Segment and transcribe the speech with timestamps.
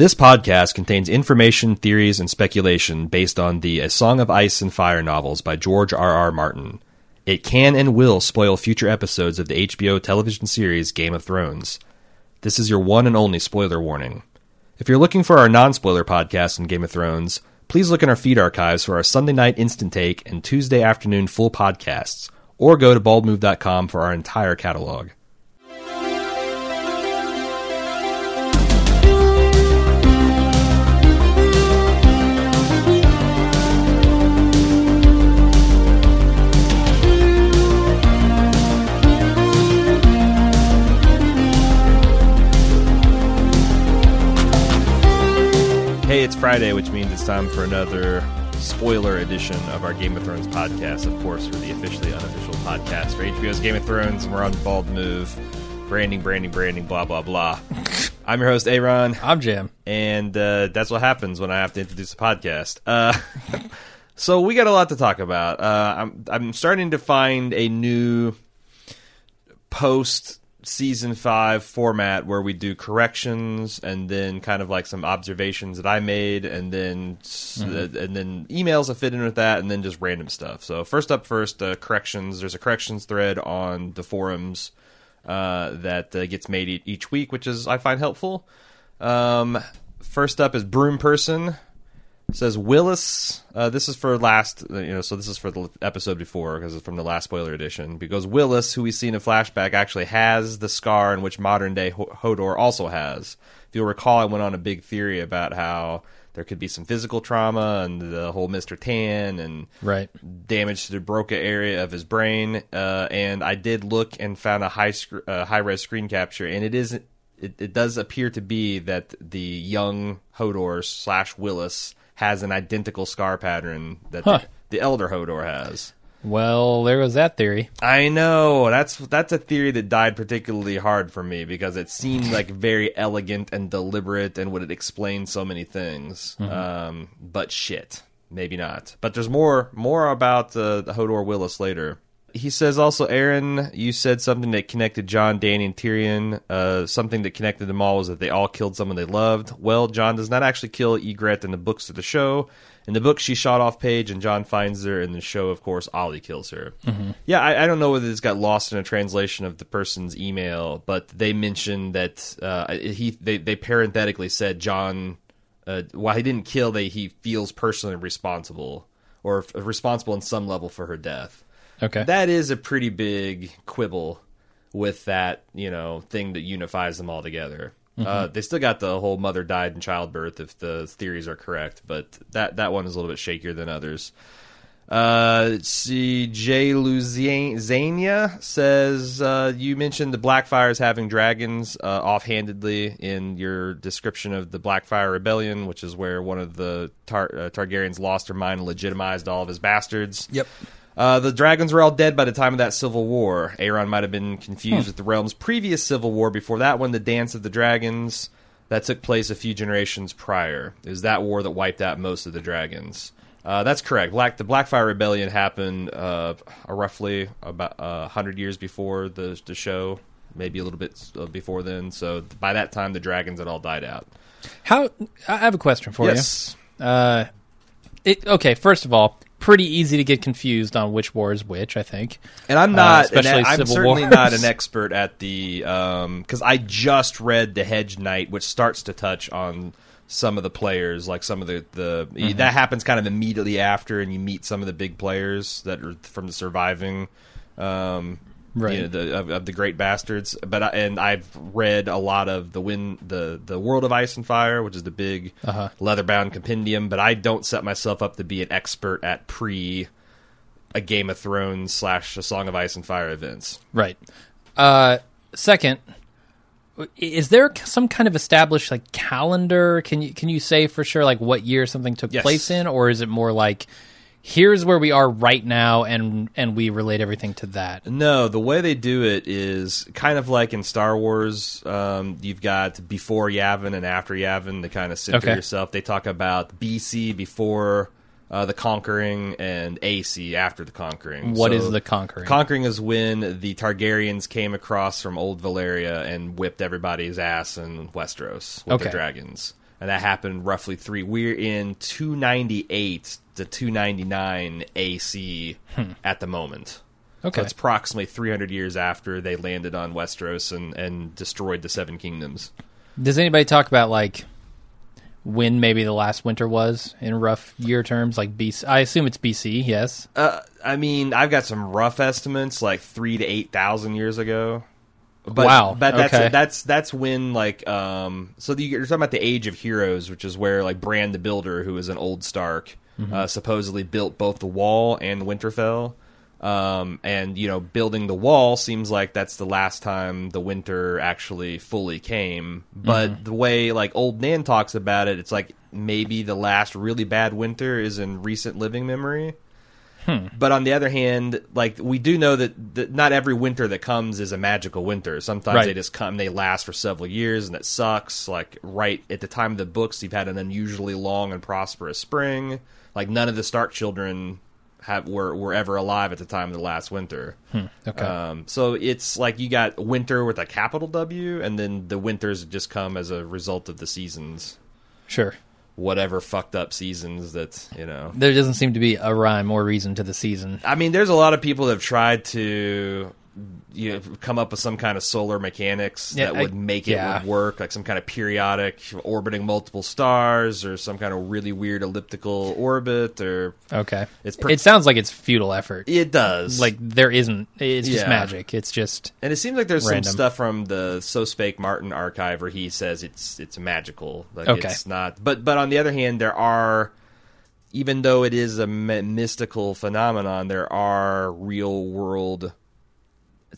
[0.00, 4.72] This podcast contains information, theories, and speculation based on the A Song of Ice and
[4.72, 6.12] Fire novels by George R.
[6.12, 6.32] R.
[6.32, 6.80] Martin.
[7.26, 11.78] It can and will spoil future episodes of the HBO television series Game of Thrones.
[12.40, 14.22] This is your one and only spoiler warning.
[14.78, 18.08] If you're looking for our non spoiler podcast in Game of Thrones, please look in
[18.08, 22.78] our feed archives for our Sunday night instant take and Tuesday afternoon full podcasts, or
[22.78, 25.10] go to baldmove.com for our entire catalog.
[46.10, 48.20] Hey, it's Friday, which means it's time for another
[48.54, 51.06] spoiler edition of our Game of Thrones podcast.
[51.06, 54.52] Of course, for the officially unofficial podcast for HBO's Game of Thrones, and we're on
[54.64, 55.32] Bald Move.
[55.88, 57.60] Branding, branding, branding, blah, blah, blah.
[58.26, 59.70] I'm your host, Aaron, I'm Jim.
[59.86, 62.80] and uh, that's what happens when I have to introduce a podcast.
[62.84, 63.16] Uh,
[64.16, 65.60] so we got a lot to talk about.
[65.60, 68.34] Uh, I'm, I'm starting to find a new
[69.70, 75.76] post season five format where we do corrections and then kind of like some observations
[75.76, 79.70] that I made and then s and then emails that fit in with that and
[79.70, 80.62] then just random stuff.
[80.62, 82.40] So first up first uh, corrections.
[82.40, 84.72] There's a corrections thread on the forums
[85.24, 88.46] uh, that uh, gets made each week, which is I find helpful.
[89.00, 89.58] Um,
[90.00, 91.56] first up is Broom Person
[92.32, 93.42] says Willis.
[93.54, 96.58] Uh, this is for last, uh, you know, so this is for the episode before
[96.58, 97.98] because it's from the last spoiler edition.
[97.98, 101.74] Because Willis, who we see in a flashback, actually has the scar in which modern
[101.74, 103.36] day Ho- Hodor also has.
[103.68, 106.02] If you'll recall, I went on a big theory about how
[106.34, 110.08] there could be some physical trauma and the whole Mister Tan and Right.
[110.46, 112.62] damage to the Broca area of his brain.
[112.72, 116.46] Uh, and I did look and found a high sc- uh, high res screen capture,
[116.46, 117.06] and it is it,
[117.40, 123.38] it does appear to be that the young Hodor slash Willis has an identical scar
[123.38, 124.40] pattern that Huh.
[124.68, 125.94] the, the elder Hodor has.
[126.22, 127.70] Well, there was that theory.
[127.80, 132.30] I know that's that's a theory that died particularly hard for me because it seemed
[132.36, 136.36] like very elegant and deliberate and would explain so many things.
[136.38, 138.96] Um, but shit, maybe not.
[139.00, 141.98] But there's more more about uh, the Hodor Willis later.
[142.34, 146.40] He says also, Aaron, you said something that connected Jon, Dany, and Tyrion.
[146.48, 149.52] Uh, something that connected them all was that they all killed someone they loved.
[149.58, 152.48] Well, Jon does not actually kill Ygritte in the books of the show.
[152.86, 155.00] In the book, she shot off Paige, and Jon finds her.
[155.00, 156.74] In the show, of course, Olly kills her.
[157.26, 160.16] Yeah, I, I don't know whether this got lost in a translation of the person's
[160.16, 165.18] email, but they mentioned that uh, he they, they parenthetically said Jon,
[165.66, 168.88] uh, while he didn't kill, they he feels personally responsible
[169.22, 171.44] or f- responsible in some level for her death.
[171.82, 172.04] Okay.
[172.04, 174.20] That is a pretty big quibble
[174.72, 177.74] with that, you know, thing that unifies them all together.
[177.98, 181.82] Uh, they still got the whole mother died in childbirth if the theories are correct,
[181.86, 184.12] but that that one is a little bit shakier than others.
[184.88, 192.96] Uh, let's see, Jay Luzania says uh, you mentioned the Blackfyres having dragons uh, offhandedly
[192.98, 197.50] in your description of the Blackfyre Rebellion, which is where one of the Tar- uh,
[197.50, 200.26] Targaryens lost her mind and legitimized all of his bastards.
[200.32, 200.48] Yep.
[200.96, 203.54] Uh, the dragons were all dead by the time of that civil war.
[203.58, 206.30] Aaron might have been confused with the realm's previous civil war.
[206.30, 208.28] Before that one, the Dance of the Dragons,
[208.68, 210.74] that took place a few generations prior.
[210.84, 213.12] It was that war that wiped out most of the dragons.
[213.44, 214.12] Uh, that's correct.
[214.12, 216.34] Black the Blackfyre Rebellion happened uh,
[216.68, 219.98] roughly about uh, hundred years before the the show,
[220.34, 221.90] maybe a little bit uh, before then.
[221.90, 224.06] So by that time, the dragons had all died out.
[224.64, 224.90] How?
[225.26, 226.84] I have a question for yes, you.
[226.84, 227.28] Uh,
[228.04, 228.54] it okay.
[228.54, 231.76] First of all, pretty easy to get confused on which war is which.
[231.76, 232.18] I think.
[232.48, 234.14] And I'm not, Uh, especially an, I'm Civil certainly Wars.
[234.14, 238.92] not an expert at the, because I just read the Hedge Knight, which starts to
[238.92, 239.72] touch on
[240.06, 242.36] some of the players, like some of the the Mm-hmm.
[242.38, 245.82] that happens kind of immediately after, and you meet some of the big players that
[245.84, 247.08] are from the surviving.
[247.58, 248.18] Um,
[248.54, 248.74] Right.
[248.74, 252.28] you know, the, of, of the great bastards, but I, and I've read a lot
[252.28, 255.68] of the win the the World of Ice and Fire, which is the big Uh-huh.
[255.78, 256.88] leather bound compendium.
[256.88, 259.86] But I don't set myself up to be an expert at pre
[260.74, 263.60] a Game of Thrones slash a Song of Ice and Fire events.
[263.72, 263.96] Right.
[264.56, 264.98] Uh,
[265.34, 265.78] second,
[266.96, 269.82] is there some kind of established like calendar?
[269.82, 272.22] Can you can you say for sure like what year something took Yes.
[272.22, 273.66] place in, or is it more like
[274.22, 277.86] here's where we are right now, and and we relate everything to that?
[277.86, 281.64] No, the way they do it is kind of like in Star Wars.
[281.66, 285.34] Um, you've got before Yavin and after Yavin to kind of center Okay.
[285.34, 285.72] yourself.
[285.72, 287.90] They talk about BC before
[288.30, 291.34] uh, the conquering and AC after the conquering.
[291.34, 292.26] What So is the conquering?
[292.26, 297.88] Conquering is when the Targaryens came across from old Valyria and whipped everybody's ass in
[297.88, 298.84] Westeros with Okay.
[298.84, 299.54] their dragons.
[299.80, 301.02] And that happened roughly three.
[301.02, 305.56] We're in 298 to 299 AC
[306.04, 306.82] at the moment.
[307.24, 307.40] Okay.
[307.40, 311.98] So it's approximately 300 years after they landed on Westeros and, and destroyed the Seven
[311.98, 312.52] Kingdoms.
[313.00, 314.24] Does anybody talk about like
[315.24, 318.66] when maybe the last winter was in rough year terms, like BC?
[318.66, 319.66] I assume it's BC.
[319.66, 320.08] Yes.
[320.16, 324.64] Uh, I mean, I've got some rough estimates, like three to eight thousand years ago.
[325.24, 326.28] But, Wow, But that's okay.
[326.28, 328.34] that's that's when like um.
[328.38, 331.18] So the, you're talking about the Age of Heroes, which is where like Bran the
[331.18, 333.14] Builder, who is an old Stark, Mm-hmm.
[333.14, 335.94] uh, supposedly built both the Wall and Winterfell.
[336.40, 340.98] Um, and you know, building the wall seems like that's the last time the winter
[341.00, 342.64] actually fully came.
[342.74, 343.24] But Mm-hmm.
[343.24, 347.34] the way like old Nan talks about it, it's like maybe the last really bad
[347.34, 349.34] winter is in recent living memory.
[350.06, 353.80] But on the other hand, like we do know that, that not every winter that
[353.80, 355.20] comes is a magical winter.
[355.20, 355.66] Sometimes Right.
[355.66, 358.26] they just come, they last for several years, and it sucks.
[358.26, 361.98] Like right at the time of the books, you've had an unusually long and prosperous
[361.98, 362.60] spring.
[362.94, 364.40] Like none of the Stark children
[364.82, 367.36] have were were ever alive at the time of the last winter.
[367.86, 368.02] Okay.
[368.04, 372.44] Um, so it's like you got winter with a capital W, and then the winters
[372.46, 374.58] just come as a result of the seasons,
[375.06, 375.34] sure.
[375.80, 378.12] Whatever fucked up seasons that you know.
[378.14, 380.60] There doesn't seem to be a rhyme or reason to the season.
[380.64, 383.12] I mean, there's a lot of people that have tried to
[383.72, 386.88] you know, come up with some kind of solar mechanics Yeah, that I- would make
[386.88, 387.20] it yeah.
[387.20, 391.52] would work, like some kind of periodic orbiting multiple stars, or some kind of really
[391.52, 394.06] weird elliptical orbit, or Okay.
[394.24, 395.88] It's per- it sounds like it's futile effort.
[395.88, 396.58] it does.
[396.60, 397.46] Like there isn't.
[397.58, 398.52] It's just magic.
[398.52, 400.02] It's just and it seems like there's Random.
[400.04, 404.26] some stuff from the So Spake Martin archive where he says it's it's magical.
[404.34, 404.68] Like Okay.
[404.68, 405.22] it's not.
[405.22, 406.90] But but on the other hand, there are.
[407.72, 412.52] Even though it is a mystical phenomenon, there are real world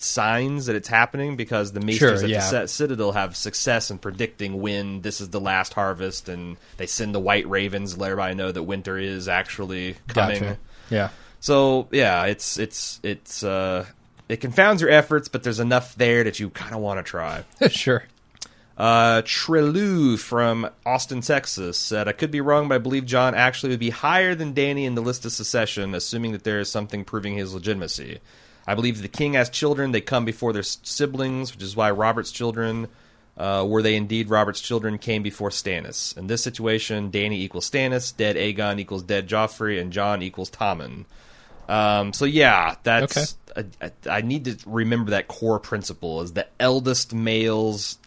[0.02, 4.60] signs that it's happening because the maesters Sure, at the Citadel have success in predicting
[4.60, 8.52] when this is the last harvest, and they send the white ravens let everybody know
[8.52, 10.40] that winter is actually coming.
[10.40, 10.58] gotcha.
[10.90, 11.08] Yeah.
[11.40, 13.86] So yeah, it's it's it's uh,
[14.28, 17.44] it confounds your efforts, but there's enough there that you kind of want to try.
[17.70, 18.04] sure.
[18.76, 23.70] Uh, Trelu from Austin, Texas said, I could be wrong, but I believe Jon actually
[23.70, 27.04] would be higher than Dany in the list of secession, assuming that there is something
[27.04, 28.20] proving his legitimacy.
[28.66, 32.30] I believe the king has children, they come before their siblings, which is why Robert's
[32.30, 32.88] children,
[33.36, 36.16] uh, were they indeed Robert's children, came before Stannis.
[36.16, 41.06] In this situation, Dany equals Stannis, dead Aegon equals dead Joffrey, and Jon equals Tommen.
[41.68, 46.46] Um, so yeah, that's I, I, I need to remember that core principle is the
[46.60, 47.98] eldest males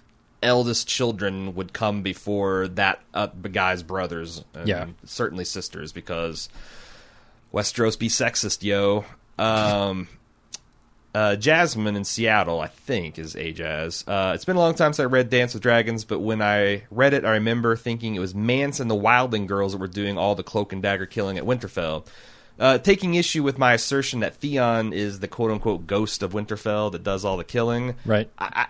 [0.44, 4.86] eldest children would come before that uh, guy's brothers and Yeah.
[5.06, 6.50] certainly sisters because
[7.54, 9.06] Westeros be sexist yo
[9.40, 10.08] um
[11.16, 14.04] uh, Jasmine in Seattle, I think, is Ajaz.
[14.06, 16.84] Uh, it's been a long time since I read Dance with Dragons, but when I
[16.92, 20.18] read it, I remember thinking it was Mance and the Wildling girls that were doing
[20.18, 22.06] all the cloak and dagger killing at Winterfell.
[22.60, 26.92] Uh, taking issue with my assertion that Theon is the quote unquote ghost of Winterfell
[26.92, 27.96] that does all the killing.
[28.06, 28.30] Right.
[28.38, 28.68] I,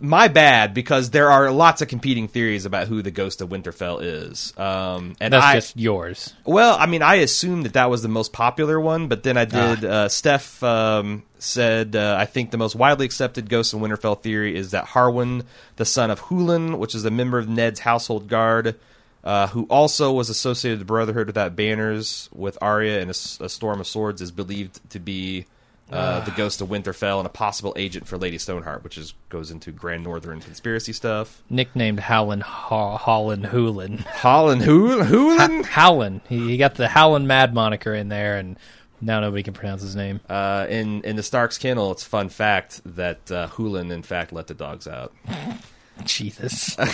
[0.00, 4.00] my bad, because there are lots of competing theories about who the ghost of Winterfell
[4.02, 4.52] is.
[4.58, 6.34] Um, and That's I, just yours.
[6.44, 9.46] well, I mean, I assumed that that was the most popular one, but then I
[9.46, 9.84] did.
[9.84, 14.54] Uh, Steph um, said, uh, I think the most widely accepted Ghost of Winterfell theory
[14.54, 15.44] is that Harwin,
[15.76, 18.76] the son of Hullen, which is a member of Ned's household guard,
[19.24, 23.80] uh, who also was associated with the Brotherhood without banners with Arya and a Storm
[23.80, 25.46] of Swords, is believed to be.
[25.90, 29.50] Uh, the ghost of Winterfell and a possible agent for Lady Stoneheart, which is goes
[29.50, 31.42] into Grand Northern conspiracy stuff.
[31.50, 34.00] Nicknamed Howlin' Haw- Holland Hoolin.
[34.00, 35.64] Holland Hul- Hulin?
[35.64, 36.20] Howlin.
[36.28, 38.56] He, he got the Howlin' Mad moniker in there, and
[39.00, 40.20] now nobody can pronounce his name.
[40.28, 44.32] Uh, in in the Stark's kennel, it's a fun fact that uh, Hullen in fact
[44.32, 45.12] let the dogs out.
[46.04, 46.76] Jesus.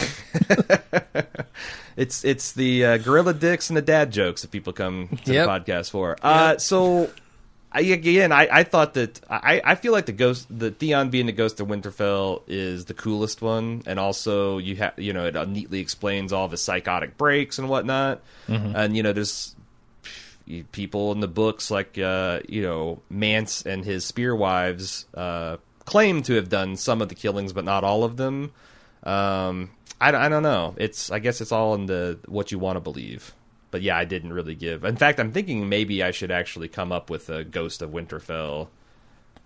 [1.96, 5.46] It's it's the uh, gorilla dicks and the dad jokes that people come to Yep.
[5.46, 6.14] the podcast for.
[6.22, 7.10] Uh, so
[7.73, 11.26] I, again, I, I thought that I, I feel like the ghost, the Theon being
[11.26, 15.37] the ghost of Winterfell is the coolest one, and also you have you know it
[15.37, 18.23] uh, neatly explains all the psychotic breaks and whatnot,
[18.75, 19.54] and you know there's
[20.73, 26.23] people in the books like uh, you know Mance and his spear wives uh, claim
[26.23, 28.52] to have done some of the killings, but not all of them.
[29.02, 29.70] Um,
[30.00, 30.75] I, I don't know.
[30.78, 33.35] It's I guess it's all in the what you want to believe.
[33.76, 34.87] But yeah, I didn't really give.
[34.87, 38.68] In fact, I'm thinking maybe I should actually come up with a Ghost of Winterfell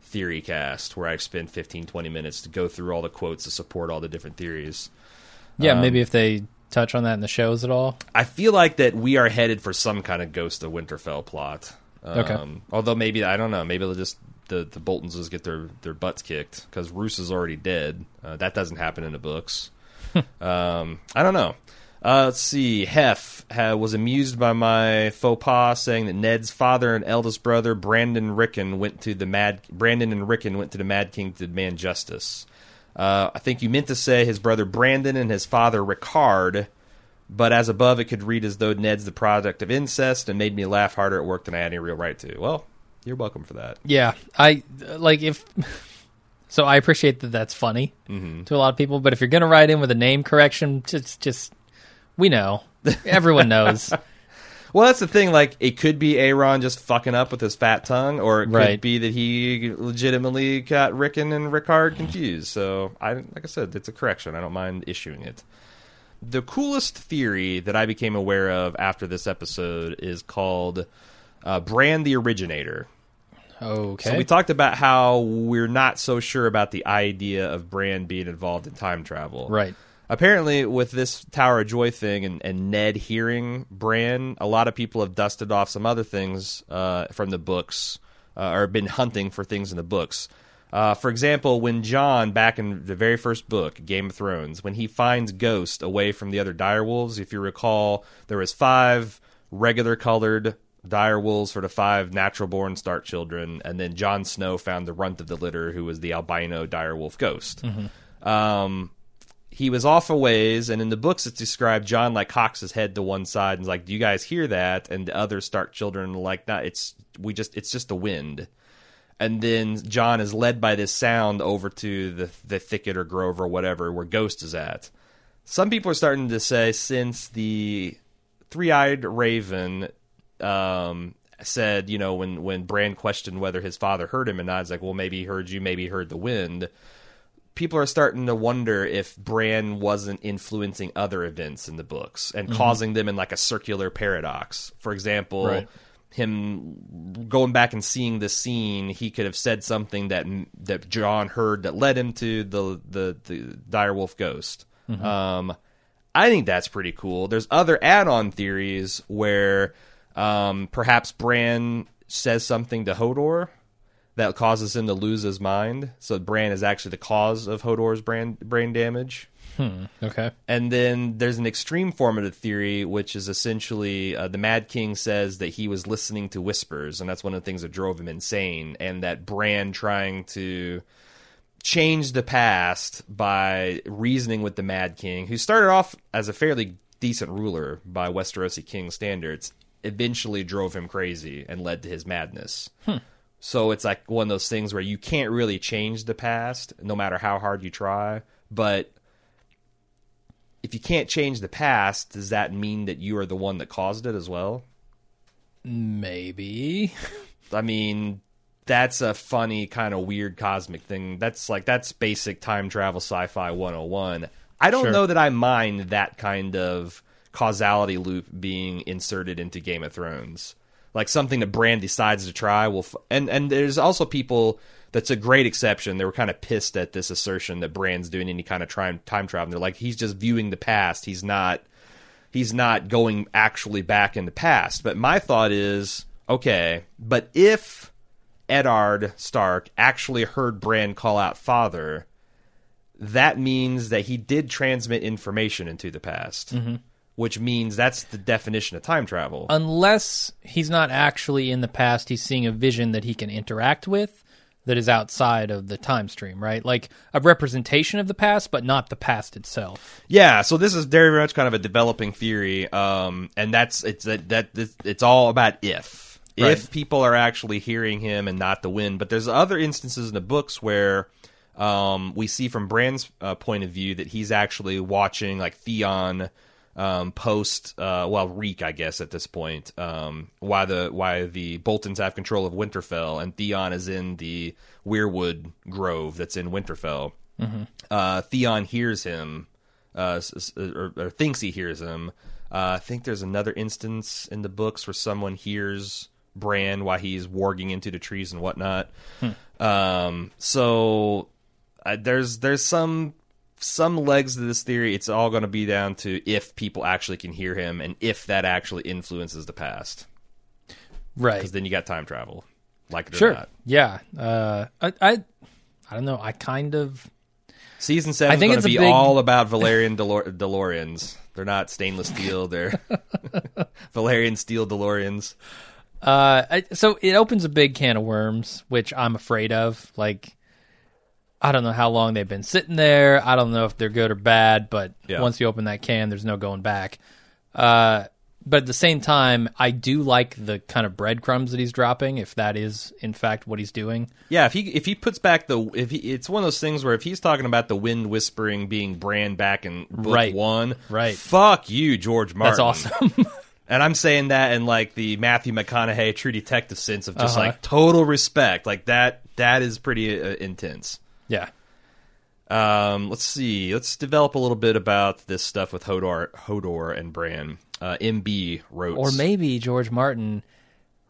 [0.03, 3.51] theory cast where I spend 15, 20 minutes to go through all the quotes to
[3.51, 4.89] support all the different theories.
[5.59, 7.99] yeah, Um, maybe if they touch on that in the shows at all.
[8.15, 11.75] I feel like that we are headed for some kind of Ghost of Winterfell plot.
[12.05, 12.61] Um, Okay.
[12.71, 13.65] Although maybe I don't know.
[13.65, 17.33] Maybe they'll just the the Boltons just get their their butts kicked because Roose is
[17.33, 18.05] already dead.
[18.23, 19.73] Uh, that doesn't happen in the books.
[20.41, 21.57] um, I don't know.
[22.03, 22.87] Uh, let's see.
[22.87, 28.35] Hef was amused by my faux pas, saying that Ned's father and eldest brother Brandon
[28.37, 29.61] Rickon went to the Mad.
[29.71, 32.47] Brandon and Rickon went to the Mad King to demand justice.
[32.97, 36.69] Uh, I think you meant to say his brother Brandon and his father Rickard,
[37.29, 40.57] but as above, it could read as though Ned's the product of incest and made
[40.57, 42.39] me laugh harder at work than I had any real right to.
[42.39, 42.65] Well,
[43.05, 43.79] you're welcome for that.
[43.85, 45.45] Yeah, I like if.
[46.49, 48.43] So I appreciate that that's funny Mm-hmm.
[48.45, 50.83] to a lot of people, but if you're gonna write in with a name correction,
[50.85, 51.53] just just
[52.21, 52.63] we know,
[53.05, 53.93] everyone knows.
[54.73, 55.33] Well, that's the thing.
[55.33, 58.55] Like, it could be Aaron just fucking up with his fat tongue, or it could
[58.55, 58.81] Right.
[58.81, 62.47] be that he legitimately got Rickon and Rickard confused.
[62.47, 64.37] So, I like I said, it's a correction.
[64.37, 65.43] I don't mind issuing it.
[66.23, 70.87] The coolest theory that I became aware of after this episode is called
[71.43, 72.87] uh, Bran the Originator.
[73.61, 78.05] Okay, So we talked about how we're not so sure about the idea of Bran
[78.05, 79.49] being involved in time travel.
[79.49, 79.75] right.
[80.11, 84.75] Apparently, with this Tower of Joy thing and, and Ned hearing Bran, a lot of
[84.75, 88.01] people have dusted off some other things uh, from the books
[88.37, 90.29] uh, or been hunting for things in the books.
[90.73, 94.75] Uh, for example, when Jon, back in the very first book, Game of Thrones, when
[94.75, 99.21] he finds Ghost away from the other direwolves, if you recall, there was five
[99.53, 104.89] regular colored direwolves for the five natural born Stark children, and then Jon Snow found
[104.89, 107.63] the runt of the litter, who was the albino direwolf Ghost.
[108.23, 108.91] Um,
[109.61, 112.73] he was off a ways, and in the books it's described Jon like cocks his
[112.73, 115.43] head to one side and is like, "Do you guys hear that?" And the other
[115.43, 116.65] Stark children are like, "Not.
[116.65, 118.49] It's we just it's just the wind."
[119.19, 123.39] And then Jon is led by this sound over to the the thicket or grove
[123.39, 124.89] or whatever where Ghost is at.
[125.45, 127.99] Some people are starting to say since the
[128.49, 129.89] three-eyed raven
[130.41, 134.61] um, said, you know, when when Bran questioned whether his father heard him, and I
[134.61, 136.71] was like, well, maybe he heard you, maybe he heard the wind
[137.61, 142.51] people are starting to wonder if Bran wasn't influencing other events in the books and
[142.51, 144.73] causing them in like a circular paradox.
[144.79, 145.69] For example, Right.
[146.11, 150.27] him going back and seeing the scene, he could have said something that
[150.65, 154.65] that Jon heard that led him to the the, the direwolf ghost.
[154.89, 155.55] Um,
[156.15, 157.29] I think that's pretty cool.
[157.29, 159.75] There's other add-on theories where
[160.17, 163.49] um, perhaps Bran says something to Hodor
[164.21, 165.91] that causes him to lose his mind.
[165.99, 169.29] So Bran is actually the cause of Hodor's brain brain damage.
[170.03, 170.31] Okay.
[170.49, 174.69] And then there's an extreme form of the theory, which is essentially uh, the Mad
[174.69, 177.73] King says that he was listening to whispers, and that's one of the things that
[177.73, 178.77] drove him insane.
[178.81, 180.81] And that Bran trying to
[181.63, 186.79] change the past by reasoning with the Mad King, who started off as a fairly
[187.01, 189.53] decent ruler by Westerosi king standards,
[189.85, 192.71] eventually drove him crazy and led to his madness.
[193.41, 196.95] So it's like one of those things where you can't really change the past, no
[196.95, 198.21] matter how hard you try.
[198.51, 198.93] But
[200.63, 203.71] if you can't change the past, does that mean that you are the one that
[203.71, 204.63] caused it as well?
[205.65, 206.93] Maybe.
[207.53, 208.21] I mean,
[208.67, 211.19] that's a funny kind of weird cosmic thing.
[211.19, 214.29] That's like that's basic time travel sci-fi 101.
[214.61, 214.93] I don't Sure.
[214.93, 220.55] know that I mind that kind of causality loop being inserted into Game of Thrones.
[220.93, 224.59] Like something that Bran decides to try will f- and and there's also people
[224.93, 225.99] that's a great exception.
[225.99, 229.01] They were kind of pissed at this assertion that Bran's doing any kind of time
[229.07, 229.51] time travel.
[229.51, 231.05] They're like he's just viewing the past.
[231.05, 231.63] He's not
[232.31, 234.83] he's not going actually back in the past.
[234.83, 237.93] But my thought is, okay, but if
[238.49, 242.07] Eddard Stark actually heard Bran call out father,
[242.99, 246.55] that means that he did transmit information into the past.
[246.55, 246.77] Mm-hmm.
[247.21, 249.45] Which means that's the definition of time travel.
[249.51, 253.87] Unless he's not actually in the past, he's seeing a vision that he can interact
[253.87, 254.25] with
[254.65, 256.65] that is outside of the time stream, right?
[256.65, 260.01] Like a representation of the past, but not the past itself.
[260.09, 264.07] Yeah, so this is very much kind of a developing theory, um, and that's it's
[264.07, 264.49] that, that
[264.85, 266.53] it's all about if Right.
[266.53, 268.99] if people are actually hearing him and not the wind.
[268.99, 271.09] But there's other instances in the books where
[271.55, 276.31] um, we see from Bran's uh, point of view that he's actually watching like Theon
[276.77, 281.59] um, post uh, well Reek I guess at this point um, why the why the
[281.59, 284.55] Boltons have control of Winterfell and Theon is in the
[284.87, 287.13] Weirwood Grove that's in Winterfell.
[287.91, 289.47] Uh, Theon hears him
[289.95, 290.21] uh,
[290.57, 292.13] or, or thinks he hears him.
[292.53, 297.27] Uh, I think there's another instance in the books where someone hears Bran while he's
[297.27, 298.91] warging into the trees and whatnot.
[299.59, 301.29] Um, so
[301.85, 303.15] uh, there's there's some
[303.61, 304.95] some legs to this theory.
[304.95, 308.27] It's all going to be down to if people actually can hear him and if
[308.27, 310.07] that actually influences the past.
[311.17, 311.35] Right.
[311.37, 312.45] Because then you got time travel,
[312.91, 313.35] like it or Sure.
[313.35, 313.49] not.
[313.67, 313.99] Yeah.
[314.19, 315.25] Uh, I, I,
[315.91, 316.19] I don't know.
[316.21, 317.09] I kind of,
[317.79, 321.17] Season seven I think is it's going to be big- all about Valyrian Delor- DeLoreans.
[321.35, 322.47] They're not stainless steel.
[322.49, 322.79] They're
[323.95, 325.35] Valyrian steel DeLoreans.
[326.03, 329.91] Uh, I, so it opens a big can of worms, which I'm afraid of.
[329.97, 330.37] Like,
[331.43, 333.27] I don't know how long they've been sitting there.
[333.27, 335.21] I don't know if they're good or bad, but Yeah.
[335.23, 336.99] once you open that can, there's no going back.
[337.55, 338.05] Uh,
[338.47, 342.19] but at the same time, I do like the kind of breadcrumbs that he's dropping,
[342.19, 344.09] if that is in fact what he's doing.
[344.31, 346.83] Yeah, if he if he puts back the if he it's one of those things
[346.85, 350.35] where if he's talking about the wind whispering being Bran back in book Right.
[350.35, 351.17] one, Right.
[351.17, 352.65] Fuck you, George Martin.
[352.65, 353.27] That's awesome.
[353.73, 357.47] And I'm saying that in like the Matthew McConaughey True Detective sense of just Uh-huh.
[357.47, 358.67] like total respect.
[358.67, 360.99] Like that that is pretty uh, intense.
[361.31, 361.49] Yeah.
[362.51, 363.73] Um, let's see.
[363.73, 367.59] Let's develop a little bit about this stuff with Hodor, Hodor and Bran.
[367.81, 370.43] Uh, MB wrote, Or maybe George Martin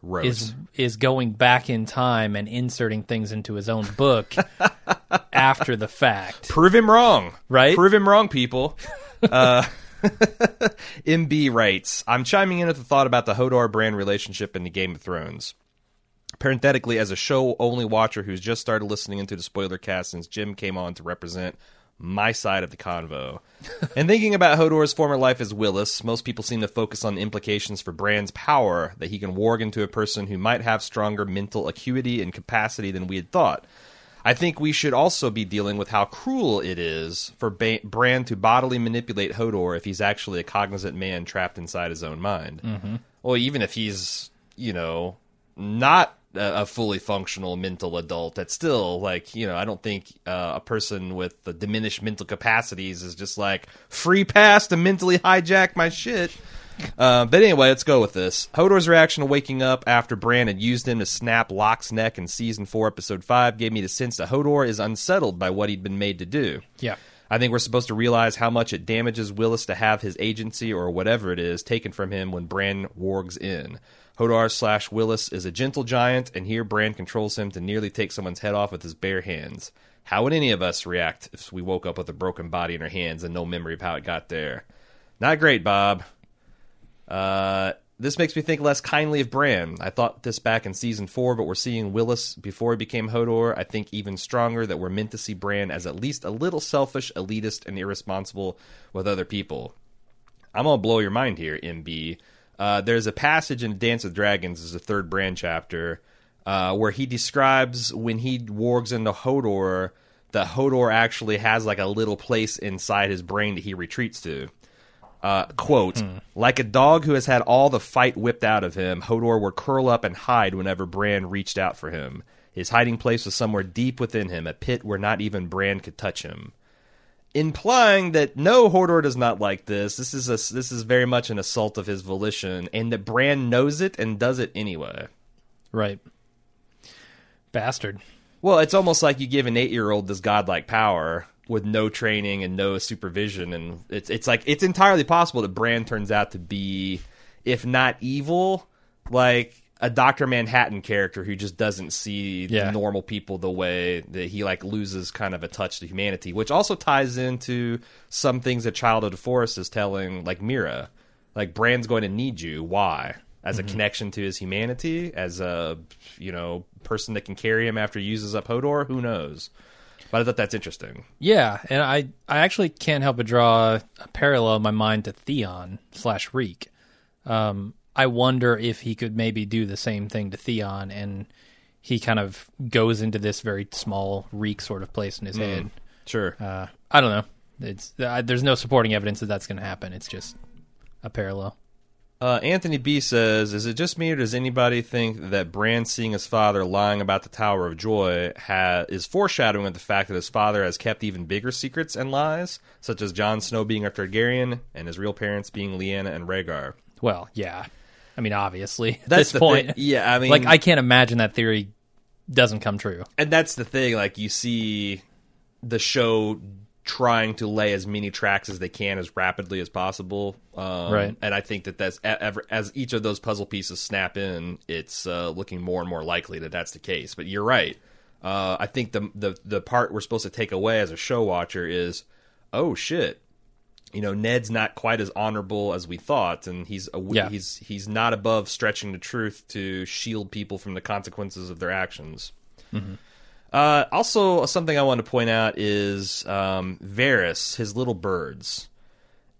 [0.03, 0.25] wrote.
[0.25, 4.35] is is going back in time and inserting things into his own book
[5.33, 6.47] after the fact.
[6.47, 7.33] Prove him wrong.
[7.49, 7.75] Right?
[7.75, 8.77] Prove him wrong, people.
[9.23, 9.63] uh,
[11.05, 14.69] MB writes, I'm chiming in with a thought about the Hodor Bran relationship in the
[14.69, 15.53] Game of Thrones.
[16.41, 20.25] Parenthetically, as a show only watcher who's just started listening into the spoiler cast since
[20.25, 21.55] Jim came on to represent
[21.99, 23.41] my side of the convo.
[23.95, 27.21] and thinking about Hodor's former life as Willis, most people seem to focus on the
[27.21, 31.25] implications for Bran's power that he can warg into a person who might have stronger
[31.25, 33.65] mental acuity and capacity than we had thought.
[34.25, 38.23] I think we should also be dealing with how cruel it is for ba- Bran
[38.25, 42.61] to bodily manipulate Hodor if he's actually a cognizant man trapped inside his own mind.
[42.63, 42.95] Mm-hmm.
[43.21, 45.17] Or even if he's, you know,
[45.55, 50.05] not a, a fully functional mental adult, that's still like, you know, I don't think
[50.25, 55.19] uh, a person with the diminished mental capacities is just like free pass to mentally
[55.19, 56.35] hijack my shit.
[56.97, 58.49] Uh, but anyway, let's go with this.
[58.55, 62.27] Hodor's reaction to waking up after Bran had used him to snap Locke's neck in
[62.27, 65.83] season four, episode five, gave me the sense that Hodor is unsettled by what he'd
[65.83, 66.61] been made to do.
[66.79, 66.95] Yeah.
[67.29, 70.73] I think we're supposed to realize how much it damages Willis to have his agency
[70.73, 73.79] or whatever it is taken from him when Bran wargs in.
[74.17, 78.11] Hodor slash Willis is a gentle giant, and here Bran controls him to nearly take
[78.11, 79.71] someone's head off with his bare hands.
[80.03, 82.81] How would any of us react if we woke up with a broken body in
[82.81, 84.65] our hands and no memory of how it got there?
[85.19, 86.03] Not great, Bob.
[87.07, 89.75] Uh, this makes me think less kindly of Bran.
[89.79, 93.55] I thought this back in season four, but we're seeing Willis before he became Hodor.
[93.55, 96.59] I think even stronger that we're meant to see Bran as at least a little
[96.59, 98.57] selfish, elitist, and irresponsible
[98.91, 99.75] with other people.
[100.53, 102.17] I'm gonna blow your mind here, MB.
[102.61, 105.99] Uh, there's a passage in Dance with Dragons, is the third Bran chapter,
[106.45, 109.89] uh, where he describes when he wargs into Hodor
[110.31, 114.47] that Hodor actually has like a little place inside his brain that he retreats to.
[115.23, 116.03] Uh, quote,
[116.35, 119.55] like a dog who has had all the fight whipped out of him, Hodor would
[119.55, 122.21] curl up and hide whenever Bran reached out for him.
[122.51, 125.97] His hiding place was somewhere deep within him, a pit where not even Bran could
[125.97, 126.53] touch him.
[127.33, 129.95] Implying that no, Hodor does not like this.
[129.95, 133.49] This is a, this is very much an assault of his volition, and that Bran
[133.49, 135.07] knows it and does it anyway.
[135.71, 135.99] Right.
[137.53, 137.99] Bastard.
[138.41, 142.57] Well, it's almost like you give an eight-year-old this godlike power with no training and
[142.57, 147.01] no supervision, and it's it's like it's entirely possible that Bran turns out to be,
[147.45, 148.67] if not evil,
[149.09, 152.69] like a Doctor Manhattan character who just doesn't see Yeah.
[152.71, 156.51] normal people the way that he like loses kind of a touch to humanity, which
[156.51, 160.89] also ties into some things that Child of the Forest is telling, like Meera,
[161.35, 162.63] like Bran's going to need you.
[162.63, 163.15] Why?
[163.43, 165.79] As a connection to his humanity, as a
[166.19, 168.85] you know person that can carry him after he uses up Hodor.
[168.85, 169.49] Who knows?
[170.11, 171.05] But I thought that's interesting.
[171.17, 175.13] Yeah, and I I actually can't help but draw a parallel in my mind to
[175.13, 176.67] Theon slash Reek.
[177.25, 181.25] Um, I wonder if he could maybe do the same thing to Theon, and
[181.81, 185.69] he kind of goes into this very small Reek sort of place in his head.
[186.05, 186.35] Sure.
[186.39, 187.23] Uh, I don't know.
[187.67, 189.93] It's uh, there's no supporting evidence that that's going to happen.
[189.93, 190.35] It's just
[191.03, 191.57] a parallel.
[192.19, 196.11] Uh, Anthony B says, "Is it just me, or does anybody think that Bran seeing
[196.11, 200.13] his father lying about the Tower of Joy ha- is foreshadowing of the fact that
[200.13, 203.89] his father has kept even bigger secrets and lies, such as Jon Snow being a
[203.89, 207.65] Targaryen and his real parents being Lyanna and Rhaegar?" Well, yeah.
[208.21, 209.75] I mean, obviously, at That's this the point, thing.
[209.77, 211.69] Yeah, I mean, like I can't imagine that theory
[212.29, 213.03] doesn't come true.
[213.17, 213.95] and that's the thing.
[213.95, 215.01] Like you see
[215.63, 216.39] the show
[216.83, 220.35] trying to lay as many tracks as they can as rapidly as possible.
[220.55, 221.15] Um, Right.
[221.21, 225.29] And I think that that's as each of those puzzle pieces snap in, it's uh,
[225.29, 227.15] looking more and more likely that that's the case.
[227.15, 227.75] But you're right.
[228.23, 231.23] Uh, I think the the the part we're supposed to take away as a show
[231.23, 232.03] watcher is,
[232.53, 233.19] oh shit.
[233.93, 237.29] You know, Ned's not quite as honorable as we thought, and he's a, Yeah.
[237.29, 241.71] he's he's not above stretching the truth to shield people from the consequences of their
[241.71, 242.31] actions.
[243.53, 248.69] Uh, also, something I want to point out is um, Varys, his little birds.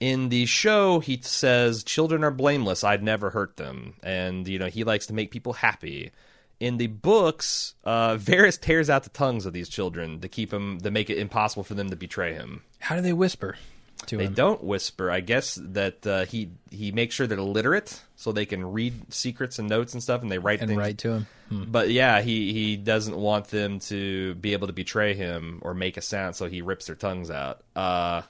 [0.01, 2.83] In the show, he says, "Children are blameless.
[2.83, 6.11] I'd never hurt them," and you know he likes to make people happy.
[6.59, 10.79] In the books, uh, Varys tears out the tongues of these children to keep them
[10.81, 12.63] to make it impossible for them to betray him.
[12.79, 13.55] How do they whisper
[14.07, 14.33] to They him?
[14.33, 15.09] don't whisper.
[15.11, 19.59] I guess that uh, he he makes sure they're illiterate so they can read secrets
[19.59, 20.77] and notes and stuff, and they write and things.
[20.79, 21.27] write to him.
[21.49, 21.63] Hmm.
[21.67, 25.97] But yeah, he he doesn't want them to be able to betray him or make
[25.97, 27.61] a sound, so he rips their tongues out.
[27.75, 28.21] Uh,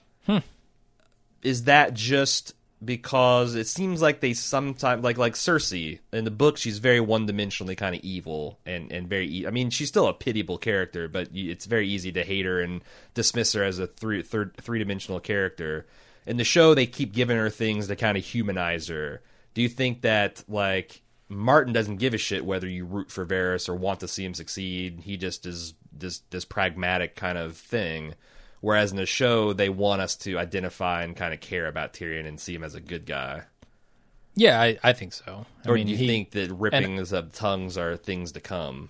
[1.41, 2.53] Is that just
[2.83, 6.57] because it seems like they sometimes like like Cersei in the book?
[6.57, 9.27] She's very one dimensionally kind of evil and and very.
[9.29, 12.59] E- I mean, she's still a pitiable character, but it's very easy to hate her
[12.59, 12.81] and
[13.13, 15.85] dismiss her as a three third three dimensional character.
[16.25, 19.21] In the show, they keep giving her things to kind of humanize her.
[19.53, 23.69] Do you think that like Martin doesn't give a shit whether you root for Varys
[23.69, 25.01] or want to see him succeed?
[25.03, 28.15] He just is this this pragmatic kind of thing.
[28.61, 32.27] Whereas in the show, they want us to identify and kind of care about Tyrion
[32.27, 33.41] and see him as a good guy.
[34.35, 35.45] Yeah, I, I think so.
[35.65, 38.89] I Or mean, do you he, think that rippings of tongues are things to come?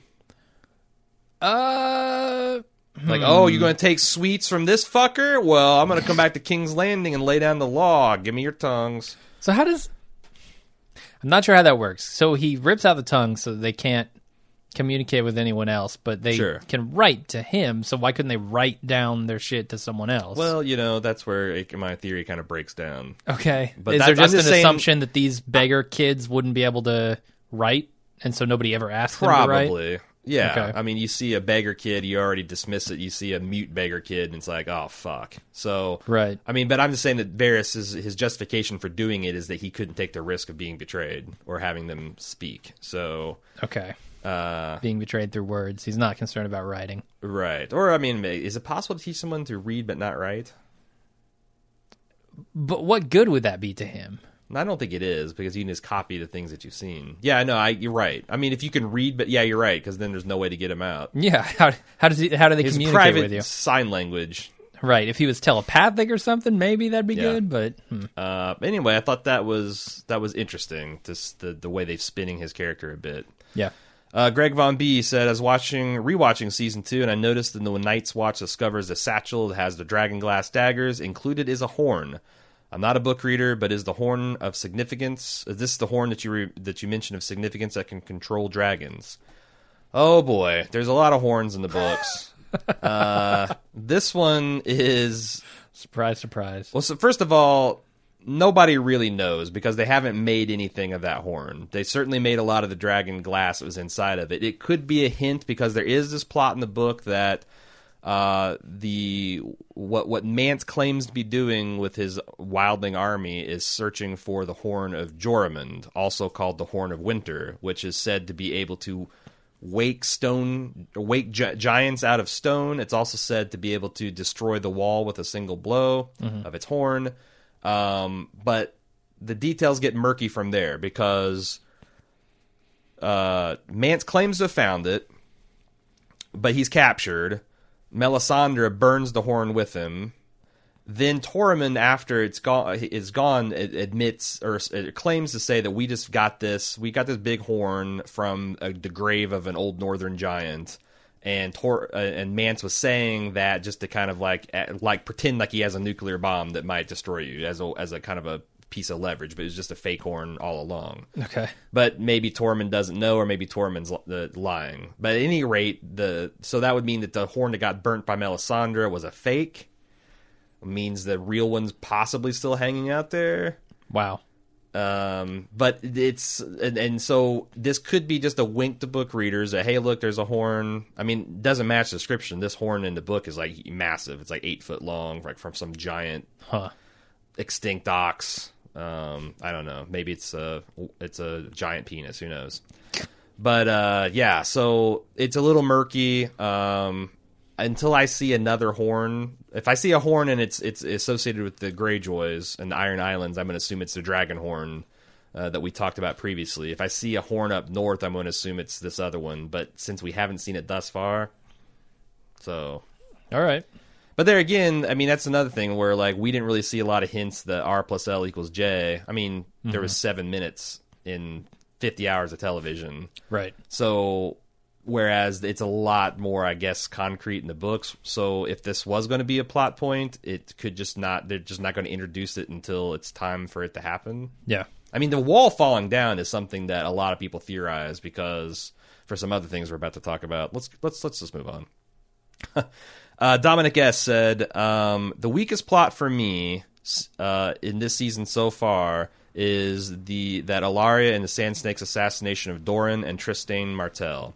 [1.42, 2.60] Uh,
[3.06, 5.44] Like, oh, you're going to take sweets from this fucker?
[5.44, 8.18] Well, I'm going to come back to King's Landing and lay down the law.
[8.18, 9.16] Give me your tongues.
[9.40, 9.90] so how does?
[11.24, 12.04] I'm not sure how that works.
[12.04, 14.10] So he rips out the tongue so they can't
[14.74, 16.60] communicate with anyone else, but they Sure.
[16.68, 17.84] can write to him.
[17.84, 20.38] So why couldn't they write down their shit to someone else?
[20.38, 23.16] Well, you know, that's where it, my theory kind of breaks down.
[23.28, 23.74] okay.
[23.78, 26.84] but Is there I'm just an saying- assumption that these beggar kids wouldn't be able
[26.84, 27.18] to
[27.52, 27.90] write,
[28.24, 29.68] and so nobody ever asked them to write?
[29.68, 30.00] Probably.
[30.24, 30.52] Yeah.
[30.70, 30.78] Okay.
[30.78, 33.00] I mean, you see a beggar kid, you already dismiss it.
[33.00, 35.36] You see a mute beggar kid, and it's like, oh, fuck.
[35.52, 36.38] So, Right.
[36.46, 39.48] I mean, but I'm just saying that Varys, is, his justification for doing it is
[39.48, 42.74] that he couldn't take the risk of being betrayed or having them speak.
[42.82, 43.94] So, Okay.
[44.24, 45.84] Uh, Being betrayed through words.
[45.84, 47.04] He's not concerned about writing.
[47.22, 47.72] right.
[47.74, 50.54] Or, I mean, is it possible to teach someone to read but not write?
[52.56, 54.20] But what good would that be to him?
[54.54, 57.16] I don't think it is because you can just copy the things that you've seen.
[57.22, 57.56] Yeah, I know.
[57.56, 58.26] I, you're right.
[58.28, 60.50] I mean, if you can read, but yeah, you're right because then there's no way
[60.50, 61.12] to get him out.
[61.14, 61.42] Yeah.
[61.58, 63.42] How how does he, how do they His communicate private with you?
[63.42, 65.08] sign language Right.
[65.08, 67.22] If he was telepathic or something, maybe that'd be Yeah.
[67.34, 67.50] good.
[67.50, 68.06] But hmm.
[68.18, 71.00] Uh, anyway, I thought that was that was interesting.
[71.04, 73.26] Just the the way they're spinning his character a bit.
[73.54, 73.70] yeah.
[74.14, 77.64] Uh, Greg Von B said, "I was watching rewatching season two, and I noticed that
[77.64, 81.68] the Night's Watch discovers the satchel that has the dragon glass daggers included is a
[81.68, 82.20] horn.
[82.74, 85.44] I'm not a book reader, but is the horn of significance?
[85.48, 88.48] Is this the horn that you re- that you mentioned of significance that can control
[88.50, 89.18] dragons?
[89.94, 92.34] Oh boy, there's a lot of horns in the books.
[92.84, 95.42] uh, this one is
[95.74, 96.70] Surprise, surprise.
[96.74, 97.84] well, so first of all,
[98.26, 101.68] nobody really knows because they haven't made anything of that horn.
[101.72, 104.44] They certainly made a lot of the dragon glass that was inside of it.
[104.44, 107.46] It could be a hint because there is this plot in the book that
[108.04, 109.42] uh, the
[109.76, 114.56] what what Mance claims to be doing with his wildling army is searching for the
[114.56, 118.78] horn of Joramun, also called the Horn of Winter, which is said to be able
[118.78, 119.08] to
[119.62, 124.10] wake stone wake gi- giants out of stone it's also said to be able to
[124.10, 126.10] destroy the wall with a single blow
[126.46, 127.12] of its horn
[127.64, 128.78] um, but
[129.22, 131.60] the details get murky from there because
[133.02, 135.10] uh, Mance claims to have found it
[136.34, 137.42] but he's captured.
[137.94, 140.14] Melisandre burns the horn with him.
[140.88, 144.60] Then Tormund, after it's gone, is gone, admits or
[144.94, 148.72] claims to say that we just got this, we got this big horn from uh,
[148.78, 150.80] the grave of an old northern giant,
[151.24, 155.06] and Tor uh, and Mance was saying that just to kind of like uh, like
[155.06, 158.00] pretend like he has a nuclear bomb that might destroy you as a as a
[158.00, 161.06] kind of a piece of leverage, but it was just a fake horn all along.
[161.20, 161.50] Okay.
[161.72, 164.94] But maybe Tormund doesn't know, or maybe Tormund's li- lying.
[164.98, 168.06] But at any rate, the so that would mean that the horn that got burnt
[168.06, 169.68] by Melisandre was a fake.
[170.64, 173.58] Means the real one's possibly still hanging out there.
[173.90, 174.22] Wow.
[174.74, 179.52] Um, but it's and, and so this could be just a wink to book readers
[179.52, 180.86] that hey, look, there's a horn.
[180.98, 182.40] I mean, doesn't match the description.
[182.40, 184.22] This horn in the book is like massive.
[184.22, 186.70] It's like eight foot long, like from some giant Huh.
[187.38, 188.52] extinct ox.
[188.74, 189.86] Um, I don't know.
[189.90, 190.64] Maybe it's a
[191.02, 192.20] it's a giant penis.
[192.20, 192.62] Who knows?
[193.38, 196.30] But uh, yeah, so it's a little murky.
[196.40, 197.12] Um,
[197.62, 199.38] until I see another horn.
[199.54, 203.00] If I see a horn and it's it's associated with the Greyjoys and the Iron
[203.00, 204.84] Islands, I'm going to assume it's the dragon horn
[205.34, 206.72] uh, that we talked about previously.
[206.72, 209.48] If I see a horn up north, I'm going to assume it's this other one.
[209.48, 211.30] But since we haven't seen it thus far,
[212.40, 212.84] so
[213.32, 213.64] All right.
[214.16, 216.86] but there again, I mean that's another thing where like we didn't really see a
[216.86, 219.02] lot of hints that R plus L equals J.
[219.08, 221.46] I mean, there was seven minutes in
[221.80, 223.10] fifty hours of television.
[223.30, 223.54] Right.
[223.70, 224.38] So
[224.84, 227.96] whereas it's a lot more, I guess, concrete in the books.
[228.04, 231.28] So if this was going to be a plot point, it could just not.
[231.28, 234.32] They're just not going to introduce it until it's time for it to happen.
[234.46, 234.66] Yeah.
[234.94, 238.74] I mean, the wall falling down is something that a lot of people theorize because
[239.06, 240.54] for some other things we're about to talk about.
[240.54, 241.66] Let's let's let's just move on.
[243.20, 246.64] uh, Dominic S said um, the weakest plot for me
[247.20, 252.52] uh, in this season so far is the that Ellaria and the Sand Snake's assassination
[252.52, 254.34] of Doran and Trystane Martell.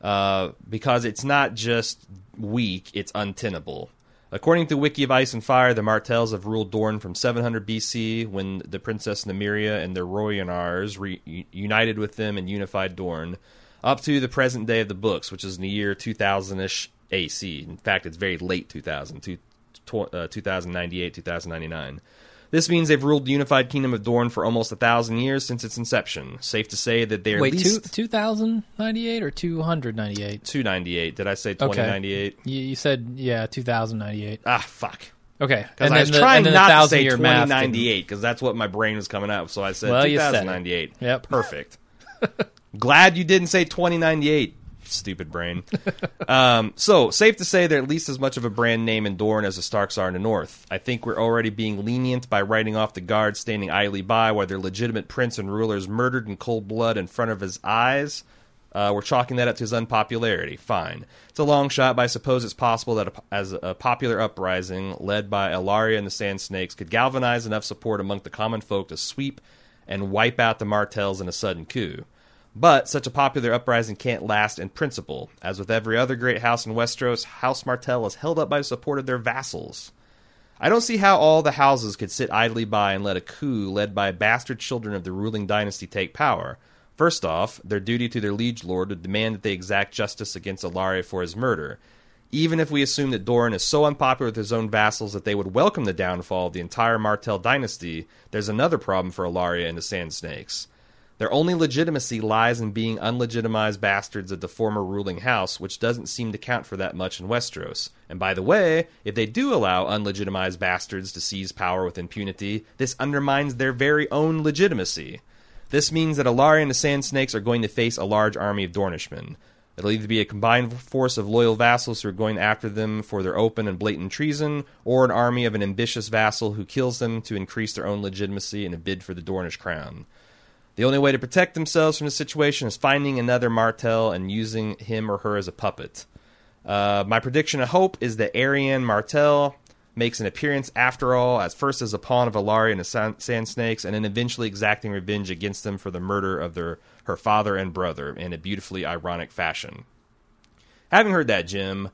[0.00, 2.06] Uh, because it's not just
[2.38, 3.90] weak, it's untenable.
[4.30, 8.28] According to Wiki of Ice and Fire, the Martells have ruled Dorne from 700 BC
[8.28, 13.38] when the Princess Nymeria and the Rhoynar re- united with them and unified Dorne,
[13.82, 16.90] up to the present day of the books, which is in the year 2000 ish
[17.10, 17.66] AC.
[17.66, 19.38] In fact, it's very late 2000, two,
[20.12, 22.00] uh, 2098, 2099.
[22.50, 25.64] This means they've ruled the unified kingdom of Dorne for almost a thousand years since
[25.64, 26.38] its inception.
[26.40, 29.96] Safe to say that they're Wait, at least two thousand ninety eight or two hundred
[29.96, 30.44] ninety eight?
[30.44, 31.14] 298.
[31.16, 32.38] Did I say 2098?
[32.44, 34.40] You, you said yeah, two thousand ninety eight.
[34.46, 35.02] Ah, fuck.
[35.40, 38.42] Okay, Because I was the- trying not to thousand say math didn't- 2098 because that's
[38.42, 39.50] what my brain was coming up.
[39.50, 40.94] So I said Well, you 2098.
[41.00, 41.28] Yep.
[41.28, 41.78] Perfect.
[42.78, 44.56] Glad you didn't say 2098.
[44.90, 45.64] Stupid brain.
[46.28, 49.16] um, so safe to say they're at least as much of a brand name in
[49.16, 50.66] Dorne as the Starks are in the North.
[50.70, 54.46] I think we're already being lenient by writing off the guards standing idly by while
[54.46, 58.24] their legitimate prince and rulers murdered in cold blood in front of his eyes.
[58.72, 60.56] Uh, we're chalking that up to his unpopularity.
[60.56, 61.06] Fine.
[61.30, 64.96] It's a long shot, but I suppose it's possible that a, as a popular uprising
[65.00, 68.88] led by Ellaria and the Sand Snakes could galvanize enough support among the common folk
[68.88, 69.40] to sweep
[69.86, 72.04] and wipe out the Martells in a sudden coup.
[72.60, 75.30] But such a popular uprising can't last in principle.
[75.40, 78.64] As with every other great house in Westeros, House Martell is held up by the
[78.64, 79.92] support of their vassals.
[80.58, 83.70] I don't see how all the houses could sit idly by and let a coup
[83.70, 86.58] led by bastard children of the ruling dynasty take power.
[86.96, 90.64] First off, their duty to their liege lord would demand that they exact justice against
[90.64, 91.78] Ellaria for his murder.
[92.32, 95.36] Even if we assume that Doran is so unpopular with his own vassals that they
[95.36, 99.78] would welcome the downfall of the entire Martell dynasty, there's another problem for Ellaria and
[99.78, 100.66] the Sand Snakes.
[101.18, 106.06] Their only legitimacy lies in being unlegitimized bastards of the former ruling house, which doesn't
[106.06, 107.90] seem to count for that much in Westeros.
[108.08, 112.64] And by the way, if they do allow unlegitimized bastards to seize power with impunity,
[112.76, 115.20] this undermines their very own legitimacy.
[115.70, 118.62] This means that Ellaria and the Sand Snakes are going to face a large army
[118.62, 119.34] of Dornishmen.
[119.76, 123.22] It'll either be a combined force of loyal vassals who are going after them for
[123.22, 127.22] their open and blatant treason, or an army of an ambitious vassal who kills them
[127.22, 130.06] to increase their own legitimacy in a bid for the Dornish crown.
[130.78, 134.76] The only way to protect themselves from this situation is finding another Martell and using
[134.76, 136.06] him or her as a puppet.
[136.64, 139.56] Uh, my prediction and hope is that Arianne Martell
[139.96, 143.18] makes an appearance after all, as first as a pawn of Ellaria and the San-
[143.18, 147.16] Sand Snakes, and then eventually exacting revenge against them for the murder of their her
[147.16, 149.82] father and brother in a beautifully ironic fashion.
[150.92, 151.90] Having heard that, Jim,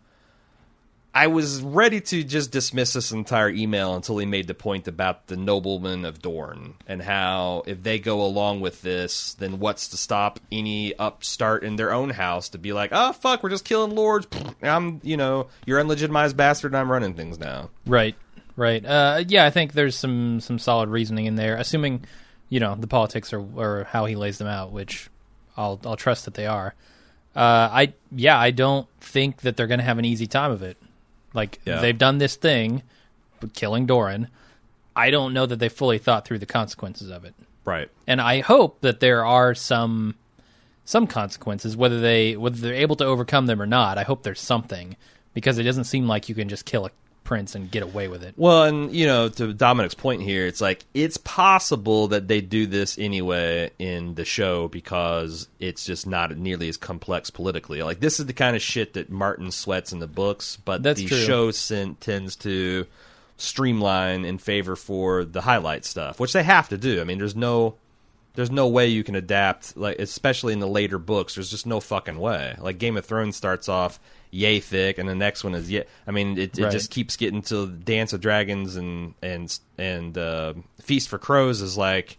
[1.16, 5.29] I was ready to just dismiss this entire email until he made the point about
[5.29, 9.96] the noblemen of Dorne and how if they go along with this, then what's to
[9.96, 13.94] stop any upstart in their own house to be like, oh fuck, we're just killing
[13.94, 14.27] lords.
[14.62, 16.72] I'm, you know, you're unlegitimized bastard.
[16.72, 17.70] and I'm running things now.
[17.87, 18.16] Right,
[18.57, 18.85] right.
[18.85, 22.07] Uh, yeah, I think there's some some solid reasoning in there, assuming
[22.48, 25.09] you know the politics or how he lays them out, which
[25.57, 26.74] I'll I'll trust that they are.
[27.37, 30.62] Uh, I yeah, I don't think that they're going to have an easy time of
[30.62, 30.77] it.
[31.35, 31.81] Like Yeah.
[31.81, 32.83] they've done this thing,
[33.53, 34.29] killing Doran.
[34.97, 37.90] I don't know that they fully thought through the consequences of it, Right.
[38.07, 40.14] and I hope that there are some
[40.87, 43.99] some consequences, whether they whether they're able to overcome them or not.
[43.99, 44.97] I hope there's something
[45.33, 46.90] because it doesn't seem like you can just kill a
[47.25, 48.35] prince and get away with it.
[48.37, 52.67] Well, and you know, to Dominic's point here, it's like it's possible that they do
[52.67, 57.83] this anyway in the show because it's just not nearly as complex politically.
[57.83, 61.01] Like this is the kind of shit that Martin sweats in the books, but That's
[61.01, 61.51] the true.
[61.51, 61.51] show
[62.01, 62.87] tends to
[63.37, 67.01] streamline in favor for the highlight stuff, which they have to do.
[67.01, 67.77] I mean, there's no
[68.35, 71.79] there's no way you can adapt like especially in the later books there's just no
[71.79, 74.01] fucking way like game of thrones starts off
[74.35, 76.73] yay thick and the next one is yay i mean it, it Right.
[76.73, 81.77] just keeps getting to dance of dragons and and and uh, feast for crows is
[81.79, 82.18] like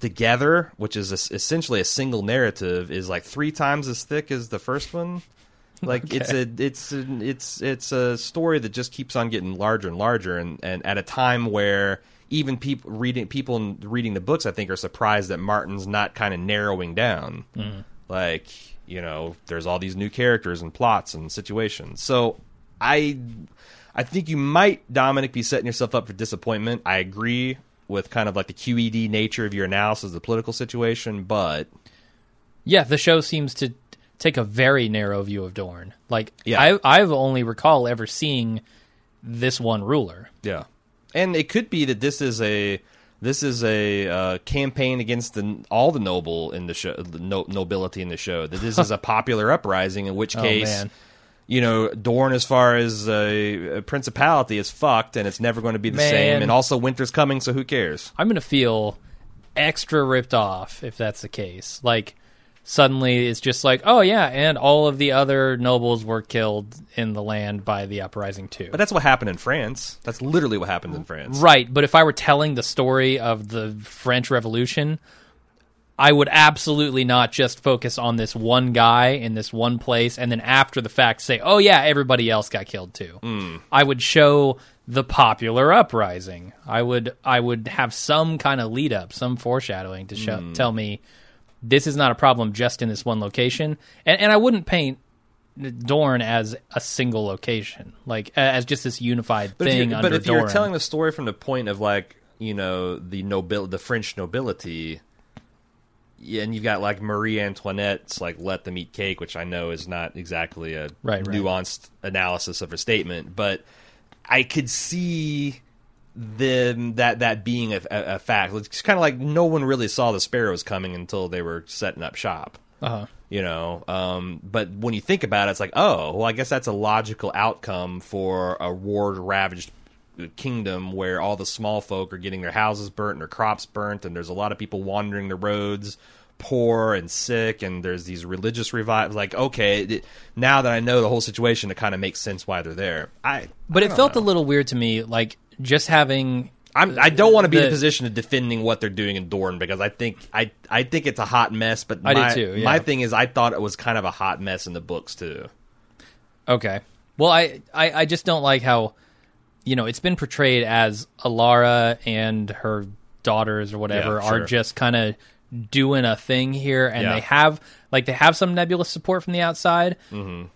[0.00, 4.48] together which is es- essentially a single narrative is like three times as thick as
[4.48, 5.22] the first one.
[5.82, 9.88] Like it's a it's a, it's it's a story that just keeps on getting larger
[9.88, 14.46] and larger and and at a time where even people reading people reading the books
[14.46, 17.44] I think are surprised that Martin's not kind of narrowing down.
[18.08, 18.48] Like
[18.86, 22.40] you know there's all these new characters and plots and situations so
[22.80, 23.18] I
[23.94, 28.28] I think you might Dominic be setting yourself up for disappointment I agree with kind
[28.28, 31.66] of like the QED nature of your analysis of the political situation but
[32.64, 33.72] Yeah, the show seems to
[34.18, 35.92] take a very narrow view of Dorne.
[36.08, 36.60] Like Yeah.
[36.60, 38.60] I I've only recall ever seeing
[39.22, 40.30] this one ruler.
[40.42, 40.64] Yeah,
[41.14, 42.80] and it could be that this is a
[43.20, 47.44] this is a uh, campaign against the all the noble in the show, the no,
[47.48, 48.46] nobility in the show.
[48.46, 50.06] That this is a popular uprising.
[50.06, 50.90] In which Oh, case, man.
[51.46, 55.74] you know, Dorne, as far as a, a principality, is fucked, and it's never going
[55.74, 56.10] to be the Man.
[56.10, 56.42] same.
[56.42, 58.12] And also, winter's coming, so who cares?
[58.18, 58.98] I'm gonna feel
[59.56, 61.80] extra ripped off if that's the case.
[61.82, 62.16] Like
[62.64, 67.12] suddenly it's just like, oh yeah, and all of the other nobles were killed in
[67.12, 68.68] the land by the uprising too.
[68.70, 70.00] But that's what happened in France.
[70.02, 71.38] That's literally what happened in France.
[71.38, 74.98] Right, but if I were telling the story of the French Revolution,
[75.98, 80.32] I would absolutely not just focus on this one guy in this one place and
[80.32, 83.56] then after the fact say, "Oh yeah, everybody else got killed too." Hmm.
[83.70, 86.52] I would show the popular uprising.
[86.66, 90.52] I would I would have some kind of lead up, some foreshadowing to show hmm.
[90.54, 91.00] tell me
[91.66, 93.78] this is not a problem just in this one location.
[94.04, 94.98] And and I wouldn't paint
[95.78, 100.16] Dorne as a single location, like as just this unified But if, thing under but
[100.16, 100.40] if Dorne.
[100.40, 104.16] you're telling the story from the point of like you know the nobil the French
[104.16, 105.00] nobility,
[106.18, 109.70] yeah, and you've got like Marie Antoinette's like "Let them eat cake," which I know
[109.70, 111.36] is not exactly a Right, right.
[111.36, 113.64] nuanced analysis of her statement, but
[114.26, 115.60] I could see
[116.14, 118.54] them that that being a, a, a fact.
[118.54, 122.02] It's kind of like no one really saw the sparrows coming until they were setting
[122.02, 123.06] up shop uh-huh.
[123.28, 126.48] you know um, but when you think about it it's like oh well i guess
[126.48, 129.70] that's a logical outcome for a war ravaged
[130.36, 134.04] kingdom where all the small folk are getting their houses burnt and their crops burnt
[134.04, 135.96] and there's a lot of people wandering the roads
[136.38, 140.04] poor and sick and there's these religious revivals like okay it,
[140.36, 143.08] now that i know the whole situation it kind of makes sense why they're there
[143.22, 144.20] i But I it felt know.
[144.20, 146.50] a little weird to me, like just having.
[146.76, 149.28] I'm, I don't want to be in a position of defending what they're doing in
[149.28, 151.84] Dorne because I think I I think it's a hot mess.
[151.84, 152.64] But I do my, too, yeah.
[152.64, 155.14] My thing is, I thought it was kind of a hot mess in the books
[155.14, 155.48] too.
[156.48, 156.80] Okay.
[157.16, 158.94] Well, I, I, I just don't like how,
[159.64, 162.86] you know, it's been portrayed as Ellaria and her
[163.22, 165.14] daughters or whatever Yeah, are just kind of
[165.70, 167.14] doing a thing here, and Yeah.
[167.14, 167.60] they have
[167.92, 169.96] like they have some nebulous support from the outside.
[170.10, 170.48] Mm-hmm.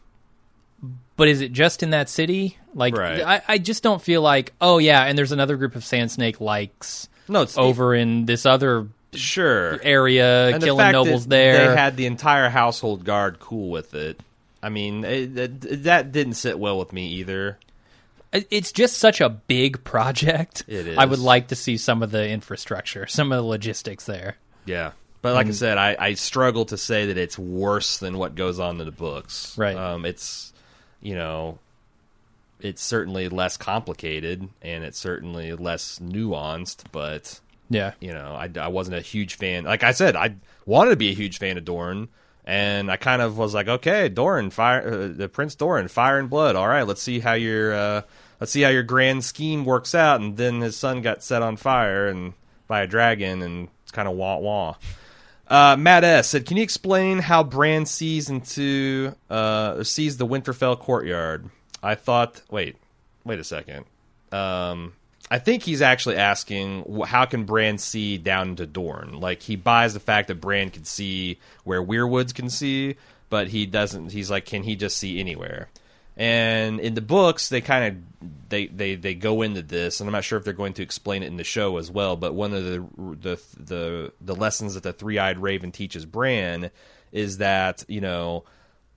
[1.18, 2.57] But is it just in that city?
[2.74, 3.20] Like, Right.
[3.20, 6.40] I, I just don't feel like, oh yeah, and there's another group of Sand Snake
[6.40, 11.68] likes No, it's over in this other sure area, And the killing fact nobles there.
[11.70, 14.20] They had the entire household guard cool with it.
[14.62, 17.59] I mean, it, it, that didn't sit well with me either.
[18.33, 20.62] It's just such a big project.
[20.68, 24.37] It I would like to see some of the infrastructure, some of the logistics there.
[24.66, 24.92] Yeah.
[25.20, 28.61] But like I said, I, I struggle to say that it's worse than what goes
[28.61, 29.57] on in the books.
[29.59, 29.76] Right.
[29.76, 30.52] Um, it's,
[31.00, 31.58] you know,
[32.61, 37.92] it's certainly less complicated and it's certainly less nuanced, but Yeah.
[38.00, 39.64] you know, I, I wasn't a huge fan.
[39.64, 40.34] Like I said, I
[40.66, 42.08] wanted to be a huge fan of Dorne,
[42.44, 46.28] and I kind of was like, okay, Doran, fire, uh, the Prince Doran, fire and
[46.30, 46.56] blood.
[46.56, 48.02] All right, let's see how your uh,
[48.40, 50.20] let's see how your grand scheme works out.
[50.20, 52.32] And then his son got set on fire and
[52.66, 54.74] by a dragon, and it's kind of wah wah.
[55.48, 60.78] Uh, Matt S said, "Can you explain how Bran sees into uh, sees the Winterfell
[60.78, 61.48] courtyard?"
[61.82, 62.76] I thought, wait,
[63.24, 63.84] wait a second.
[64.32, 64.94] Um,
[65.30, 69.20] I think he's actually asking how can Bran see down into Dorne?
[69.20, 72.96] Like he buys the fact that Bran can see where Weirwoods can see,
[73.28, 74.12] but he doesn't.
[74.12, 75.68] He's like, can he just see anywhere?
[76.18, 80.12] And in the books, they kind of they, they they go into this, and I'm
[80.12, 82.16] not sure if they're going to explain it in the show as well.
[82.16, 86.72] But one of the the the, the lessons that the three eyed raven teaches Bran
[87.12, 88.42] is that you know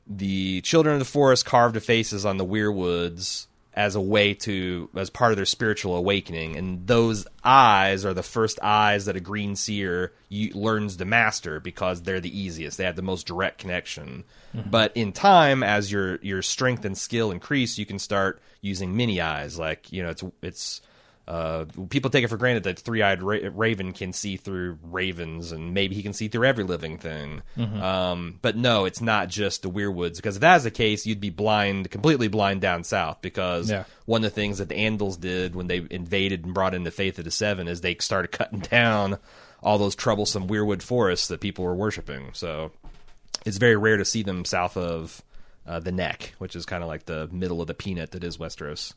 [0.08, 4.90] the children of the forest carved the faces on the weirwoods as a way to
[4.96, 6.58] as part of their spiritual awakening.
[6.58, 12.02] And those eyes are the first eyes that a green seer learns to master because
[12.02, 12.78] they're the easiest.
[12.78, 14.26] They have the most direct connection.
[14.56, 14.70] Mm-hmm.
[14.70, 19.22] But in time as your your strength and skill increase you can start using mini
[19.22, 19.58] eyes.
[19.58, 20.82] Like you know it's it's
[21.28, 25.74] uh, people take it for granted that three-eyed ra- raven can see through ravens, and
[25.74, 27.42] maybe he can see through every living thing.
[27.58, 30.18] Um, but no, it's not just the weirwoods.
[30.18, 33.22] Because if that was the case, you'd be blind, completely blind down south.
[33.22, 33.84] Because Yeah.
[34.06, 36.92] one of the things that the Andals did when they invaded and brought in the
[36.92, 39.18] Faith of the Seven is they started cutting down
[39.64, 42.32] all those troublesome weirwood forests that people were worshiping.
[42.34, 42.72] So
[43.46, 45.22] it's very rare to see them south of
[45.68, 48.38] uh, the Neck, which is kind of like the middle of the peanut that is
[48.38, 48.94] Westeros.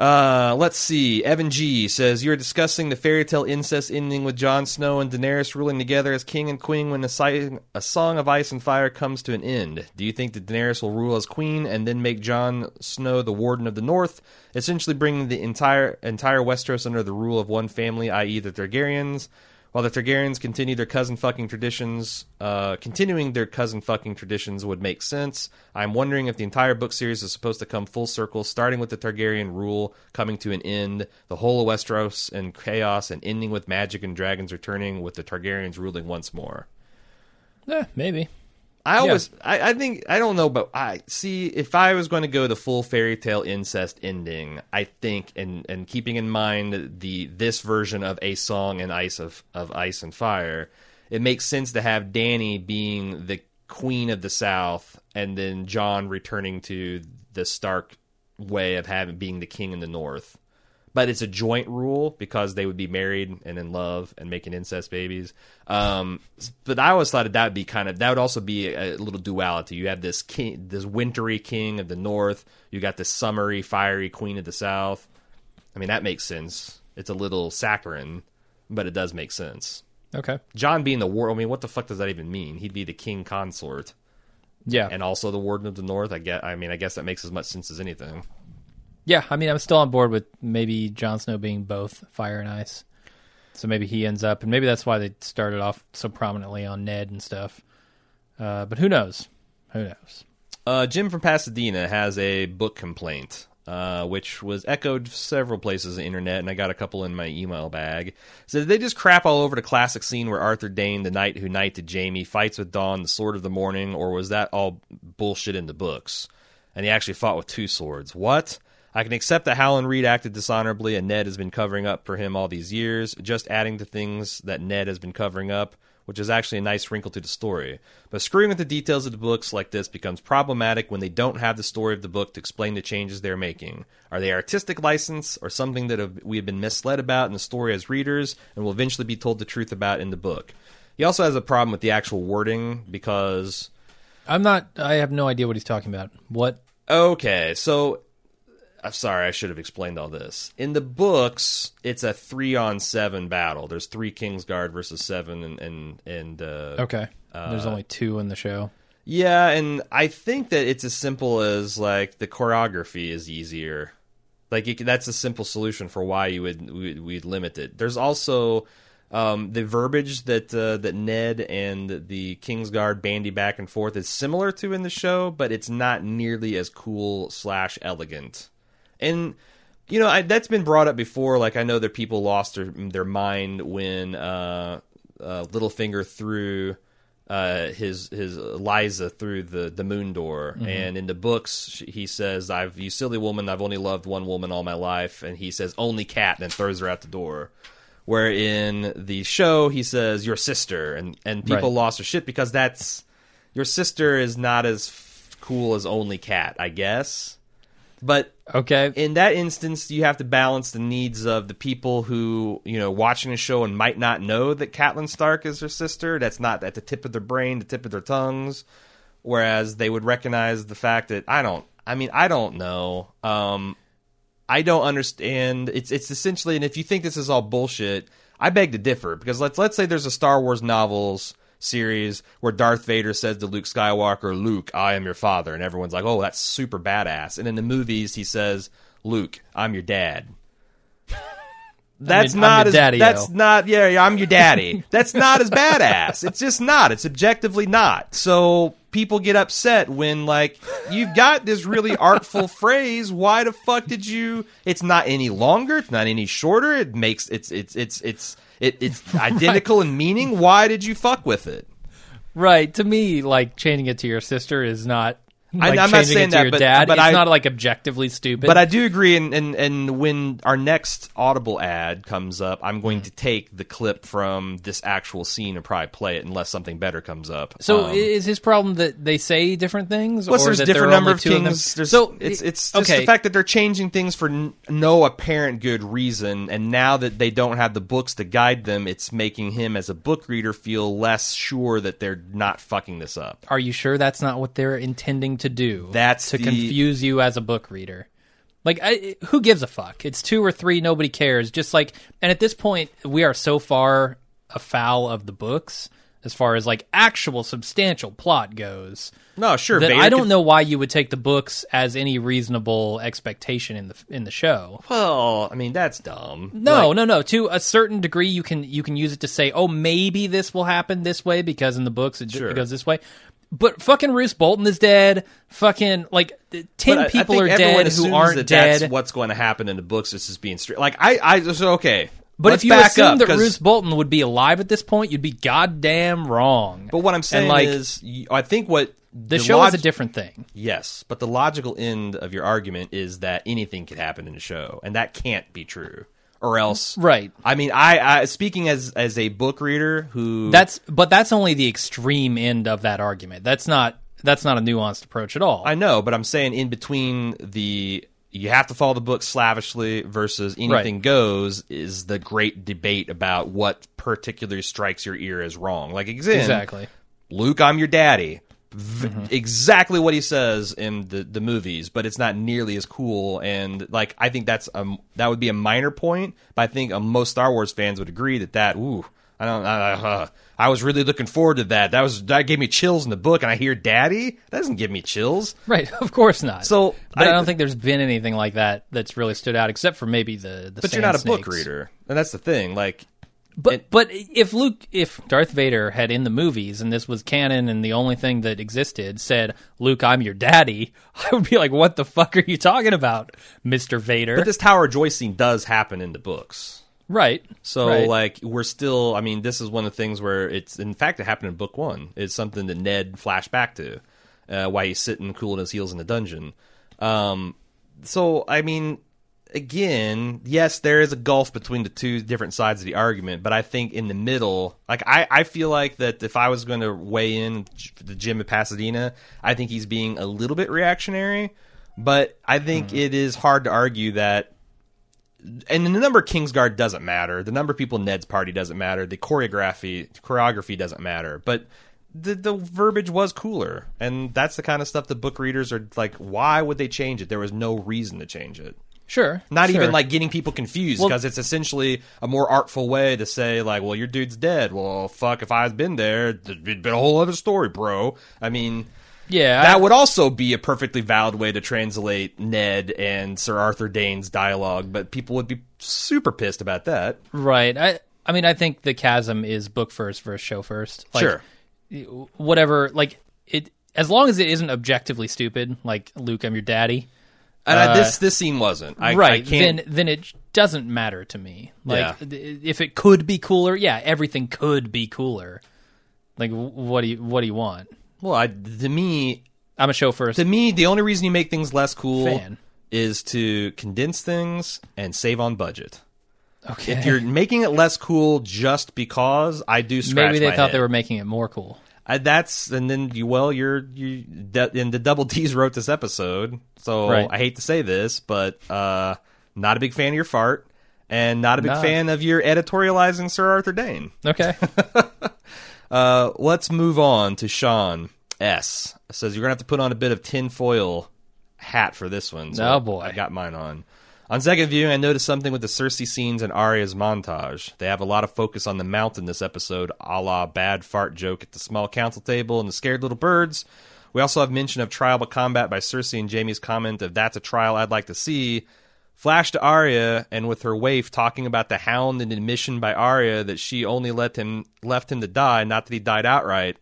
[0.00, 1.22] Uh, let's see.
[1.22, 5.54] Evan G says you're discussing the fairy tale incest ending with Jon Snow and Daenerys
[5.54, 8.88] ruling together as king and queen when a, si- a song of ice and fire
[8.88, 9.86] comes to an end.
[9.94, 13.32] Do you think that Daenerys will rule as queen and then make Jon Snow the
[13.32, 14.22] warden of the North,
[14.54, 19.28] essentially bringing the entire entire Westeros under the rule of one family, i.e., the Targaryens?
[19.72, 24.82] While the Targaryens continue their cousin fucking traditions, uh, continuing their cousin fucking traditions would
[24.82, 25.48] make sense.
[25.74, 28.90] I'm wondering if the entire book series is supposed to come full circle, starting with
[28.90, 33.50] the Targaryen rule coming to an end, the whole of Westeros and chaos, and ending
[33.50, 36.66] with magic and dragons returning, with the Targaryens ruling once more.
[37.66, 38.28] Yeah, maybe.
[38.84, 42.22] I always, I, I think, I don't know, but I see if I was going
[42.22, 46.98] to go the full fairy tale incest ending, I think, and and keeping in mind
[46.98, 50.68] the this version of a song and ice of of ice and fire,
[51.10, 56.08] it makes sense to have Dany being the queen of the South, and then Jon
[56.08, 57.02] returning to
[57.32, 57.96] the Stark
[58.36, 60.38] way of having being the king in the North.
[60.94, 64.52] But it's a joint rule because they would be married and in love and making
[64.52, 65.32] incest babies.
[65.66, 66.20] Um,
[66.64, 68.96] but I always thought that that would be kind of that would also be a,
[68.96, 69.76] little duality.
[69.76, 72.44] You have this king, this wintry king of the North.
[72.70, 75.08] You got this summery, fiery queen of the South.
[75.74, 76.80] I mean that makes sense.
[76.94, 78.22] It's a little saccharine,
[78.68, 79.84] but it does make sense.
[80.14, 80.40] Okay.
[80.54, 81.30] Jon being the war.
[81.30, 82.58] I mean, what the fuck does that even mean?
[82.58, 83.94] He'd be the king consort
[84.66, 84.88] Yeah.
[84.92, 86.12] and also the warden of the North.
[86.12, 86.44] I get.
[86.44, 88.24] I mean, I guess that makes as much sense as anything.
[89.04, 92.48] Yeah, I mean, I'm still on board with maybe Jon Snow being both fire and
[92.48, 92.84] ice.
[93.54, 96.84] So maybe he ends up, and maybe that's why they started off so prominently on
[96.84, 97.60] Ned and stuff.
[98.38, 99.28] Uh, but who knows?
[99.72, 100.24] Who knows?
[100.66, 106.02] Uh, Jim from Pasadena has a book complaint, uh, which was echoed several places on
[106.02, 108.14] the internet, and I got a couple in my email bag.
[108.46, 111.48] So they just crap all over the classic scene where Arthur Dayne, the knight who
[111.48, 115.56] knighted Jaime, fights with Dawn, the Sword of the Morning, or was that all bullshit
[115.56, 116.28] in the books?
[116.74, 118.14] And he actually fought with two swords.
[118.14, 118.58] What?
[118.94, 122.16] I can accept that Howland Reed acted dishonorably and Ned has been covering up for
[122.16, 126.18] him all these years, just adding to things that Ned has been covering up, which
[126.18, 127.78] is actually a nice wrinkle to the story.
[128.10, 131.40] But screwing with the details of the books like this becomes problematic when they don't
[131.40, 133.86] have the story of the book to explain the changes they're making.
[134.10, 137.38] Are they artistic license or something that have, we have been misled about in the
[137.38, 140.52] story as readers and will eventually be told the truth about in the book?
[140.98, 143.70] He also has a problem with the actual wording because
[144.28, 144.68] I'm not.
[144.76, 146.10] I have no idea what he's talking about.
[146.28, 146.62] What?
[146.88, 148.02] Okay, so
[148.84, 150.52] I'm sorry, I should have explained all this.
[150.58, 153.68] In the books, it's a three on seven battle.
[153.68, 157.06] There's three Kingsguard versus seven, and and and uh, Okay.
[157.32, 158.70] There's only two in the show.
[159.04, 163.92] yeah, and I think that it's as simple as like the choreography is easier.
[164.50, 167.78] Like can- that's a simple solution for why you would we'd, we'd limit it.
[167.78, 168.66] There's also
[169.10, 174.08] um, the verbiage that uh, that Ned and the Kingsguard bandy back and forth is
[174.08, 178.50] similar to in the show, but it's not nearly as cool slash elegant.
[179.02, 179.34] And
[179.88, 181.38] you know I, that's been brought up before.
[181.38, 184.80] Like I know that people lost their their mind when uh,
[185.20, 186.76] uh, Littlefinger threw
[187.28, 192.50] uh, his his Lysa through the the moon door, and in the books he says,
[192.50, 195.74] "I've you silly woman, I've only loved one woman all my life," and he says,
[195.76, 197.50] "Only cat," and throws her out the door.
[198.04, 201.76] Where in the show he says, "Your sister," and and people Right.
[201.82, 203.04] lost their shit because that's
[203.54, 207.36] your sister is not as f- cool as only cat, I guess.
[208.02, 208.92] But Okay.
[208.96, 212.90] in that instance, you have to balance the needs of the people who, you know,
[212.90, 216.18] watching the show and might not know that Catelyn Stark is her sister.
[216.18, 218.64] That's not at the tip of their brain, the tip of their tongues.
[219.22, 221.64] Whereas they would recognize the fact that I don't.
[221.86, 223.12] I mean, I don't know.
[223.22, 223.76] Um,
[224.48, 225.68] I don't understand.
[225.68, 229.16] It's it's essentially, and if you think this is all bullshit, I beg to differ
[229.16, 233.46] because let's let's say there's a Star Wars novels series where Darth Vader says to
[233.46, 237.46] Luke Skywalker, "Luke, I am your father," and everyone's like, "Oh, that's super badass." And
[237.48, 238.70] in the movies, he says,
[239.04, 240.28] "Luke, I'm your dad."
[242.00, 242.98] That's I'm not your as daddy-o.
[242.98, 244.82] that's not yeah, yeah I'm your daddy.
[244.90, 246.26] that's not as badass.
[246.26, 246.90] It's just not.
[246.90, 248.12] It's objectively not.
[248.14, 250.58] So people get upset when like
[250.90, 253.12] you've got this really artful phrase.
[253.12, 254.44] Why the fuck did you?
[254.64, 255.78] It's not any longer.
[255.78, 256.72] It's not any shorter.
[256.74, 260.38] It makes it's it's it's it's it, it's identical in meaning.
[260.38, 261.68] Why did you fuck with it?
[262.34, 262.72] Right.
[262.74, 265.18] To me, like changing it to your sister is not.
[265.54, 266.88] I- Like I'm not saying that, but- dad.
[266.88, 268.46] but it's I- not like objectively stupid.
[268.46, 272.80] But I do agree, and, and and when our next Audible ad comes up, I'm
[272.80, 276.78] going to take the clip from this actual scene and probably play it, unless something
[276.78, 277.54] better comes up.
[277.60, 281.10] So Um, is his problem that they say different things, Plus, or there's different number
[281.10, 281.74] of of things.
[281.74, 283.00] There's, so it's it's just okay.
[283.00, 287.18] the fact that they're changing things for n- no apparent good reason, and now that
[287.18, 290.52] they don't have the books to guide them, it's making him as a book reader
[290.52, 293.44] feel less sure that they're not fucking this up.
[293.48, 295.88] Are you sure that's not what they're intending to do?
[295.92, 298.08] That's to the- confuse you as a book reader.
[298.64, 300.04] Like, I, who gives a fuck?
[300.04, 301.50] It's two or three, nobody cares.
[301.50, 304.18] Just like, and at this point, we are so far
[304.50, 305.88] afoul of the books
[306.24, 309.10] as far as like actual substantial plot goes.
[309.36, 309.80] No, sure.
[309.80, 313.00] That Vader I don't could- know why you would take the books as any reasonable
[313.00, 314.80] expectation in the in the show.
[314.88, 316.50] Well, I mean that's dumb.
[316.54, 317.22] No, Like, no, no.
[317.22, 320.54] To a certain degree, you can you can use it to say, oh, maybe this
[320.54, 322.50] will happen this way because in the books it, Sure.
[322.50, 323.00] it goes this way.
[323.52, 325.26] But fucking Roose Bolton is dead.
[325.48, 326.32] Fucking like
[326.78, 328.80] ten I- I people think are dead who aren't that dead.
[328.80, 330.10] That's what's going to happen in the books.
[330.10, 330.78] This is being straight.
[330.78, 332.08] Like I, I so okay.
[332.38, 335.20] but let's if you assume that Roose Bolton would be alive at this point, you'd
[335.20, 336.88] be goddamn wrong.
[336.90, 340.14] But what I'm saying like, is, I think what the, show log- is a different
[340.14, 340.46] thing.
[340.54, 344.40] Yes, but the logical end of your argument is that anything could happen in the
[344.40, 346.06] show, and that can't be true.
[346.42, 347.30] Or else, Right.
[347.44, 351.54] I mean, I, I speaking as as a book reader who That's but that's only
[351.54, 353.44] the extreme end of that argument.
[353.44, 355.62] That's not that's not a nuanced approach at all.
[355.64, 360.02] I know, but I'm saying in between the you have to follow the book slavishly
[360.02, 361.02] versus anything Right.
[361.02, 365.92] goes is the great debate about what particularly strikes your ear as wrong.
[365.92, 366.88] Like again, exactly.
[367.30, 368.40] Luke, I'm your daddy.
[368.72, 373.40] V- Exactly what he says in the, the movies, but it's not nearly as cool.
[373.40, 376.92] And like, I think that's um that would be a minor point, but I think
[376.92, 379.04] uh, most Star Wars fans would agree that that ooh,
[379.40, 380.26] I don't, I, uh,
[380.58, 381.90] I was really looking forward to that.
[381.90, 384.38] That was that gave me chills in the book, and I hear daddy.
[384.50, 385.54] That doesn't give me chills.
[385.66, 386.64] Right, of course not.
[386.64, 389.68] So, but I, I- don't think there's been anything like that that's really stood out,
[389.70, 390.80] except for maybe the the.
[390.82, 392.74] But you're not a book reader, and that's the thing.
[392.76, 393.04] Like,
[393.56, 397.22] But It- but if Luke, if Darth Vader had in the movies and this was
[397.22, 401.58] canon and the only thing that existed said Luke, I'm your daddy, I would be
[401.58, 404.36] like, what the fuck are you talking about, Mister Vader?
[404.36, 406.82] but this Tower of Joy scene does happen in the books.
[407.08, 407.44] right.
[407.62, 408.08] So right.
[408.08, 411.20] like we're still I mean this is one of the things where it's in fact
[411.20, 412.10] it happened in book 1.
[412.16, 414.00] It's something that Ned flashed back to
[414.48, 416.52] uh, while he's sitting cooling his heels in the dungeon.
[416.98, 417.54] Um
[418.02, 418.98] so I mean
[419.54, 423.52] again, yes, there is a gulf between the two different sides of the argument, but
[423.52, 426.80] I think in the middle, like I, I feel like that if I was going
[426.80, 427.66] to weigh in
[428.04, 431.54] the Jim in Pasadena, I think he's being a little bit reactionary,
[431.96, 432.96] but I think mm-hmm.
[432.96, 434.52] it is hard to argue that
[435.68, 437.42] and the number of Kingsguard doesn't matter.
[437.42, 439.06] The number of people in Ned's party doesn't matter.
[439.06, 441.42] The choreography choreography doesn't matter.
[441.44, 441.66] But
[442.14, 445.88] the the verbiage was cooler, and that's the kind of stuff the book readers are
[445.96, 446.14] like.
[446.16, 447.28] Why would they change it?
[447.28, 448.76] There was no reason to change it.
[449.12, 449.76] Sure, Not sure.
[449.82, 453.60] even like getting people confused Well- because it's essentially a more artful way to say
[453.60, 454.72] like, well, your dude's dead.
[454.72, 458.16] Well, fuck, if I had been there, it'd been a whole other story, bro.
[458.40, 458.86] I mean,
[459.28, 459.64] yeah.
[459.64, 464.30] that would also be a perfectly valid way to translate Ned and Sir Arthur Dayne's
[464.30, 467.18] dialogue, but people would be super pissed about that.
[467.32, 467.76] right.
[467.76, 471.04] I I mean, I think the chasm is book first versus show first.
[471.12, 471.42] Like, Sure.
[472.38, 472.88] Whatever.
[472.94, 477.08] Like it, as long as it isn't objectively stupid, like Luke, I'm your daddy.
[477.64, 478.96] And I, Uh, this this scene wasn't.
[479.00, 482.26] I, right I then then it doesn't matter to me like Yeah.
[482.28, 485.62] th- if it could be cooler yeah everything could be cooler
[486.38, 487.88] like what do you what do you want
[488.20, 489.42] well, I, to me,
[489.78, 492.56] i'm a show first to me, the only reason you make things less cool Fan.
[492.90, 496.00] is to condense things and save on budget.
[496.70, 500.70] okay If you're making it less cool just because, I do scratch maybe they thought
[500.70, 500.72] head.
[500.74, 501.78] they were making it more cool
[502.14, 505.88] I, that's and then you well you're you de- and the double D's wrote this
[505.88, 507.28] episode, so Right.
[507.30, 509.14] I hate to say this, but uh,
[509.54, 510.66] not a big fan of your fart,
[511.08, 511.80] and not a big Nah.
[511.82, 514.10] fan of your editorializing Sir Arthur Dayne.
[514.26, 514.54] okay
[515.90, 518.08] Uh, let's move on to Sean
[518.40, 518.98] S.
[519.10, 521.10] Says you're gonna have to put on a bit of tinfoil
[521.56, 522.54] hat for this one.
[522.54, 523.00] So Oh, boy.
[523.00, 523.84] I got mine on.
[524.32, 527.76] On second viewing, I noticed something with the Cersei scenes and Arya's montage.
[527.76, 531.14] They have a lot of focus on the mountain this episode, a la bad fart
[531.14, 533.66] joke at the small council table and the scared little birds.
[534.14, 537.36] We also have mention of trial by combat by Cersei and Jaime's comment of that's
[537.36, 538.66] a trial I'd like to see.
[539.14, 543.44] Flash to Arya and with her waif talking about the hound and admission by Arya
[543.44, 546.78] that she only let him left him to die, not that he died outright.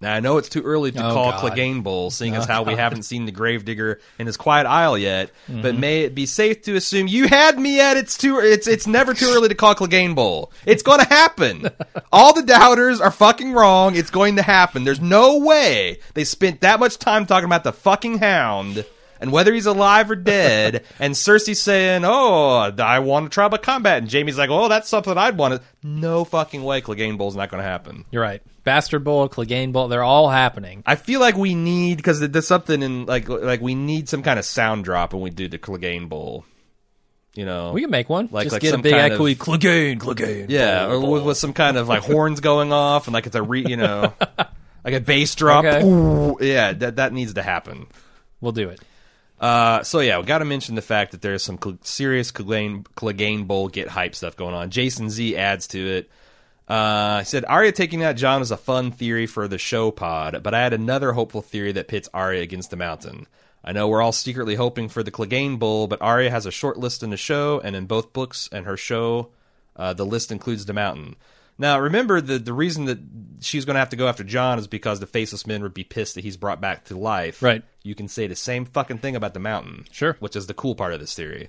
[0.00, 1.52] Now I know it's too early to Oh, call God.
[1.52, 5.30] Clegane Bowl, seeing as how we haven't seen the Gravedigger in his quiet isle yet.
[5.48, 5.80] But mm-hmm.
[5.80, 9.12] may it be safe to assume you had me at it's too it's it's never
[9.12, 10.52] too early to call Clegane Bowl.
[10.64, 11.68] It's going to happen.
[12.12, 13.96] All the doubters are fucking wrong.
[13.96, 14.84] It's going to happen.
[14.84, 18.84] There's no way they spent that much time talking about the fucking hound
[19.20, 20.84] and whether he's alive or dead.
[20.98, 24.88] and Cersei saying, "Oh, I want to try by combat," and Jaime's like, "Oh, that's
[24.88, 28.04] something I'd want to." No fucking way, Clegane Bowl's not going to happen.
[28.10, 32.20] you're right bastard bowl clegane bowl they're all happening I feel like we need because
[32.20, 35.48] there's something in like like we need some kind of sound drop when we do
[35.48, 36.44] the Clegane Bowl.
[37.34, 39.38] You know, we can make one Like- just like get a some big echoey of-
[39.38, 43.26] clegane clegane yeah, bowl, with, with some kind of like horns going off and like
[43.26, 44.12] it's a re, you know,
[44.84, 45.64] like a bass drop.
[45.64, 45.86] Okay.
[45.86, 47.86] Ooh, yeah, that that needs to happen.
[48.40, 48.80] we'll do it
[49.40, 52.84] Uh, so yeah, we got to mention the fact that there's some cl- serious Clegane,
[52.96, 54.70] Clegane Bowl get hype stuff going on.
[54.70, 56.10] Jason Z adds to it.
[56.66, 60.42] Uh, he said Arya taking out Jon is a fun theory for the show pod,
[60.42, 63.26] but I had another hopeful theory that pits Arya against the Mountain.
[63.64, 66.76] I know we're all secretly hoping for the Clegane Bowl, but Arya has a short
[66.76, 69.30] list in the show, and in both books and her show,
[69.76, 71.16] uh, the list includes the Mountain.
[71.58, 72.98] Now, remember the the reason that
[73.40, 75.84] she's going to have to go after Jon is because the Faceless Men would be
[75.84, 77.42] pissed that he's brought back to life.
[77.42, 77.62] Right.
[77.82, 79.86] You can say the same fucking thing about the Mountain.
[79.90, 80.16] Sure.
[80.20, 81.48] Which is the cool part of this theory.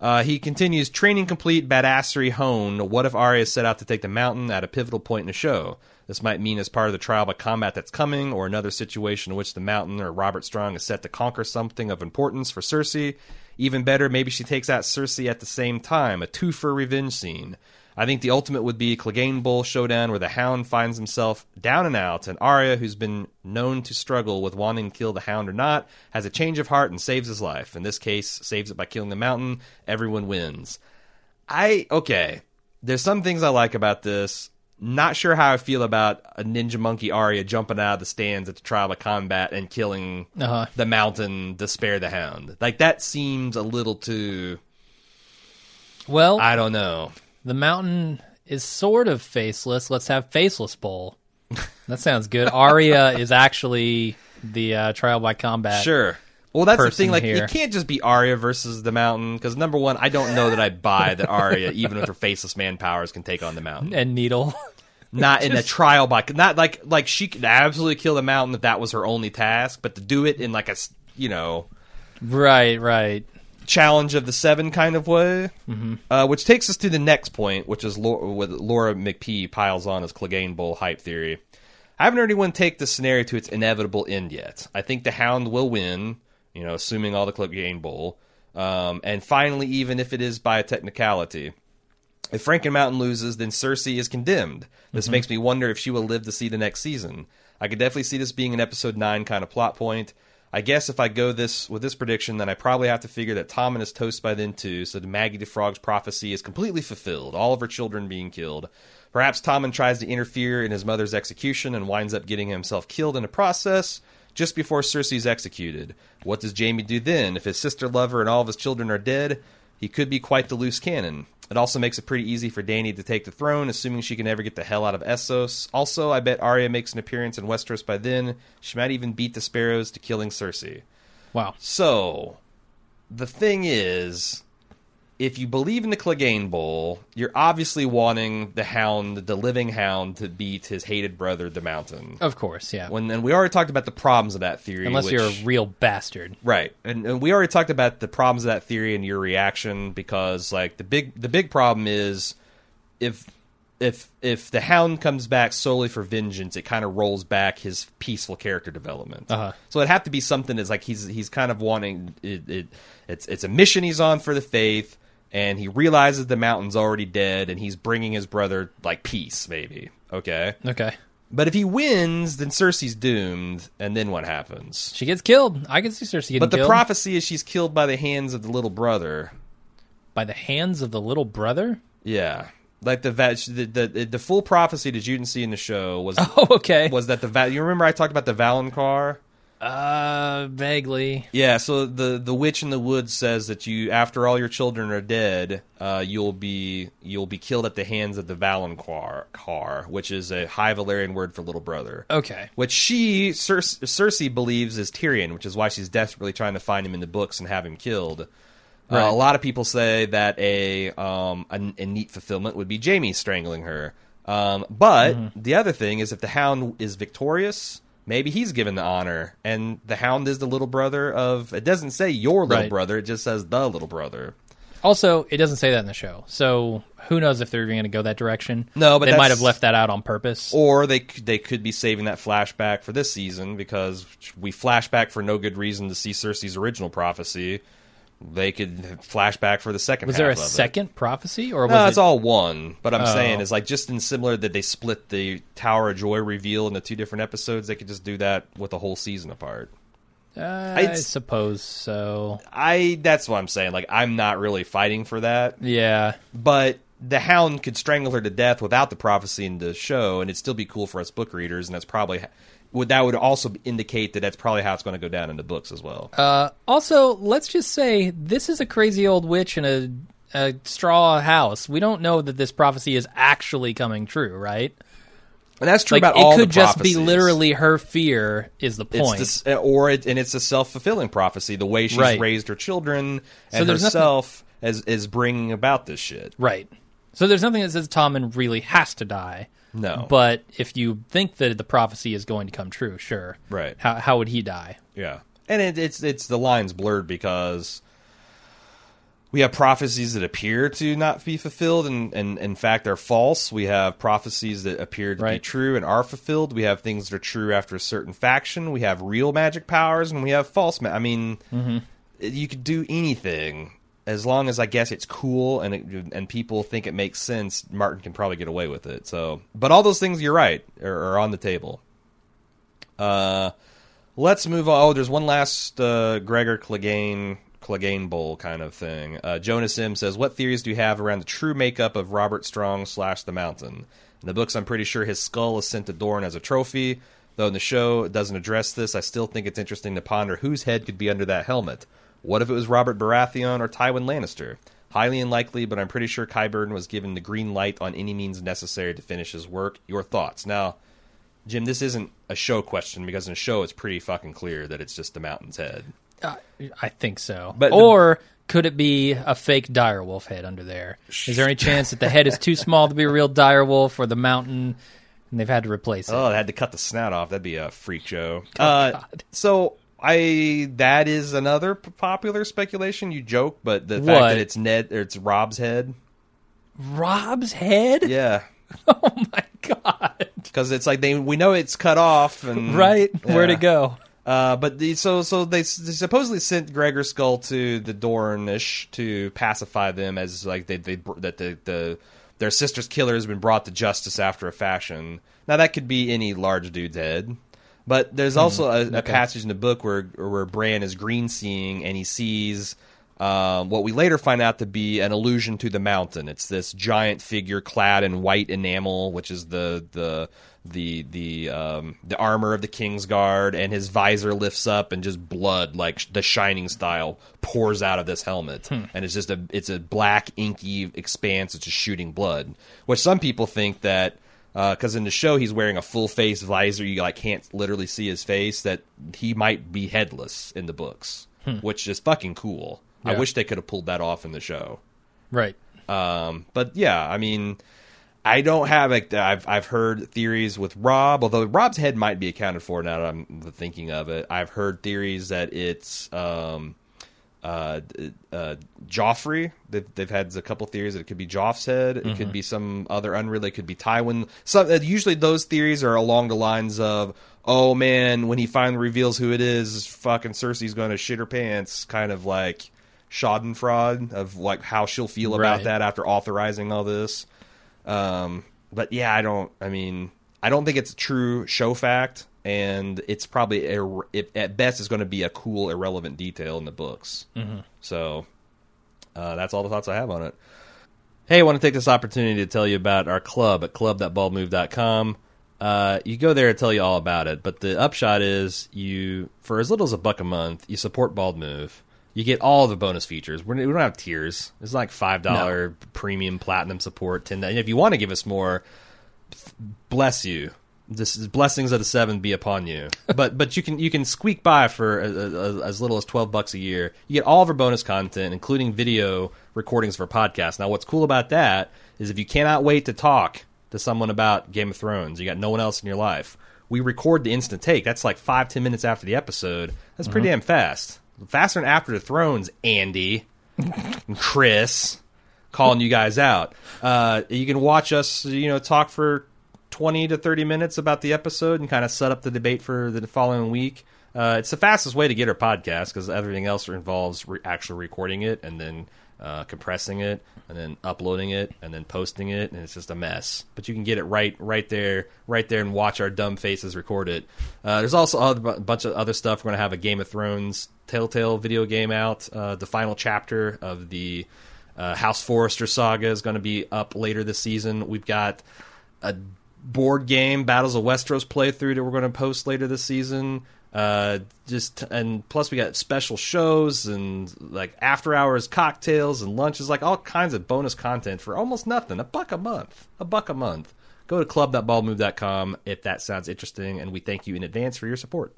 [0.00, 2.90] Uh, he continues training complete, badassery honed.
[2.90, 5.32] What if Arya set out to take the mountain at a pivotal point in the
[5.32, 5.78] show?
[6.08, 9.32] This might mean as part of the trial by combat that's coming, or another situation
[9.32, 12.60] in which the mountain or Robert Strong is set to conquer something of importance for
[12.60, 13.16] Cersei.
[13.58, 17.14] Even better, maybe she takes out Cersei at the same time, a two for revenge
[17.14, 17.56] scene.
[17.96, 21.84] I think the ultimate would be Clegane Bowl showdown where the Hound finds himself down
[21.86, 25.48] and out, and Arya, who's been known to struggle with wanting to kill the Hound
[25.48, 27.76] or not, has a change of heart and saves his life.
[27.76, 29.60] In this case, saves it by killing the Mountain.
[29.86, 30.78] Everyone wins.
[31.48, 32.40] I okay.
[32.82, 34.48] There's some things I like about this.
[34.80, 38.48] Not sure how I feel about a Ninja Monkey Arya jumping out of the stands
[38.48, 40.66] at the trial of combat and killing Uh-huh.
[40.74, 42.56] the Mountain to spare the Hound.
[42.60, 44.58] Like that seems a little too.
[46.08, 47.12] Well, I don't know.
[47.44, 49.90] The mountain is sort of faceless.
[49.90, 51.16] Let's have faceless bowl.
[51.88, 52.48] That sounds good.
[52.52, 55.82] Arya is actually the uh, trial by combat.
[55.82, 56.18] Sure.
[56.52, 57.10] Well, that's the thing.
[57.10, 57.44] Like, here.
[57.44, 60.60] it can't just be Arya versus the Mountain because number one, I don't know that
[60.60, 63.94] I buy that Arya, even with her faceless man powers, can take on the Mountain.
[63.94, 64.54] And Needle.
[65.14, 68.62] Not in a trial by, not like like she could absolutely kill the Mountain if
[68.62, 70.76] that was her only task, but to do it in like a
[71.16, 71.66] you know
[72.22, 73.26] right, right.
[73.66, 75.50] Challenge of the seven kind of way.
[75.68, 75.94] Mm-hmm.
[76.10, 79.86] Uh, which takes us to the next point, which is Laura, with Laura McPee piles
[79.86, 81.38] on as Clegane Bowl hype theory.
[81.98, 84.66] I haven't heard anyone take the scenario to its inevitable end yet.
[84.74, 86.16] I think the Hound will win,
[86.54, 88.18] you know, assuming all the Clegane Bowl.
[88.54, 91.52] Um, and finally, even if it is by a technicality,
[92.32, 94.66] if Franken Mountain loses, then Cersei is condemned.
[94.92, 97.26] This makes me wonder if she will live to see the next season.
[97.60, 100.12] I could definitely see this being an episode nine kind of plot point.
[100.54, 103.34] I guess if I go this with this prediction, then I probably have to figure
[103.34, 106.82] that Tommen is toast by then too, so the Maggie the Frog's prophecy is completely
[106.82, 108.68] fulfilled, all of her children being killed.
[109.12, 113.16] Perhaps Tommen tries to interfere in his mother's execution and winds up getting himself killed
[113.16, 114.02] in the process
[114.34, 115.94] just before Cersei's executed.
[116.22, 117.36] What does Jaime do then?
[117.36, 119.42] If his sister lover and all of his children are dead,
[119.78, 121.26] he could be quite the loose cannon.
[121.52, 124.26] It also makes it pretty easy for Dany to take the throne, assuming she can
[124.26, 125.68] ever get the hell out of Essos.
[125.74, 128.36] Also, I bet Arya makes an appearance in Westeros by then.
[128.62, 130.80] She might even beat the Sparrows to killing Cersei.
[131.34, 131.54] Wow.
[131.58, 132.38] So,
[133.10, 134.44] the thing is,
[135.22, 140.16] if you believe in the Clegane Bowl, you're obviously wanting the Hound, the living Hound,
[140.16, 142.16] to beat his hated brother, the Mountain.
[142.20, 142.88] Of course, yeah.
[142.88, 144.84] When and we already talked about the problems of that theory.
[144.84, 146.36] Unless which- you're a real bastard.
[146.42, 149.92] Right, and, and we already talked about the problems of that theory and your reaction
[149.92, 152.34] because, like, the big the big problem is
[152.98, 153.30] if
[153.78, 157.86] if if the Hound comes back solely for vengeance, it kind of rolls back his
[158.00, 159.30] peaceful character development.
[159.30, 159.52] Uh-huh.
[159.68, 162.66] So it'd have to be something that's like he's he's kind of wanting it, it.
[163.06, 164.96] It's it's a mission he's on for the faith,
[165.32, 169.90] and he realizes the mountain's already dead, and he's bringing his brother like peace, maybe.
[170.12, 170.94] Okay, Okay.
[171.30, 174.92] but if he wins, then Cersei's doomed, and then what happens?
[174.94, 175.66] She gets killed.
[175.68, 178.34] I can see Cersei getting But the killed prophecy is she's killed by the hands
[178.34, 179.32] of the little brother.
[180.14, 181.80] by the hands of the little brother.
[182.04, 182.48] Yeah,
[182.82, 186.02] like the va- the the, the full prophecy that you didn't see in the show
[186.02, 186.88] was Oh, okay.
[186.90, 189.16] was that the va- you remember I talked about the Valonqar?
[189.62, 191.28] Uh, vaguely.
[191.30, 194.90] Yeah, so the the witch in the woods says that you after all your children
[194.90, 199.86] are dead, uh, you'll be you'll be killed at the hands of the Valonqar, car,
[199.88, 202.06] which is a High Valyrian word for little brother.
[202.10, 202.50] Okay.
[202.56, 206.84] Which she Cer- Cersei believes is Tyrion, which is why she's desperately trying to find
[206.84, 208.26] him in the books and have him killed.
[208.90, 212.80] Uh, a lot of people say that a um a, a neat fulfillment would be
[212.84, 213.94] Jaime strangling her.
[214.26, 215.40] Um, but Mm-hmm.
[215.40, 219.80] the other thing is if the Hound is victorious, maybe he's given the honor, and
[219.86, 221.52] the Hound is the little brother of.
[221.52, 222.70] It doesn't say your little Right.
[222.70, 224.34] brother; it just says the little brother.
[224.84, 227.84] Also, it doesn't say that in the show, so who knows if they're even going
[227.84, 228.68] to go that direction?
[228.74, 230.52] No, but they might have left that out on purpose.
[230.52, 235.22] Or they they could be saving that flashback for this season because we flashback for
[235.22, 237.60] no good reason to see Cersei's original prophecy.
[238.32, 240.06] They could flashback for the second.
[240.06, 240.42] was there a of it.
[240.42, 241.88] second prophecy, or was No, it?
[241.88, 242.76] it's all one.
[242.82, 243.06] But I'm Oh.
[243.14, 246.80] saying is like just in similar that they split the Tower of Joy reveal into
[246.80, 247.66] two different episodes.
[247.68, 249.70] They could just do that with a whole season apart.
[250.36, 252.40] Uh, I suppose so.
[252.52, 253.72] I that's what I'm saying.
[253.72, 256.14] Like I'm not really fighting for that, Yeah.
[256.32, 260.30] but the Hound could strangle her to death without the prophecy in the show, and
[260.30, 261.68] it'd still be cool for us book readers.
[261.68, 262.22] And that's probably
[262.72, 265.36] would that would also indicate that that's probably how it's going to go down in
[265.36, 266.10] the books as well.
[266.16, 269.90] Uh, also, let's just say this is a crazy old witch in a
[270.34, 271.68] a straw house.
[271.68, 274.74] We don't know that this prophecy is actually coming true, right?
[275.60, 278.78] And that's true Like about it all It could just be literally her fear is
[278.78, 279.18] the It's point.
[279.18, 281.56] this, or it, and it's a self fulfilling prophecy.
[281.56, 282.18] The way she's Right.
[282.18, 283.20] raised her children
[283.50, 286.34] So and nothing- herself is is bringing about this shit.
[286.38, 286.66] right.
[287.12, 289.48] So there's nothing that says Tommen really has to die.
[289.74, 293.38] No, But if you think that the prophecy is going to come true, sure.
[293.48, 293.74] Right.
[293.78, 294.78] How how would he die?
[294.94, 297.80] Yeah, and it, it's it's the lines blurred because
[299.32, 303.50] we have prophecies that appear to not be fulfilled and, and in fact are false.
[303.50, 306.52] We have prophecies that appear to be true and are fulfilled.
[306.52, 308.72] We have things that are true after a certain faction.
[308.72, 310.82] We have real magic powers and we have false.
[310.82, 311.78] Ma- I mean, mm-hmm.
[312.20, 313.72] you could do anything
[314.06, 317.64] as long as I guess it's cool and it, and people think it makes sense.
[317.70, 319.06] Martin can probably get away with it.
[319.06, 321.80] So, but all those things, you're right, are, are on the table.
[322.98, 323.50] Uh,
[324.16, 324.82] let's move on.
[324.82, 329.18] Oh, there's one last uh, Gregor Clegane Clegane Bowl kind of thing.
[329.22, 332.44] Uh, Jonas M says, "What theories do you have around the true makeup of Robert
[332.44, 333.86] Strong slash the Mountain?"
[334.20, 337.00] In the books, I'm pretty sure his skull is sent to Dorne as a trophy.
[337.36, 340.36] Though in the show it doesn't address this, I still think it's interesting to ponder
[340.36, 341.86] whose head could be under that helmet.
[342.22, 344.56] What if it was Robert Baratheon or Tywin Lannister?
[344.90, 348.42] Highly unlikely, but I'm pretty sure Qyburn was given the green light on any means
[348.42, 349.78] necessary to finish his work.
[349.86, 350.44] Your thoughts?
[350.44, 350.76] Now,
[351.46, 354.80] Jim, this isn't a show question because in a show it's pretty fucking clear that
[354.80, 355.84] it's just the mountain's head.
[356.22, 356.36] Uh,
[356.80, 357.54] I think so.
[357.58, 360.98] But the- or could it be a fake direwolf head under there?
[361.08, 363.98] Is there any chance that the head is too small to be a real direwolf
[363.98, 364.76] or the mountain
[365.30, 366.14] and they've had to replace it?
[366.14, 367.30] Oh, they had to cut the snout off.
[367.30, 368.44] That'd be a freak show.
[368.60, 369.00] Oh, uh.
[369.32, 373.12] So I that is another p- popular speculation.
[373.12, 375.94] You joke, but the fact that it's Ned or it's Robb's head,
[376.78, 378.08] Robb's head?
[378.08, 378.42] yeah,
[378.88, 380.28] Oh my god.
[380.42, 383.10] because it's like they we know it's cut off and Right?
[383.24, 383.56] Where'd Yeah.
[383.56, 383.96] it go?
[384.24, 389.30] Uh, but the, so so they, they supposedly sent Gregor Skull to the Dornish to
[389.32, 391.98] pacify them as like they they that the the
[392.38, 395.20] their sister's killer has been brought to justice after a fashion.
[395.48, 397.36] Now that could be any large dude's head,
[397.86, 399.12] but there's also a, a okay.
[399.12, 402.76] passage in the book where where Bran is green seeing and he sees.
[403.18, 406.28] Um, what we later find out to be an allusion to the mountain.
[406.28, 410.28] It's this giant figure clad in white enamel, which is the the
[410.64, 415.02] the the um, the armor of the King's Guard, and his visor lifts up, and
[415.02, 419.30] just blood, like sh- the Shining style, pours out of this helmet, and it's just
[419.30, 421.54] a it's a black inky expanse.
[421.54, 422.54] It's just shooting blood,
[422.86, 424.16] which some people think that
[424.52, 428.08] because in the show he's wearing a full face visor, you like can't literally see
[428.08, 428.62] his face.
[428.62, 428.82] That
[429.14, 431.26] he might be headless in the books,
[431.62, 432.82] which is fucking cool.
[433.04, 434.78] I wish they could have pulled that off in the show.
[435.30, 435.56] Right.
[435.88, 437.56] Um, but yeah, I mean,
[438.24, 442.28] I don't have like I've I've heard theories with Robb, although Robb's head might be
[442.28, 444.26] accounted for now that I'm thinking of it.
[444.30, 446.76] I've heard theories that it's um,
[447.42, 447.80] uh,
[448.32, 449.52] uh, Joffrey.
[449.68, 451.96] They've, they've had a couple theories that it could be Joff's head.
[451.96, 453.54] It could be some other unrelated.
[453.54, 454.28] It could be Tywin.
[454.44, 458.78] Some uh, usually those theories are along the lines of, oh man, when he finally
[458.78, 462.70] reveals who it is, fucking Cersei's going to shit her pants, kind of like
[463.10, 465.64] Schadenfreude of like how she'll feel about Right.
[465.64, 467.26] that after authorizing all this.
[467.86, 469.50] Um, but yeah, I don't.
[469.60, 470.10] I mean,
[470.42, 474.80] I don't think it's a true show fact, and it's probably ir- it, at best
[474.80, 477.26] is going to be a cool, irrelevant detail in the books.
[477.36, 477.60] Mm-hmm.
[477.80, 478.26] So
[479.14, 480.34] uh, that's all the thoughts I have on it.
[481.26, 485.16] Hey, I want to take this opportunity to tell you about our club at club.baldmove.com.
[485.60, 489.30] Uh, you go there to tell you all about it, but the upshot is you,
[489.42, 491.84] for as little as a buck a month, you support Bald Move.
[492.14, 493.44] You get all the bonus features.
[493.44, 494.52] We're, we don't have tiers.
[494.60, 497.24] It's like five dollar premium platinum support.
[497.24, 497.42] Ten.
[497.44, 498.64] And if you want to give us more,
[499.88, 500.50] bless you.
[500.96, 502.88] This is blessings of the seven be upon you.
[503.14, 506.04] But but you can you can squeak by for a, a, a- as little as
[506.04, 506.92] twelve bucks a year.
[507.08, 510.58] You get all of our bonus content, including video recordings for podcasts.
[510.58, 514.52] Now, what's cool about that is if you cannot wait to talk to someone about
[514.52, 516.36] Game of Thrones, you got no one else in your life.
[516.68, 517.84] We record the instant take.
[517.84, 519.74] That's like five ten minutes after the episode.
[519.96, 520.98] That's pretty damn fast.
[521.28, 523.26] Faster than After the Thrones, Andy
[523.58, 525.00] and Chris
[525.52, 526.54] calling you guys out.
[526.82, 529.26] Uh, you can watch us, you know, talk for
[529.72, 532.90] 20 to 30 minutes about the episode and kind of set up the debate for
[532.90, 533.84] the following week.
[534.14, 537.78] Uh, it's the fastest way to get our podcast because everything else involves re- actually
[537.78, 538.86] recording it and then
[539.18, 542.94] uh, compressing it and then uploading it and then posting it, and it's just a
[542.94, 543.44] mess.
[543.54, 546.76] But you can get it right, right there, right there, and watch our dumb faces
[546.76, 547.26] record it.
[547.64, 549.42] Uh, there's also a bunch of other stuff.
[549.42, 552.28] We're going to have a Game of Thrones Telltale video game out.
[552.30, 554.26] Uh, the final chapter of the
[554.76, 557.88] uh, House Forrester saga is going to be up later this season.
[557.88, 558.42] We've got
[559.00, 559.16] a
[559.62, 563.42] board game Battles of Westeros playthrough that we're going to post later this season.
[563.72, 569.70] Uh, just and plus we got special shows and like after hours cocktails and lunches,
[569.70, 571.98] like all kinds of bonus content for almost nothing.
[571.98, 572.86] A buck a month.
[573.00, 573.72] A buck a month.
[574.08, 577.96] Go to club.baldmove.com if that sounds interesting, and we thank you in advance for your
[577.96, 578.34] support.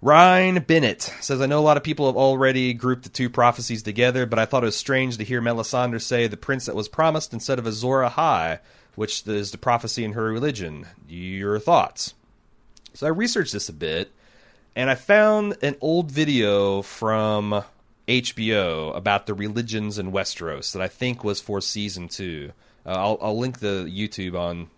[0.00, 3.82] Ryan Bennett says, I know a lot of people have already grouped the two prophecies
[3.82, 6.90] together, but I thought it was strange to hear Melisandre say the prince that was
[6.90, 8.60] promised instead of Azor Ahai,
[8.94, 10.86] which is the prophecy in her religion.
[11.08, 12.14] Your thoughts?
[12.92, 14.12] So I researched this a bit,
[14.76, 17.64] and I found an old video from
[18.06, 22.52] HBO about the religions in Westeros that I think was for season two.
[22.86, 24.68] Uh, I'll, I'll link the YouTube on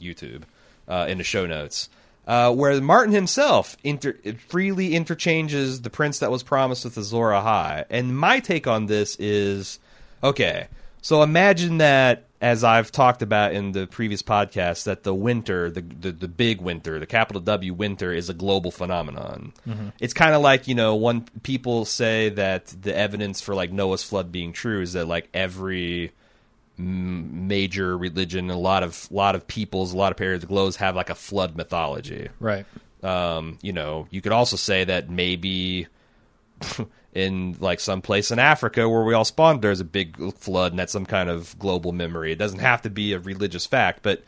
[0.00, 0.42] YouTube
[0.88, 1.88] uh, in the show notes
[2.26, 4.16] uh, where Martin himself inter-
[4.48, 7.84] freely interchanges the prince that was promised with Azor Ahai.
[7.90, 9.78] And my take on this is
[10.22, 10.68] okay.
[11.04, 15.82] So imagine that, as I've talked about in the previous podcast, that the winter, the
[15.82, 19.52] the, the big winter, the capital W winter, is a global phenomenon.
[19.68, 19.88] Mm-hmm.
[20.00, 24.02] It's kind of like you know, when people say that the evidence for like Noah's
[24.02, 26.12] flood being true is that like every
[26.78, 28.48] major religion.
[28.48, 31.14] A lot of lot of peoples, a lot of periods of glows have like a
[31.14, 32.30] flood mythology.
[32.40, 32.64] Right.
[33.02, 35.86] Um, you know, you could also say that maybe
[37.14, 40.78] in like some place in Africa where we all spawned, there's a big flood, and
[40.78, 42.32] that's some kind of global memory.
[42.32, 44.22] It doesn't have to be a religious fact, but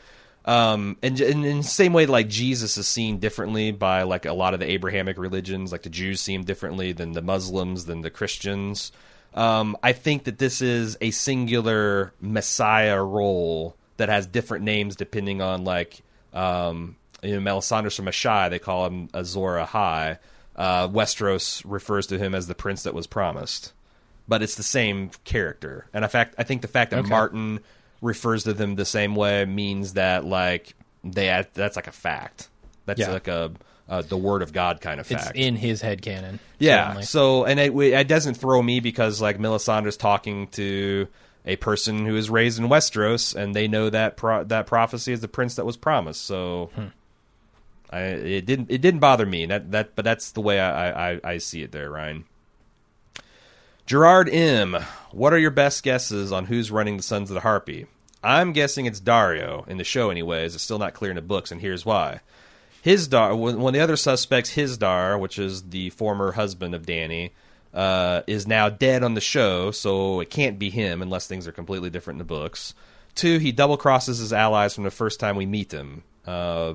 [0.44, 4.32] um, and, and in the same way, like Jesus is seen differently by like a
[4.32, 8.02] lot of the Abrahamic religions, like the Jews see him differently than the Muslims, than
[8.02, 8.92] the Christians.
[9.34, 15.42] Um, I think that this is a singular Messiah role that has different names depending
[15.42, 16.00] on like
[16.32, 20.18] um, you know Melisandre's from Asshai, they call him Azor Ahai.
[20.56, 23.72] Uh, Westeros refers to him as the prince that was promised,
[24.26, 25.86] but it's the same character.
[25.92, 27.08] And in fact, I think the fact that okay.
[27.08, 27.60] Martin
[28.00, 32.48] refers to them the same way means that like they that's like a fact.
[32.86, 33.10] That's yeah.
[33.10, 33.52] like a
[33.88, 35.30] uh, the word of God kind of fact.
[35.30, 36.40] It's in his head canon.
[36.58, 36.86] Yeah.
[36.86, 37.02] Certainly.
[37.04, 41.06] So, and it, it doesn't throw me because like Melisandre's talking to
[41.44, 45.20] a person who is raised in Westeros, and they know that pro- that prophecy is
[45.20, 46.24] the prince that was promised.
[46.24, 46.86] So, hmm.
[47.96, 49.46] I, it didn't it didn't bother me.
[49.46, 52.24] That that, but that's the way I, I, I see it there, Ryan.
[53.86, 54.76] Gerard M.
[55.12, 57.86] What are your best guesses on who's running the Sons of the Harpy?
[58.22, 60.54] I'm guessing it's Daario in the show, anyways.
[60.54, 62.20] It's still not clear in the books, and here's why.
[62.84, 67.30] Hizdahr, one of the other suspects, Hizdahr, which is the former husband of Dany,
[67.72, 71.52] uh, is now dead on the show, so it can't be him unless things are
[71.52, 72.74] completely different in the books.
[73.14, 76.02] Two, he double crosses his allies from the first time we meet them.
[76.26, 76.74] Uh,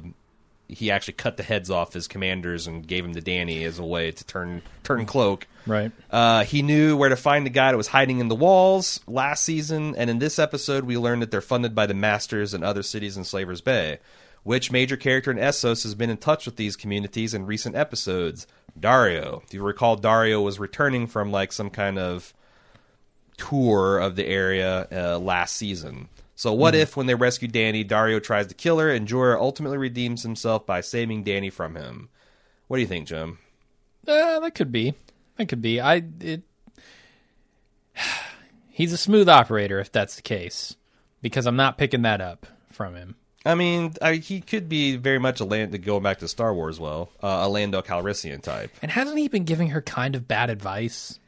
[0.72, 3.84] he actually cut the heads off his commanders and gave them to Dany as a
[3.84, 5.48] way to turn turn cloak.
[5.68, 5.92] Right.
[6.10, 9.44] Uh, he knew where to find the guy that was hiding in the walls last
[9.44, 12.84] season, and in this episode, we learned that they're funded by the Masters and other
[12.84, 14.00] cities in Slaver's Bay.
[14.44, 18.48] Which major character in Essos has been in touch with these communities in recent episodes?
[18.80, 19.44] Daario.
[19.44, 22.34] If you recall, Daario was returning from like some kind of
[23.38, 26.08] tour of the area uh, last season.
[26.42, 26.80] So what mm.
[26.80, 30.66] if, when they rescue Dany, Daario tries to kill her, and Jorah ultimately redeems himself
[30.66, 32.10] by saving Dany from him?
[32.68, 33.38] What do you think, Jim?
[34.08, 34.96] Uh, that could be.
[35.38, 35.80] That could be.
[35.80, 36.42] I it.
[38.72, 40.76] He's a smooth operator if that's the case,
[41.22, 43.18] because I'm not picking that up from him.
[43.46, 46.80] I mean, I, he could be very much a land going back to Star Wars.
[46.80, 48.72] Well, uh, a Lando Calrissian type.
[48.82, 51.20] And hasn't he been giving her kind of bad advice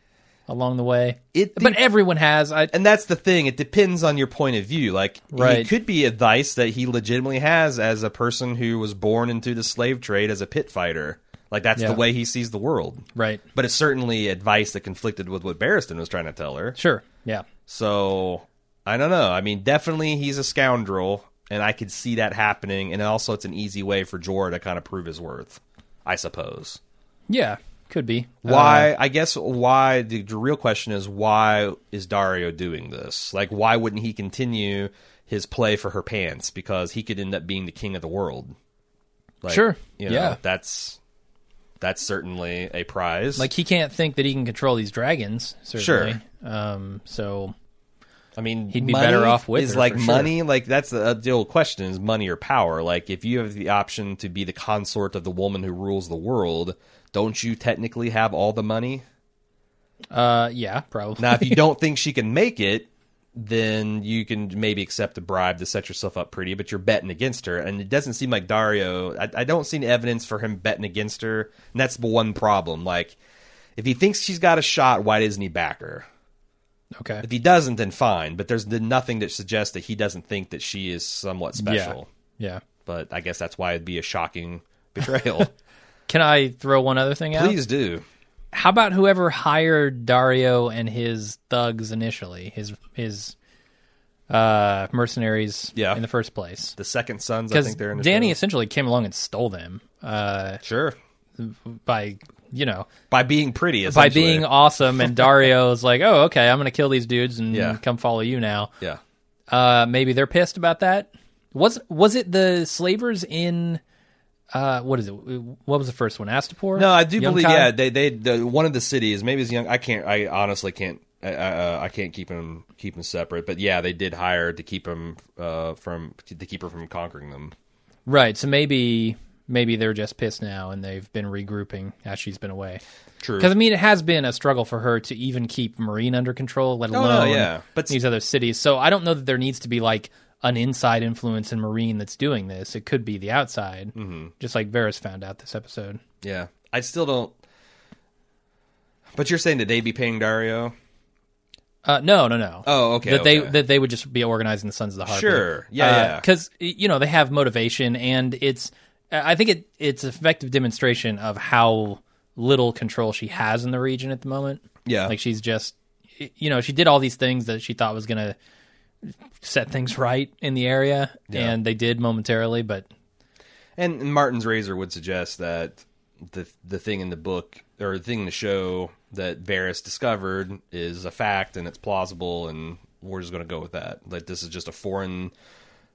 [0.48, 1.20] along the way?
[1.34, 2.52] It, but everyone has.
[2.52, 3.46] I, and that's the thing.
[3.46, 4.92] It depends on your point of view.
[4.92, 5.60] Like, right.
[5.60, 9.54] it could be advice that he legitimately has as a person who was born into
[9.54, 11.20] the slave trade as a pit fighter.
[11.54, 11.90] Like that's yeah.
[11.90, 12.98] the way he sees the world.
[13.14, 13.40] Right.
[13.54, 16.74] But it's certainly advice that conflicted with what Barristan was trying to tell her.
[16.76, 17.04] Sure.
[17.26, 17.44] Yeah.
[17.68, 18.48] So
[18.88, 19.32] I don't know.
[19.32, 22.92] I mean, definitely he's a scoundrel and I could see that happening.
[22.92, 25.60] And also, it's an easy way for Jorah to kind of prove his worth,
[26.06, 26.80] I suppose.
[27.30, 27.58] Yeah,
[27.94, 28.28] could be.
[28.42, 28.92] Why?
[28.92, 33.34] Uh, I guess why the, real question is why is Daario doing this?
[33.34, 34.90] Like, why wouldn't he continue
[35.24, 36.50] his play for her pants?
[36.50, 38.56] Because he could end up being the king of the world.
[39.44, 39.78] Like, sure.
[40.00, 40.36] You know, yeah.
[40.42, 41.00] That's
[41.80, 43.38] that's certainly a prize.
[43.38, 45.56] Like he can't think that he can control these dragons.
[45.62, 46.14] Certainly.
[46.14, 46.22] Sure.
[46.44, 47.54] Um, so
[48.36, 50.40] I mean, he'd be better off with is like money.
[50.40, 50.48] Sure.
[50.48, 52.82] Like that's the, the old question: is money or power?
[52.82, 56.10] Like if you have the option to be the consort of the woman who rules
[56.10, 56.76] the world,
[57.14, 59.04] don't you technically have all the money?
[60.12, 61.22] Uh, yeah, probably.
[61.22, 62.88] Now, if you don't think she can make it,
[63.36, 67.10] then you can maybe accept a bribe to set yourself up pretty, but you're betting
[67.10, 67.58] against her.
[67.58, 70.86] And it doesn't seem like Daario, I, I, don't see any evidence for him betting
[70.86, 71.52] against her.
[71.72, 72.84] And that's the one problem.
[72.84, 73.16] Like,
[73.76, 76.06] if he thinks she's got a shot, why doesn't he back her?
[77.00, 77.22] Okay.
[77.24, 78.36] If he doesn't, then fine.
[78.36, 82.08] But there's nothing that suggests that he doesn't think that she is somewhat special.
[82.38, 82.50] Yeah.
[82.50, 82.60] yeah.
[82.86, 84.62] But I guess that's why it'd be a shocking
[84.94, 85.48] betrayal.
[86.08, 87.46] Can I throw one other thing out?
[87.48, 88.04] Please do.
[88.52, 93.36] How about whoever hired Daario and his thugs initially, his his
[94.30, 95.96] uh, mercenaries Yeah.
[95.96, 96.74] in the first place?
[96.76, 100.58] The second sons, I think they're in Dany essentially came along and stole them uh,
[100.62, 100.94] Sure.
[101.86, 102.18] by
[102.52, 106.70] you know By being pretty, by being awesome, and Daario's like, oh okay, I'm gonna
[106.72, 107.78] kill these dudes and Yeah.
[107.82, 108.70] come follow you now.
[108.82, 108.98] Yeah.
[109.48, 111.12] Uh, maybe they're pissed about that.
[111.54, 113.80] Was was it the slavers in?
[114.52, 115.12] Uh, what is it?
[115.12, 116.28] What was the first one?
[116.28, 116.80] Astapor?
[116.80, 117.46] No, I do Young believe.
[117.46, 117.54] Kai?
[117.54, 119.24] Yeah, they they the, one of the cities.
[119.24, 119.68] Maybe it's young.
[119.68, 120.06] I can't.
[120.06, 121.02] I honestly can't.
[121.24, 123.46] I, I, uh, I can't keep them keep them separate.
[123.46, 127.32] But yeah, they did hire to keep them uh, from to keep her from conquering
[127.32, 127.54] them.
[128.06, 128.38] Right.
[128.38, 129.18] So maybe
[129.48, 132.80] maybe they're just pissed now and they've been regrouping as she's been away.
[133.22, 133.38] True.
[133.38, 136.34] Because I mean, it has been a struggle for her to even keep Meereen under
[136.34, 137.62] control, let no, alone yeah.
[137.74, 138.60] But- these other cities.
[138.60, 140.10] So I don't know that there needs to be like
[140.44, 142.76] an inside influence in Meereen that's doing this.
[142.76, 144.28] It could be the outside, mm-hmm.
[144.40, 146.00] just like Varys found out this episode.
[146.22, 147.34] Yeah, I still don't.
[149.16, 150.74] But you're saying that they'd be paying Daario?
[151.86, 152.64] Uh, no, no, no.
[152.66, 153.12] Oh, okay.
[153.12, 155.22] that they that they would just be organizing the Sons of the Harpy.
[155.22, 155.68] Sure.
[155.70, 156.20] Yeah, yeah.
[156.20, 158.72] Because you know they have motivation, and it's
[159.12, 162.00] I think it it's effective demonstration of how
[162.36, 164.62] little control she has in the region at the moment.
[164.86, 165.08] Yeah.
[165.08, 165.76] like she's just
[166.18, 168.36] you know she did all these things that she thought was gonna
[169.42, 171.52] set things right in the area, Yeah.
[171.52, 172.86] and they did momentarily, but
[173.78, 175.84] And, Martin's razor would suggest that
[176.32, 180.60] the the thing in the book or the thing in the show that Varys discovered
[180.72, 184.00] is a fact and it's plausible, and we're just going to go with that.
[184.10, 185.32] Like this is just a foreign,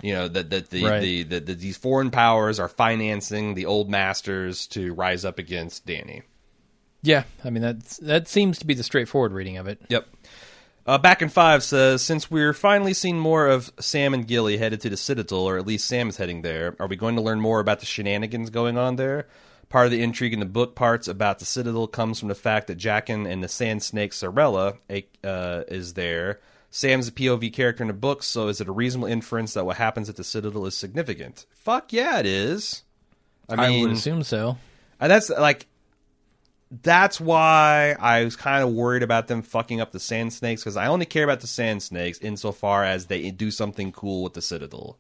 [0.03, 1.01] you know, that that the, Right.
[1.01, 5.87] the, the, the these foreign powers are financing the old masters to rise up against
[5.87, 6.23] Dany.
[7.03, 9.81] yeah, I mean that's that seems to be the straightforward reading of it.
[9.89, 10.07] Yep.
[10.89, 14.81] Uh, Back in Five says, since we're finally seeing more of Sam and Gilly headed
[14.81, 17.43] to the Citadel, or at least Sam is heading there, are we going to learn
[17.43, 19.29] more about the shenanigans going on there?
[19.69, 22.69] Part of the intrigue in the book parts about the Citadel comes from the fact
[22.69, 24.79] that Jaqen and the Sand Snake Sarella
[25.23, 26.41] uh, is there.
[26.71, 29.77] Sam's a POV character in the book, so is it a reasonable inference that what
[29.77, 31.45] happens at the Citadel is significant?
[31.53, 32.83] Fuck yeah, it is.
[33.47, 34.57] I I mean, would assume so.
[34.99, 35.67] and that's like
[36.71, 40.77] that's why I was kind of worried about them fucking up the sand snakes because
[40.77, 44.43] I only care about the sand snakes insofar as they do something cool with the
[44.43, 44.99] citadel.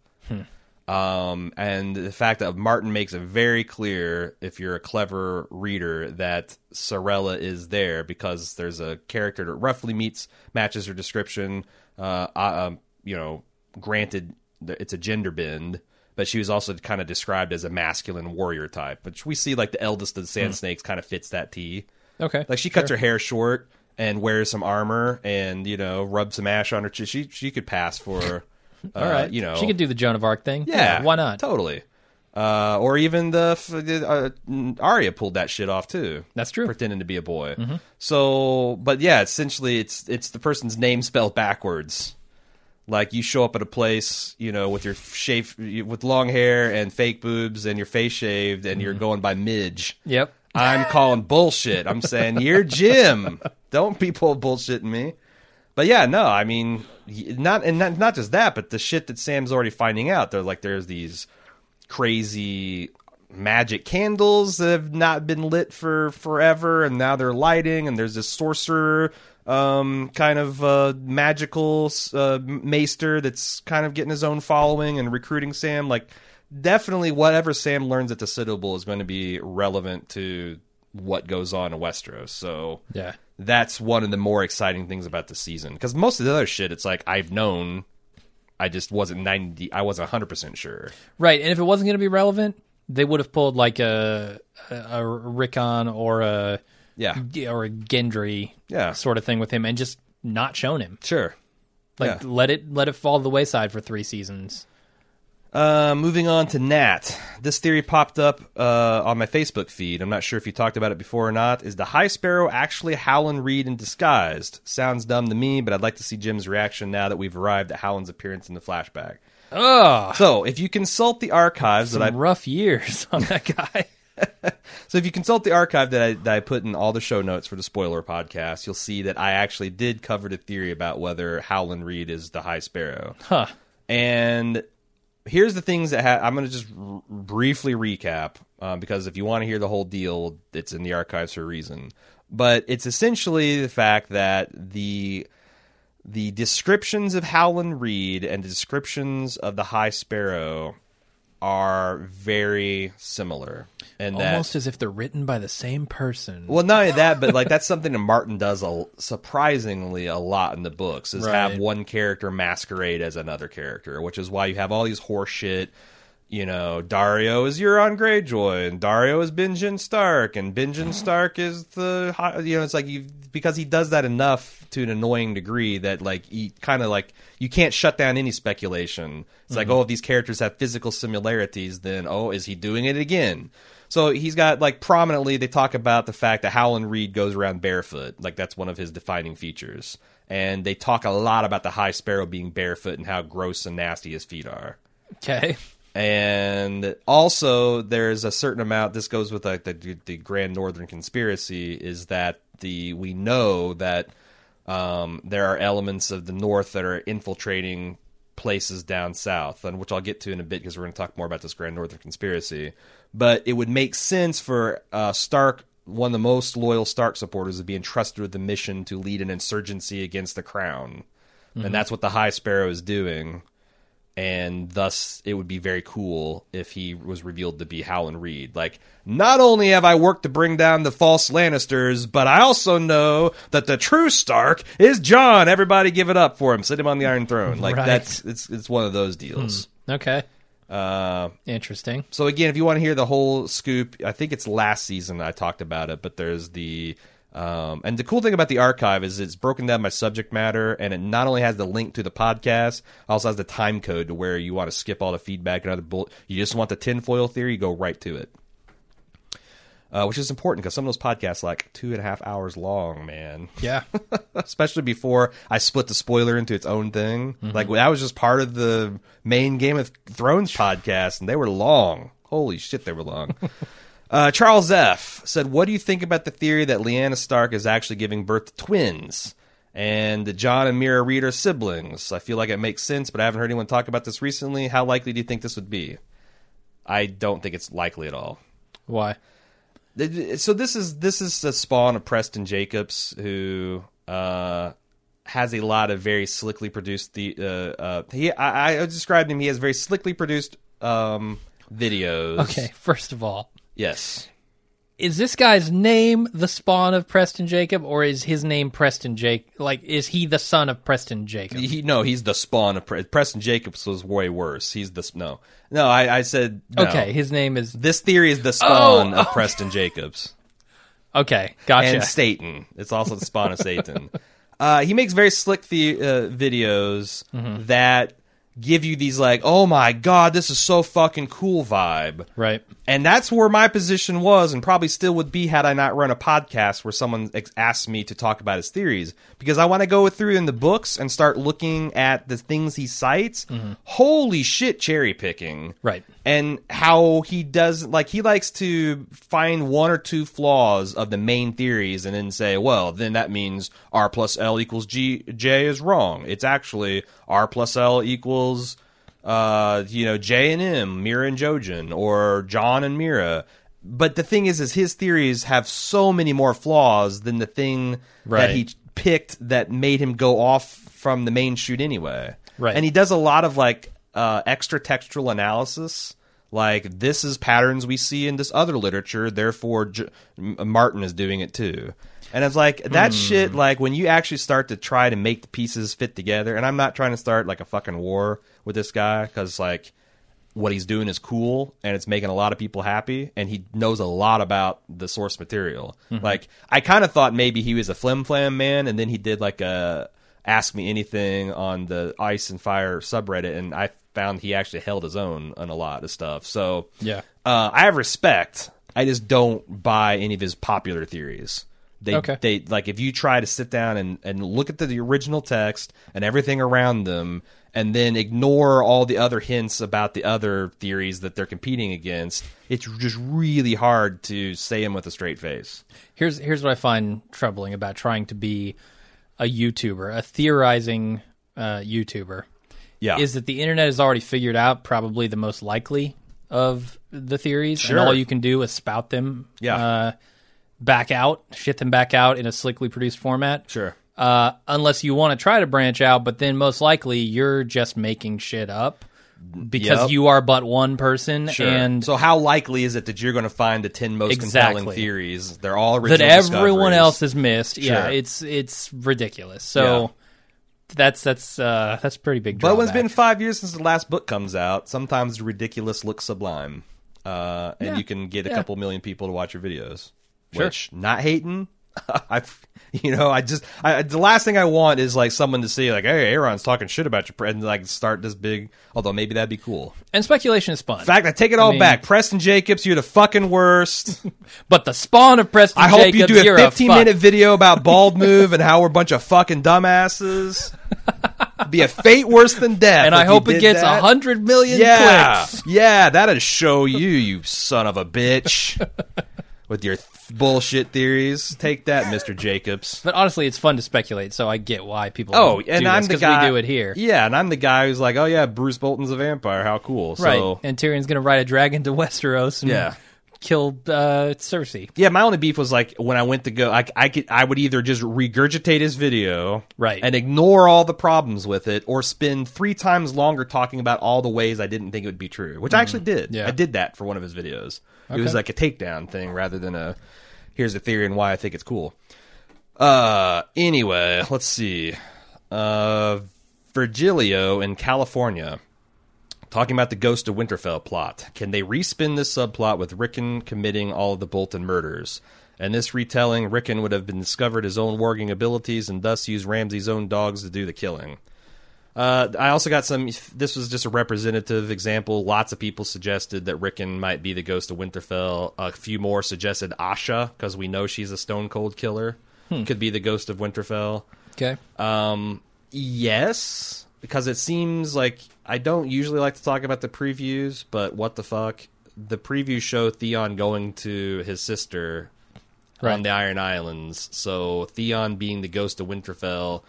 [0.89, 6.11] Um, and the fact that Martin makes it very clear, if you're a clever reader,
[6.13, 11.67] that Sarella is there because there's a character that roughly meets matches her description.
[11.99, 13.43] Uh, uh, um, you know,
[13.79, 14.35] granted,
[14.67, 15.83] it's a gender bend,
[16.19, 19.05] but she was also kind of described as a masculine warrior type.
[19.05, 21.87] Which we see, like the eldest of the Sand Snakes, kind of fits that T.
[22.21, 26.35] Okay, Like she cuts her hair short and wears some armor, and you know, rubs
[26.35, 26.91] some ash on her.
[26.93, 28.21] She she, she could pass for,
[28.97, 29.31] uh, all right.
[29.31, 30.65] you know, she could do the Joan of Arc thing.
[30.67, 31.39] yeah, why not?
[31.39, 31.83] Totally.
[32.37, 33.57] Uh, or even the
[34.05, 36.25] uh, Arya pulled that shit off too.
[36.35, 36.67] That's true.
[36.67, 37.55] Pretending to be a boy.
[38.01, 42.17] So, but yeah, essentially, it's it's the person's name spelled backwards.
[42.89, 46.73] Like you show up at a place, you know, with your shave, with long hair
[46.73, 49.01] and fake boobs, and your face shaved, and you're mm-hmm.
[49.01, 50.01] going by Midge.
[50.07, 50.33] Yep.
[50.55, 51.87] I'm calling bullshit.
[51.87, 53.41] I'm saying you're Jim.
[53.71, 55.13] Don't people bullshitting me.
[55.75, 59.19] But yeah, no, I mean, not and not, not just that, but the shit that
[59.19, 60.31] Sam's already finding out.
[60.31, 61.29] They're like, there's these
[61.87, 62.91] crazy
[63.31, 67.87] magic candles that have not been lit for forever, and now they're lighting.
[67.87, 69.13] And there's this sorcerer,
[69.49, 75.11] um, kind of uh, magical uh, maester that's kind of getting his own following and
[75.11, 75.89] recruiting Sam.
[75.89, 76.09] Like,
[76.61, 80.59] definitely, whatever Sam learns at the Citadel is going to be relevant to
[80.93, 82.31] what goes on in Westeros.
[82.31, 83.13] So Yeah.
[83.39, 86.47] that's one of the more exciting things about the season because most of the other
[86.47, 87.85] shit it's like i've known
[88.59, 91.99] i just wasn't 90 i wasn't 100% sure Right, and if it wasn't going to
[91.99, 94.41] be relevant, they would have pulled like a
[94.71, 96.59] a, a Rickon or a
[96.97, 97.17] yeah
[97.49, 98.93] or a Gendry Yeah.
[98.93, 100.99] sort of thing with him, and just not shown him.
[101.03, 101.35] sure
[101.99, 102.29] Like Yeah.
[102.29, 104.67] let it let it fall to the wayside for three seasons.
[105.53, 110.11] uh, moving on to nat this theory popped up uh, on my facebook feed i'm
[110.11, 112.95] not sure if you talked about it before or not is the high sparrow actually
[112.95, 116.91] howland reed in disguised sounds dumb to me but i'd like to see jim's reaction
[116.91, 119.17] now that we've arrived at howland's appearance in the flashback
[119.51, 123.87] Ugh, so if you consult the archives that i some rough years on that guy.
[124.89, 127.21] So if you consult the archive that I, that I put in all the show
[127.21, 130.99] notes for the spoiler podcast, you'll see that I actually did cover the theory about
[130.99, 133.15] whether Howland Reed is the High Sparrow.
[133.21, 133.47] huh.
[133.87, 134.63] And
[135.27, 139.17] here's the things that ha- I'm going to just r- briefly recap uh, because if
[139.19, 141.91] you want to hear the whole deal, it's in the archives for a reason.
[142.31, 145.27] But it's essentially the fact that the
[146.05, 150.77] the descriptions of Howland Reed and the descriptions of the High Sparrow
[151.41, 153.69] are very similar,
[153.99, 156.47] and that Almost as if they're written by the same person.
[156.47, 160.57] well, not only that, but like that's something that Martin does a, surprisingly a lot
[160.57, 164.57] in the books is have one character masquerade as another character, which is why you
[164.57, 165.71] have all these horse shit.
[166.29, 171.65] You know, Daario is Euron Greyjoy, and Daario is Benjen Stark, and Benjen Stark is
[171.69, 172.15] the
[172.45, 176.03] you know it's like you because he does that enough to an annoying degree that
[176.03, 179.25] like he kind of like you can't shut down any speculation.
[179.47, 179.79] It's like mm-hmm.
[179.79, 183.51] oh, if these characters have physical similarities, then oh, is he doing it again?
[183.89, 187.63] So he's got like prominently they talk about the fact that Howland Reed goes around
[187.63, 189.97] barefoot, like that's one of his defining features.
[190.29, 193.77] And they talk a lot about the High Sparrow being barefoot and how gross and
[193.77, 194.77] nasty his feet are.
[195.17, 195.57] Okay.
[195.99, 198.95] And also, there's a certain amount.
[198.95, 201.75] This goes with like the the Grand Northern Conspiracy.
[201.75, 204.11] Is that the we know that
[204.69, 207.99] um, there are elements of the North that are infiltrating
[208.37, 210.97] places down south, and which I'll get to in a bit because we're going to
[210.97, 212.75] talk more about this Grand Northern Conspiracy.
[213.13, 217.59] But it would make sense for uh, Stark, one of the most loyal Stark supporters,
[217.59, 221.03] to be entrusted with the mission to lead an insurgency against the Crown,
[221.57, 223.43] and that's what the High Sparrow is doing
[224.19, 228.57] and thus it would be very cool if he was revealed to be Howland Reed.
[228.57, 232.79] Like, not only have I worked to bring down the false Lannisters, but I also
[232.79, 235.47] know that the true Stark is Jon.
[235.47, 236.65] Everybody give it up for him.
[236.65, 237.59] Sit him on the Iron Throne.
[237.59, 237.87] Like Right.
[237.87, 239.69] that's it's it's one of those deals.
[239.89, 240.25] Okay.
[240.69, 242.05] Uh, Interesting.
[242.11, 245.21] so again, if you want to hear the whole scoop, I think it's last season
[245.21, 246.97] I talked about it, but there's the
[247.39, 250.73] um, and the cool thing about the archive is it's broken down by subject matter,
[250.75, 254.09] and it not only has the link to the podcast, also has the time code
[254.09, 256.09] to where you want to skip all the feedback and other bull.
[256.27, 258.35] You just want the tinfoil theory, go right to it.
[259.91, 262.21] Uh, which is important because some of those podcasts are like two and a half
[262.27, 263.85] hours long, man Yeah.
[264.35, 267.37] especially before I split the spoiler into its own thing.
[267.41, 271.49] Like that was just part of the main Game of Thrones podcast, and they were
[271.49, 272.11] long.
[272.25, 273.35] Holy shit, they were long.
[274.11, 277.67] uh, Charles F said, "What do you think about the theory that Lyanna Stark is
[277.67, 279.35] actually giving birth to twins?"
[279.75, 282.11] And that Jon and Meera Reed are siblings.
[282.11, 284.69] I feel like it makes sense, but I haven't heard anyone talk about this recently.
[284.69, 285.99] How likely do you think this would be?
[286.85, 288.39] I don't think it's likely at all.
[288.87, 289.17] Why?
[290.37, 294.73] So this is this is the spawn of Preston Jacobs, who uh,
[295.27, 297.15] has a lot of very slickly produced.
[297.15, 299.39] The uh, uh, he I, I described him.
[299.41, 301.41] He has very slickly produced um,
[301.73, 302.39] videos.
[302.41, 302.73] Okay.
[302.75, 304.29] First of all, Yes.
[304.99, 309.49] is this guy's name the spawn of Preston Jacob, or is his name Preston Jake?
[309.59, 311.59] Like, is he the son of Preston Jacob?
[311.59, 314.73] He, no, he's the spawn of Pre- Preston Jacobs was way worse.
[314.73, 315.39] He's the no,
[315.71, 315.87] no.
[315.87, 316.83] I, I said no.
[316.87, 320.35] Okay, his name is This theory is the spawn Oh, of Preston Jacobs.
[321.15, 321.55] okay.
[321.67, 321.89] Gotcha.
[321.89, 322.67] and Satan.
[322.77, 324.11] It's also the spawn of Satan.
[324.61, 327.67] Uh, he makes very slick the, uh, videos Mm-hmm.
[327.67, 328.15] that
[328.61, 332.27] give you these like, oh my god, this is so fucking cool vibe.
[332.35, 332.65] right.
[332.89, 336.11] And that's where my position was, and probably still would be had I not run
[336.11, 339.15] a podcast where someone ex- asked me to talk about his theories.
[339.39, 342.77] Because I want to go through in the books and start looking at the things
[342.77, 343.45] he cites.
[343.45, 343.73] Mm-hmm.
[343.85, 346.03] Holy shit, cherry picking Right.
[346.25, 351.19] and how he does like he likes to find one or two flaws of the
[351.19, 355.67] main theories and then say well then that means r plus l equals g j
[355.67, 358.77] is wrong it's actually r plus l equals
[359.29, 363.45] uh you know j and m meera and jojen or jon and meera
[363.85, 367.99] but the thing is is his theories have so many more flaws than the thing
[368.27, 372.75] that he picked that made him go off from the main shoot anyway Right.
[372.75, 376.17] and he does a lot of like uh, extra textual analysis.
[376.51, 381.39] Like this is patterns we see in this other literature, therefore J- Martin is doing
[381.39, 381.93] it too.
[382.33, 383.55] And it's like that shit.
[383.55, 386.57] Like when you actually start to try to make the pieces fit together.
[386.57, 389.93] And I'm not trying to start like a fucking war with this guy because like
[390.55, 393.65] what he's doing is cool and it's making a lot of people happy and he
[393.73, 395.97] knows a lot about the source material.
[396.11, 399.17] Like I kind of thought maybe he was a flim flam man and then he
[399.19, 400.11] did like a
[400.45, 405.03] ask me anything on the ice and fire subreddit and I found he actually held
[405.05, 406.45] his own on a lot of stuff.
[406.45, 407.23] So Yeah.
[407.47, 408.71] uh, I have respect.
[408.97, 411.65] I just don't buy any of his popular theories.
[412.03, 412.37] They, Okay.
[412.41, 415.41] they like if you try to sit down and, and look at the, the original
[415.41, 417.43] text and everything around them,
[417.79, 422.45] and then ignore all the other hints about the other theories that they're competing against.
[422.69, 425.85] It's just really hard to say them with a straight face.
[426.15, 428.75] Here's here's what I find troubling about trying to be
[429.39, 431.21] a YouTuber, a theorizing
[431.57, 432.43] uh, YouTuber,
[433.01, 436.17] Yeah, is that the internet has already figured out probably the most likely
[436.51, 437.99] of the theories, Sure.
[437.99, 439.77] and all you can do is spout them, Yeah.
[439.77, 440.13] uh,
[440.81, 443.65] back out, shit them back out in a slickly produced format.
[443.71, 443.95] sure.
[444.19, 447.97] Uh, unless you want to try to branch out, but then most likely you're just
[447.97, 449.05] making shit up
[449.71, 450.11] because Yep.
[450.11, 453.49] you are but one person and so how likely is it that you're going to
[453.49, 455.59] find the 10 most compelling theories?
[455.59, 457.79] They're all that everyone else has missed.
[457.79, 459.63] Yeah, it's it's ridiculous.
[459.63, 460.11] So
[460.97, 462.59] that's that's uh that's pretty big.
[462.59, 463.03] But when it's drawback.
[463.05, 466.83] been five years since the last book comes out, sometimes ridiculous looks sublime.
[467.25, 467.97] Uh, and Yeah.
[467.97, 468.57] you can get a Yeah.
[468.57, 470.11] couple million people to watch your videos.
[470.55, 470.65] Sure.
[470.65, 471.69] Which, not hating.
[472.31, 472.43] I,
[472.93, 475.93] you know, I just I, the last thing I want is like someone to see
[475.93, 478.71] like, hey, Aaron's talking shit about your and like start this big.
[478.95, 479.95] Although maybe that'd be cool.
[480.13, 481.01] and speculation is fun.
[481.01, 482.03] In fact, I take it all mean- back.
[482.03, 484.25] Preston Jacobs, you're the fucking worst.
[484.69, 485.95] but the spawn of Preston Jacobs.
[485.95, 486.99] I hope Jacobs, you do a 15 fuck.
[486.99, 490.75] minute video about bald move and how we're a bunch of fucking dumbasses.
[491.71, 493.07] Be a fate worse than death.
[493.07, 495.67] and I hope it gets a hundred million Yeah, clicks.
[495.67, 498.81] yeah, that'd show you, you son of a bitch,
[499.69, 499.97] with your
[500.31, 501.55] bullshit theories.
[501.57, 503.01] Take that, Mister Jacobs.
[503.05, 505.35] But honestly, it's fun to speculate, so I get why people.
[505.37, 506.43] Oh, and this, I'm the 'cause guy.
[506.45, 509.11] we do it here, Yeah, and I'm the guy who's like, oh yeah, Roose Bolton's
[509.11, 509.65] a vampire.
[509.65, 510.17] How cool.
[510.19, 510.57] right?
[510.63, 512.95] And Tyrion's gonna ride a dragon to Westeros and Yeah.
[513.41, 514.91] kill uh, Cersei.
[514.97, 517.45] yeah, my only beef was like when I went to go, I, I could, I
[517.45, 520.01] would either just regurgitate his video, Right.
[520.03, 524.23] and ignore all the problems with it, or spend three times longer talking about all
[524.23, 526.35] the ways I didn't think it would be true, which I actually did.
[526.35, 526.49] Yeah.
[526.49, 527.79] I did that for one of his videos.
[528.11, 529.97] It was like a takedown thing rather than a
[530.55, 531.95] here's a theory and why I think it's cool.
[532.77, 534.95] Uh, anyway, let's see.
[535.51, 536.21] Uh,
[536.75, 538.61] Virgilio in California
[539.51, 541.31] talking about the Ghost of Winterfell plot.
[541.35, 545.21] Can they respin this subplot with Rickon committing all of the Bolton murders?
[545.59, 549.45] And this retelling, Rickon would have been discovered his own warging abilities and thus use
[549.45, 551.19] Ramsay's own dogs to do the killing.
[551.99, 553.07] Uh, I also got some.
[553.35, 555.25] This was just a representative example.
[555.25, 558.55] Lots of people suggested that Rickon might be the ghost of Winterfell.
[558.57, 562.17] A few more suggested Asha because we know she's a stone cold killer.
[562.51, 564.05] Could be the ghost of Winterfell.
[564.33, 564.57] Okay.
[564.79, 565.43] Um,
[565.73, 570.95] yes, because it seems like I don't usually like to talk about the previews, but
[570.95, 571.67] what the fuck?
[571.97, 575.11] The previews show Theon going to his sister
[575.83, 575.95] right.
[575.95, 577.09] on the Iron Islands.
[577.11, 579.65] So Theon being the ghost of Winterfell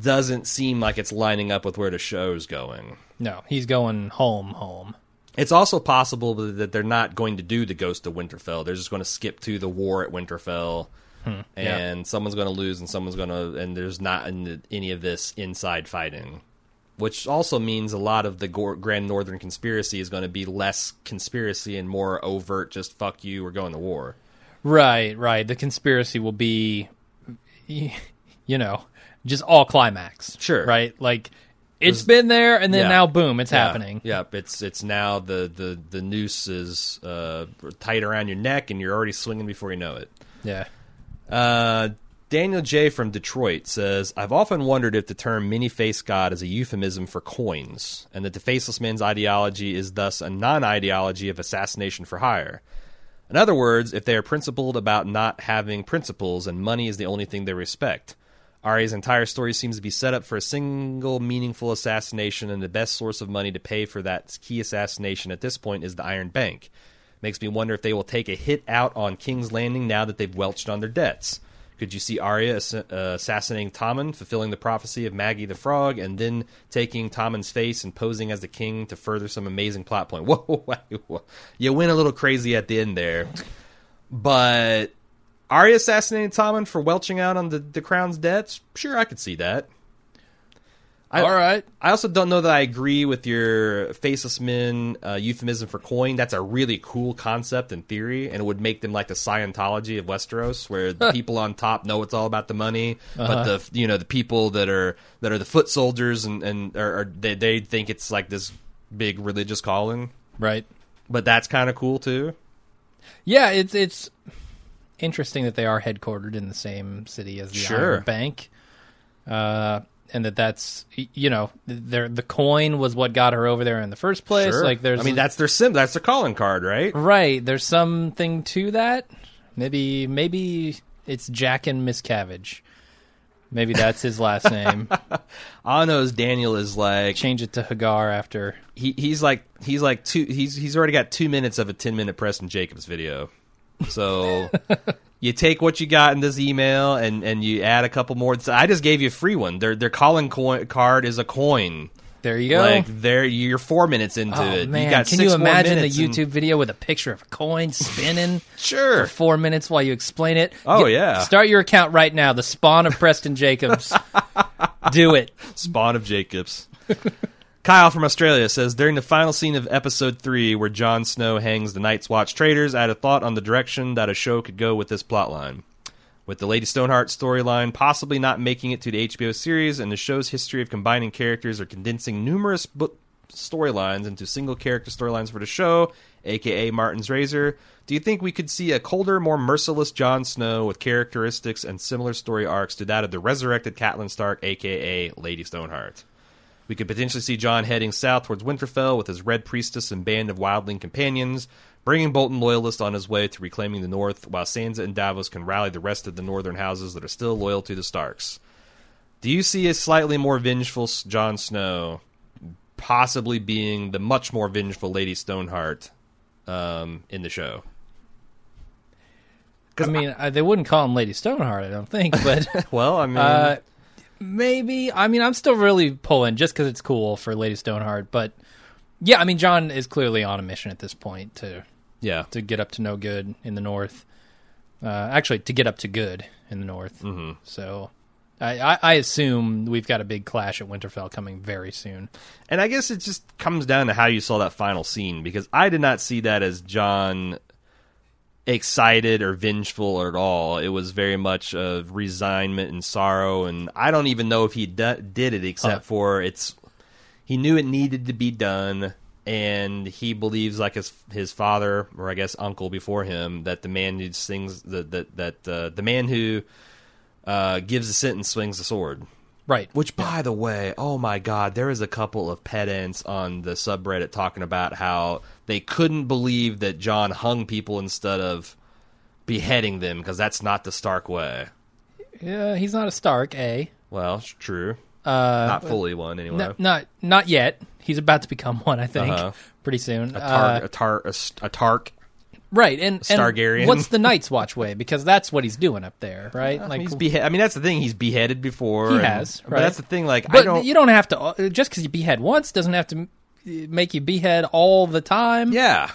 [0.00, 2.96] doesn't seem like it's lining up with where the show's going.
[3.18, 4.96] No, he's going home, home.
[5.36, 8.64] It's also possible that they're not going to do the Ghost of Winterfell.
[8.64, 10.88] They're just going to skip to the war at Winterfell,
[11.24, 14.90] hmm, and someone's going to lose, and someone's going to, and there's not any, any
[14.92, 16.40] of this inside fighting,
[16.98, 20.92] which also means a lot of the Grand Northern Conspiracy is going to be less
[21.04, 22.70] conspiracy and more overt.
[22.70, 24.14] Just fuck you, we're going to war.
[24.62, 25.46] Right, right.
[25.46, 26.88] The conspiracy will be,
[27.66, 28.84] you know,
[29.26, 30.36] just all climax.
[30.40, 30.64] Sure.
[30.66, 30.94] Right?
[31.00, 31.30] Like,
[31.80, 32.88] it's been there, and then Yeah.
[32.88, 34.00] now, boom, it's Yeah, happening.
[34.04, 37.46] Yep, it's it's now the the the noose is uh,
[37.78, 40.10] tight around your neck, and you're already swinging before you know it.
[40.44, 40.64] Yeah.
[41.28, 41.90] Uh,
[42.30, 42.88] Daniel J.
[42.90, 47.06] from Detroit says, I've often wondered if the term many face God is a euphemism
[47.06, 52.04] for coins, and that the faceless man's ideology is thus a non ideology of assassination
[52.06, 52.62] for hire.
[53.30, 57.06] In other words, if they are principled about not having principles and money is the
[57.06, 58.16] only thing they respect.
[58.64, 62.68] Arya's entire story seems to be set up for a single meaningful assassination, and the
[62.68, 66.04] best source of money to pay for that key assassination at this point is the
[66.04, 66.70] Iron Bank.
[67.20, 70.16] Makes me wonder if they will take a hit out on King's Landing now that
[70.16, 71.40] they've welched on their debts.
[71.78, 75.98] Could you see Arya ass- uh, assassinating Tommen, fulfilling the prophecy of Maggie the Frog,
[75.98, 80.08] and then taking Tommen's face and posing as the king to further some amazing plot
[80.08, 80.24] point?
[80.26, 81.22] Whoa, whoa, whoa.
[81.58, 83.28] you went a little crazy at the end there,
[84.10, 84.92] but
[85.54, 88.60] Arya assassinating Tommen for welching out on the, the crown's debts?
[88.74, 89.68] Sure, I could see that.
[91.12, 91.64] I, all right.
[91.80, 96.16] I also don't know that I agree with your faceless men uh, euphemism for coin.
[96.16, 100.00] That's a really cool concept in theory, and it would make them like the Scientology
[100.00, 103.78] of Westeros, where the people on top know it's all about the money, but the
[103.78, 107.04] you know the people that are that are the foot soldiers and and are, are
[107.04, 108.50] they they think it's like this
[108.96, 110.10] big religious calling.
[110.36, 110.66] Right.
[111.08, 112.34] But that's kind of cool too.
[113.24, 114.10] Yeah, it's it's
[114.98, 117.94] interesting that they are headquartered in the same city as the Sure.
[117.94, 118.50] Iron Bank,
[119.26, 119.80] uh,
[120.12, 123.90] and that that's you know their the coin was what got her over there in
[123.90, 124.52] the first place.
[124.52, 124.62] Sure.
[124.64, 125.72] Like there's, I mean, that's their sim.
[125.72, 126.94] That's their calling card, right?
[126.94, 127.44] right.
[127.44, 129.08] There's something to that.
[129.56, 130.76] Maybe maybe
[131.06, 132.60] it's Jack and Miscavige.
[133.50, 134.88] Maybe that's his last name.
[135.64, 138.56] All I know is Daniel is like Change it to Hagar after.
[138.74, 141.94] he he's like he's like two he's he's already got two minutes of a ten
[141.94, 143.30] minute Preston Jacobs video.
[143.88, 144.50] So
[145.20, 148.38] you take what you got in this email and and you add a couple more.
[148.38, 149.58] So I just gave you a free one.
[149.58, 151.90] Their their calling coin card is a coin.
[152.22, 152.60] There you go.
[152.60, 154.70] Like there you're four minutes into oh it.
[154.70, 157.20] man, you got can you imagine the minutes and- YouTube video with a picture of
[157.20, 158.40] a coin spinning?
[158.56, 159.02] Sure.
[159.02, 160.54] for four minutes while you explain it.
[160.64, 161.18] Oh, Get- yeah.
[161.18, 162.32] Start your account right now.
[162.32, 163.92] The spawn of Preston Jacobs.
[164.90, 165.32] Do it.
[165.54, 166.66] Spawn of Jacobs.
[167.64, 171.72] Kyle from Australia says during the final scene of episode three, where Jon Snow hangs
[171.72, 174.58] the Night's Watch traitors, I had a thought on the direction that a show could
[174.58, 175.62] go with this plotline.
[176.26, 179.96] With the Lady Stoneheart storyline possibly not making it to the HBO series, and the
[179.96, 182.98] show's history of combining characters or condensing numerous book
[183.30, 185.90] storylines into single character storylines for the show,
[186.26, 190.66] aka Martin's Razor, do you think we could see a colder, more merciless Jon Snow
[190.66, 195.44] with characteristics and similar story arcs to that of the resurrected Catelyn Stark, aka Lady
[195.44, 196.04] Stoneheart?
[196.66, 200.30] We could potentially see Jon heading south towards Winterfell with his Red Priestess and band
[200.30, 201.46] of wildling companions,
[201.84, 205.44] bringing Bolton loyalists on his way to reclaiming the North, while Sansa and Davos can
[205.44, 208.40] rally the rest of the northern houses that are still loyal to the Starks.
[209.20, 212.00] Do you see a slightly more vengeful Jon Snow
[212.76, 215.90] possibly being the much more vengeful Lady Stoneheart
[216.46, 217.62] um, in the show?
[219.70, 222.96] Because I mean, I, they wouldn't call him Lady Stoneheart, I don't think, but Well,
[222.96, 223.56] I mean, uh,
[224.20, 224.92] maybe.
[224.92, 228.32] I mean, I'm still really pulling just because it's cool for Lady Stoneheart, but
[229.00, 231.64] yeah, I mean, Jon is clearly on a mission at this point to
[232.00, 232.24] yeah.
[232.30, 234.04] to get up to no good in the north.
[234.82, 237.02] Uh, actually, to get up to good in the north.
[237.02, 237.38] Mm-hmm.
[237.42, 237.90] So,
[238.40, 242.08] I, I, I assume we've got a big clash at Winterfell coming very soon.
[242.48, 245.48] And I guess it just comes down to how you saw that final scene because
[245.52, 247.38] I did not see that as Jon
[248.46, 250.58] excited or vengeful at all.
[250.58, 254.66] It was very much of resignment and sorrow, and I don't even know if he
[254.66, 255.80] did it except Huh.
[255.80, 256.54] for it's
[257.24, 258.92] he knew it needed to be done,
[259.24, 263.68] and he believes like his his father or I guess uncle before him that the
[263.68, 266.42] man who sings that that that uh, the man who
[267.26, 269.06] uh, gives a sentence swings the sword.
[269.46, 269.68] Right.
[269.74, 273.50] Which, by the way, oh my God, there is a couple of pedants on the
[273.52, 278.56] subreddit talking about how they couldn't believe that Jon hung people instead of
[279.26, 281.46] beheading them because that's not the Stark way.
[282.22, 283.70] Yeah, he's not a Stark, A.
[283.90, 284.76] Well, it's true.
[285.04, 285.10] Uh,
[285.48, 286.38] Not fully one, anyway.
[286.38, 287.60] no- not not yet.
[287.80, 289.32] He's about to become one, I think, Uh-huh.
[289.62, 290.16] pretty soon.
[290.16, 291.14] a, Uh, tar- a, tar- a,
[291.44, 291.92] a Tark.
[292.54, 293.66] Right, and, and Stargarian.
[293.66, 294.74] what's the Night's Watch way?
[294.74, 296.60] Because that's what he's doing up there, right?
[296.60, 297.80] I mean, he's behe- I mean, that's the thing.
[297.82, 298.90] He's beheaded before.
[298.90, 300.06] He and- has, But that's the thing.
[300.06, 300.64] Like, I don't.
[300.64, 303.08] you don't have to uh, just because you behead once doesn't have to
[303.44, 305.52] make you behead all the time.
[305.52, 305.90] yeah.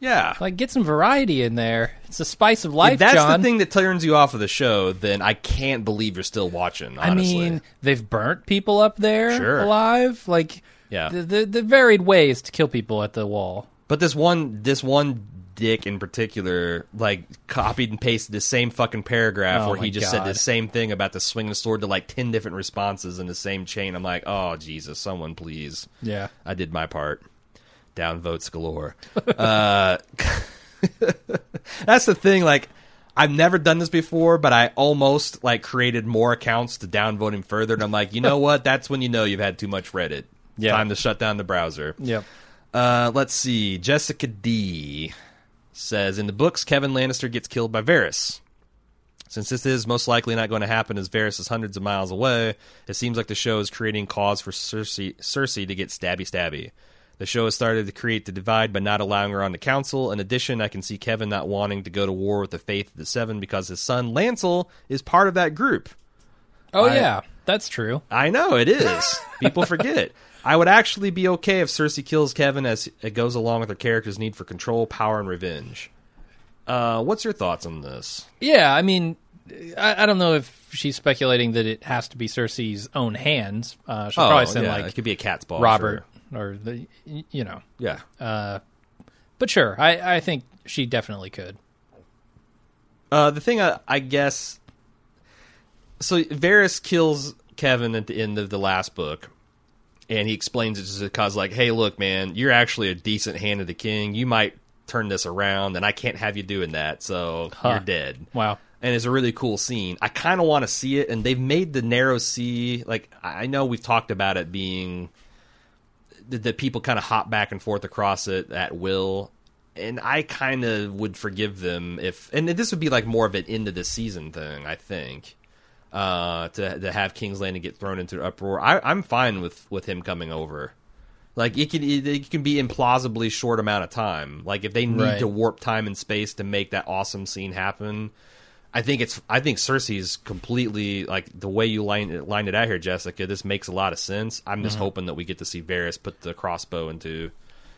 [0.00, 0.34] Yeah.
[0.40, 1.92] Like get some variety in there.
[2.06, 3.40] It's the spice of life, if that's John.
[3.40, 6.50] the thing that turns you off of the show, then I can't believe you're still
[6.50, 6.98] watching.
[6.98, 9.60] I mean, they've burnt people up there Sure.
[9.62, 10.26] alive.
[10.26, 10.60] Like
[10.90, 11.08] Yeah.
[11.08, 13.68] the, the the varied ways to kill people at the wall.
[13.86, 15.24] But this one, this one
[15.62, 20.10] dick in particular, like copied and pasted the same fucking paragraph Oh where he just
[20.10, 23.20] said the same thing about the swing of the sword to like ten different responses
[23.20, 23.94] in the same chain.
[23.94, 25.88] I'm like, oh Jesus, someone please.
[26.02, 26.28] Yeah.
[26.44, 27.22] I did my part.
[27.94, 28.96] Down votes galore.
[29.38, 29.98] uh,
[31.86, 32.42] that's the thing.
[32.42, 32.68] Like,
[33.16, 37.42] I've never done this before, but I almost like created more accounts to downvote him
[37.42, 37.74] further.
[37.74, 38.64] And I'm like, you know what?
[38.64, 40.24] That's when you know you've had too much Reddit.
[40.58, 40.72] Yeah.
[40.72, 41.94] Time to shut down the browser.
[42.00, 42.24] Yep.
[42.74, 43.78] Uh, let's see.
[43.78, 45.12] Jessica D
[45.72, 48.40] says in the books, Kevan Lannister gets killed by Varys.
[49.28, 52.10] Since this is most likely not going to happen as Varys is hundreds of miles
[52.10, 52.54] away,
[52.86, 56.70] it seems like the show is creating cause for Cersei, Cersei to get stabby stabby.
[57.16, 60.12] The show has started to create the divide by not allowing her on the council.
[60.12, 62.88] In addition, I can see Kevan not wanting to go to war with the Faith
[62.90, 65.88] of the Seven because his son Lancel is part of that group.
[66.74, 68.02] Oh I- yeah, that's true.
[68.10, 69.20] I know it is.
[69.40, 70.12] People forget.
[70.44, 73.74] I would actually be okay if Cersei kills Kevan as it goes along with her
[73.74, 75.90] character's need for control, power, and revenge.
[76.66, 78.26] Uh, what's your thoughts on this?
[78.40, 79.16] Yeah, I mean,
[79.76, 83.76] I, I don't know if she's speculating that it has to be Cersei's own hands.
[83.86, 85.60] Uh, she'll probably send Oh, yeah, it could be a cat's ball.
[85.60, 86.04] Robert
[86.34, 87.62] or the you know.
[87.80, 87.98] sure.
[88.18, 88.58] Yeah.
[89.38, 91.56] But sure, I I think she definitely could.
[93.10, 94.60] Uh, the thing I, I guess.
[96.00, 99.30] So Varys kills Kevan at the end of the last book,
[100.08, 103.60] and he explains it just because, like, hey, look, man, you're actually a decent hand
[103.60, 104.14] of the king.
[104.14, 104.54] You might
[104.86, 107.68] turn this around, and I can't have you doing that, so Huh.
[107.70, 108.26] you're dead.
[108.34, 108.58] Wow.
[108.82, 109.96] and it's a really cool scene.
[110.02, 113.46] I kind of want to see it, and they've made the narrow sea like I
[113.46, 115.08] know we've talked about it being
[116.28, 119.30] that people kind of hop back and forth across it at will,
[119.76, 123.34] and I kind of would forgive them if, and this would be like more of
[123.34, 125.36] an end of the season thing, I think.
[125.92, 129.84] Uh, to to have King's Landing get thrown into uproar, I, I'm fine with with
[129.86, 130.72] him coming over.
[131.36, 134.42] Like it can it, it can be implausibly short amount of time.
[134.44, 135.18] Like if they need Right.
[135.18, 138.10] to warp time and space to make that awesome scene happen,
[138.72, 142.54] I think it's I think Cersei's completely like the way you line it, lined it
[142.54, 143.26] out here, Jessica.
[143.26, 144.40] This makes a lot of sense.
[144.46, 147.30] I'm just hoping that we get to see Varys put the crossbow into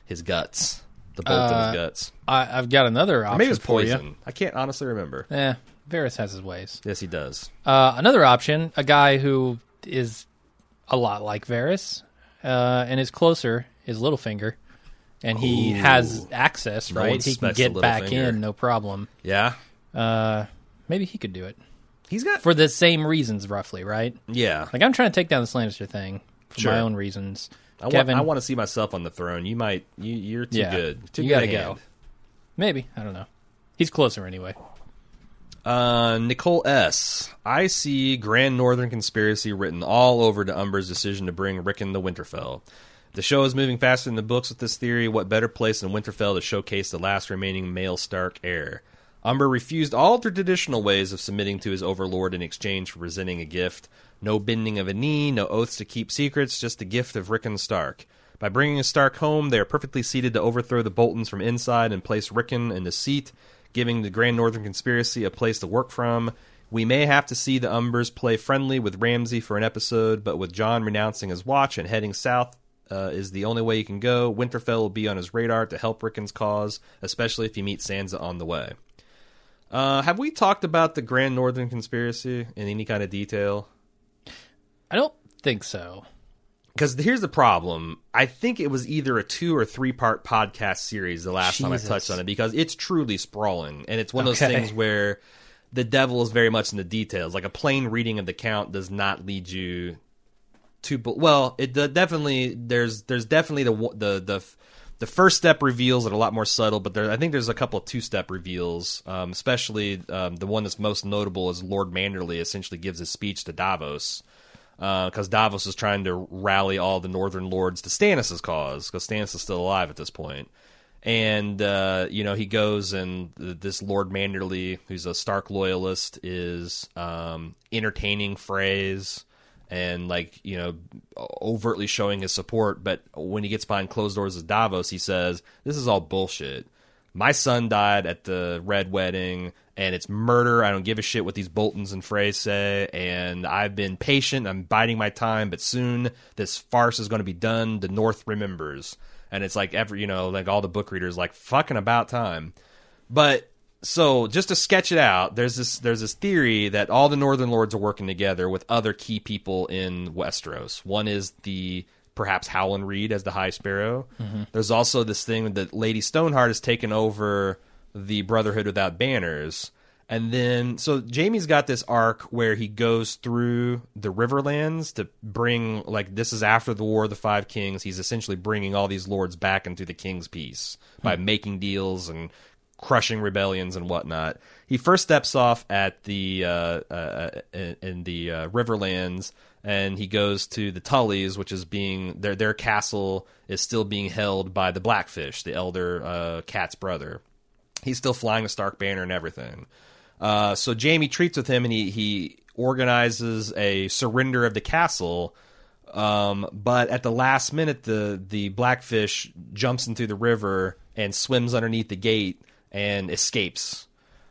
[0.06, 0.82] his guts,
[1.16, 2.12] the bolt in Uh, his guts.
[2.28, 3.64] I, I've got another option Maybe it was you.
[3.64, 4.14] poison.
[4.24, 5.26] I can't honestly remember.
[5.30, 5.54] Eh,
[5.88, 6.80] Varys has his ways.
[6.84, 7.50] Yes, he does.
[7.66, 10.26] Uh, another option, a guy who is
[10.88, 12.02] a lot like Varys,
[12.42, 14.54] uh, and is closer is Littlefinger,
[15.22, 15.76] and he Ooh.
[15.76, 16.90] has access.
[16.92, 18.28] No Right, one he can suspects get the back Littlefinger.
[18.30, 19.08] in, no problem.
[19.22, 19.54] Yeah,
[19.94, 20.46] Uh,
[20.88, 21.56] maybe he could do it
[22.08, 22.40] he's got.
[22.40, 23.84] for the same reasons, roughly.
[23.84, 24.16] Right?
[24.26, 26.20] yeah, Like I'm trying to take down the Lannister thing
[26.50, 26.72] for Sure.
[26.72, 27.50] my own reasons.
[27.80, 27.94] I want.
[27.94, 29.44] Kevan, I want to see myself on the throne.
[29.44, 29.84] You might.
[29.98, 30.70] You, you're too Yeah.
[30.74, 31.12] good.
[31.12, 31.58] Too You good gotta a go.
[31.74, 31.78] hand.
[32.56, 33.26] maybe I don't know.
[33.76, 34.54] He's closer anyway.
[35.64, 37.30] Uh, Nicole S.
[37.44, 42.00] I see Grand Northern Conspiracy written all over to Umber's decision to bring Rickon to
[42.00, 42.60] Winterfell.
[43.14, 45.08] The show is moving faster than the books with this theory.
[45.08, 48.82] What better place than Winterfell to showcase the last remaining male Stark heir?
[49.22, 53.40] Umber refused all the traditional ways of submitting to his overlord in exchange for presenting
[53.40, 53.88] a gift.
[54.20, 57.56] No bending of a knee, no oaths to keep secrets, just the gift of Rickon
[57.56, 58.06] Stark.
[58.38, 61.92] By bringing a Stark home, they are perfectly seated to overthrow the Boltons from inside
[61.92, 63.32] and place Rickon in the seat,
[63.74, 66.32] giving the Grand Northern Conspiracy a place to work from.
[66.70, 70.38] We may have to see the Umbers play friendly with Ramsay for an episode, but
[70.38, 72.56] with Jon renouncing his watch and heading south
[72.90, 74.32] uh, is the only way he can go.
[74.32, 78.20] Winterfell will be on his radar to help Rickon's cause, especially if he meets Sansa
[78.20, 78.72] on the way.
[79.70, 83.68] Uh, have we talked about the Grand Northern Conspiracy in any kind of detail?
[84.90, 86.06] I don't think so.
[86.74, 88.00] Because here's the problem.
[88.12, 91.70] I think it was either a two or three part podcast series the last time
[91.70, 93.84] I touched on it because it's truly sprawling.
[93.86, 95.20] And it's one of those things where
[95.72, 97.32] the devil is very much in the details.
[97.32, 99.98] Like a plain reading of the count does not lead you
[100.82, 101.00] to.
[101.04, 104.44] Well, it definitely, there's there's definitely the, the, the,
[104.98, 107.54] the first step reveals are a lot more subtle, but there, I think there's a
[107.54, 111.92] couple of two step reveals, um, especially um, the one that's most notable is Lord
[111.92, 114.24] Manderley essentially gives a speech to Davos
[114.76, 119.34] because Davos is trying to rally all the Northern Lords to Stannis' cause because Stannis
[119.34, 120.50] is still alive at this point.
[121.02, 126.18] And uh, you know he goes and th- this Lord Manderley, who's a Stark loyalist,
[126.22, 129.24] is um, entertaining Freys
[129.70, 130.76] and like you know
[131.42, 132.82] overtly showing his support.
[132.82, 136.66] But when he gets behind closed doors with Davos, he says, "This is all bullshit."
[137.14, 140.64] My son died at the red wedding and it's murder.
[140.64, 144.46] I don't give a shit what these boltons and freys say and i've been patient.
[144.46, 147.80] I'm biding my time but soon this farce is going to be done.
[147.80, 148.96] The north remembers.
[149.30, 152.52] And it's like every you know like all the book readers like fucking about time.
[153.08, 153.48] But
[153.82, 157.50] so just to sketch it out there's this there's this theory that all the northern
[157.50, 160.84] lords are working together with other key people in westeros.
[160.84, 164.06] One is the perhaps Howland Reed as the High Sparrow.
[164.52, 167.58] There's also this thing that Lady Stoneheart has taken over
[167.94, 169.70] the Brotherhood without banners.
[170.06, 175.82] And then, so Jaime's got this arc where he goes through the Riverlands to bring,
[175.84, 177.82] like, this is after the War of the Five Kings.
[177.82, 182.30] He's essentially bringing all these lords back into the King's Peace by making deals and
[182.76, 184.36] crushing rebellions and whatnot.
[184.66, 189.32] He first steps off at the uh, uh, in, in the uh, Riverlands,
[189.64, 194.10] and he goes to the Tullys, which is being their their castle is still being
[194.10, 197.22] held by the Blackfish, the elder uh, Cat's brother.
[197.82, 199.66] He's still flying the Stark banner and everything.
[200.20, 205.34] Uh, so Jaime treats with him, and he he organizes a surrender of the castle.
[205.92, 211.54] Um, but at the last minute, the the blackfish jumps into the river and swims
[211.54, 213.86] underneath the gate and escapes.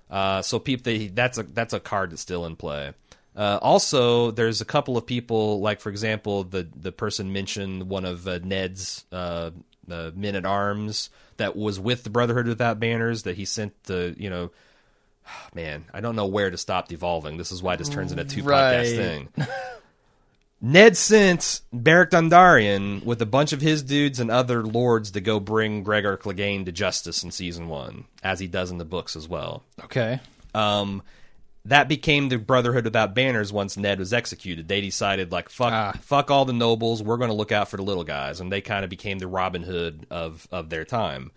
[0.10, 2.94] Uh, so people, that's a that's a card that's still in play.
[3.36, 8.06] Uh, also, there's a couple of people, like for example, the the person mentioned one
[8.06, 9.50] of uh, Ned's uh,
[9.90, 14.16] uh, men at arms that was with the Brotherhood without banners that he sent the
[14.18, 14.52] you know.
[15.56, 17.38] Man, I don't know where to stop devolving.
[17.38, 18.76] This is why this turns into a two Right.
[18.86, 19.30] podcast thing.
[20.62, 25.40] Ned sent Beric Dondarrion with a bunch of his dudes and other lords to go
[25.42, 29.28] bring Gregor Clegane to justice in season one, as he does in the books as
[29.28, 29.64] well.
[29.84, 30.22] Okay.
[30.56, 31.04] Um,
[31.66, 34.68] that became the Brotherhood without banners once Ned was executed.
[34.68, 35.94] They decided like fuck, Ah.
[36.02, 37.02] fuck all the nobles.
[37.02, 39.28] We're going to look out for the little guys, and they kind of became the
[39.28, 41.32] Robin Hood of of their time.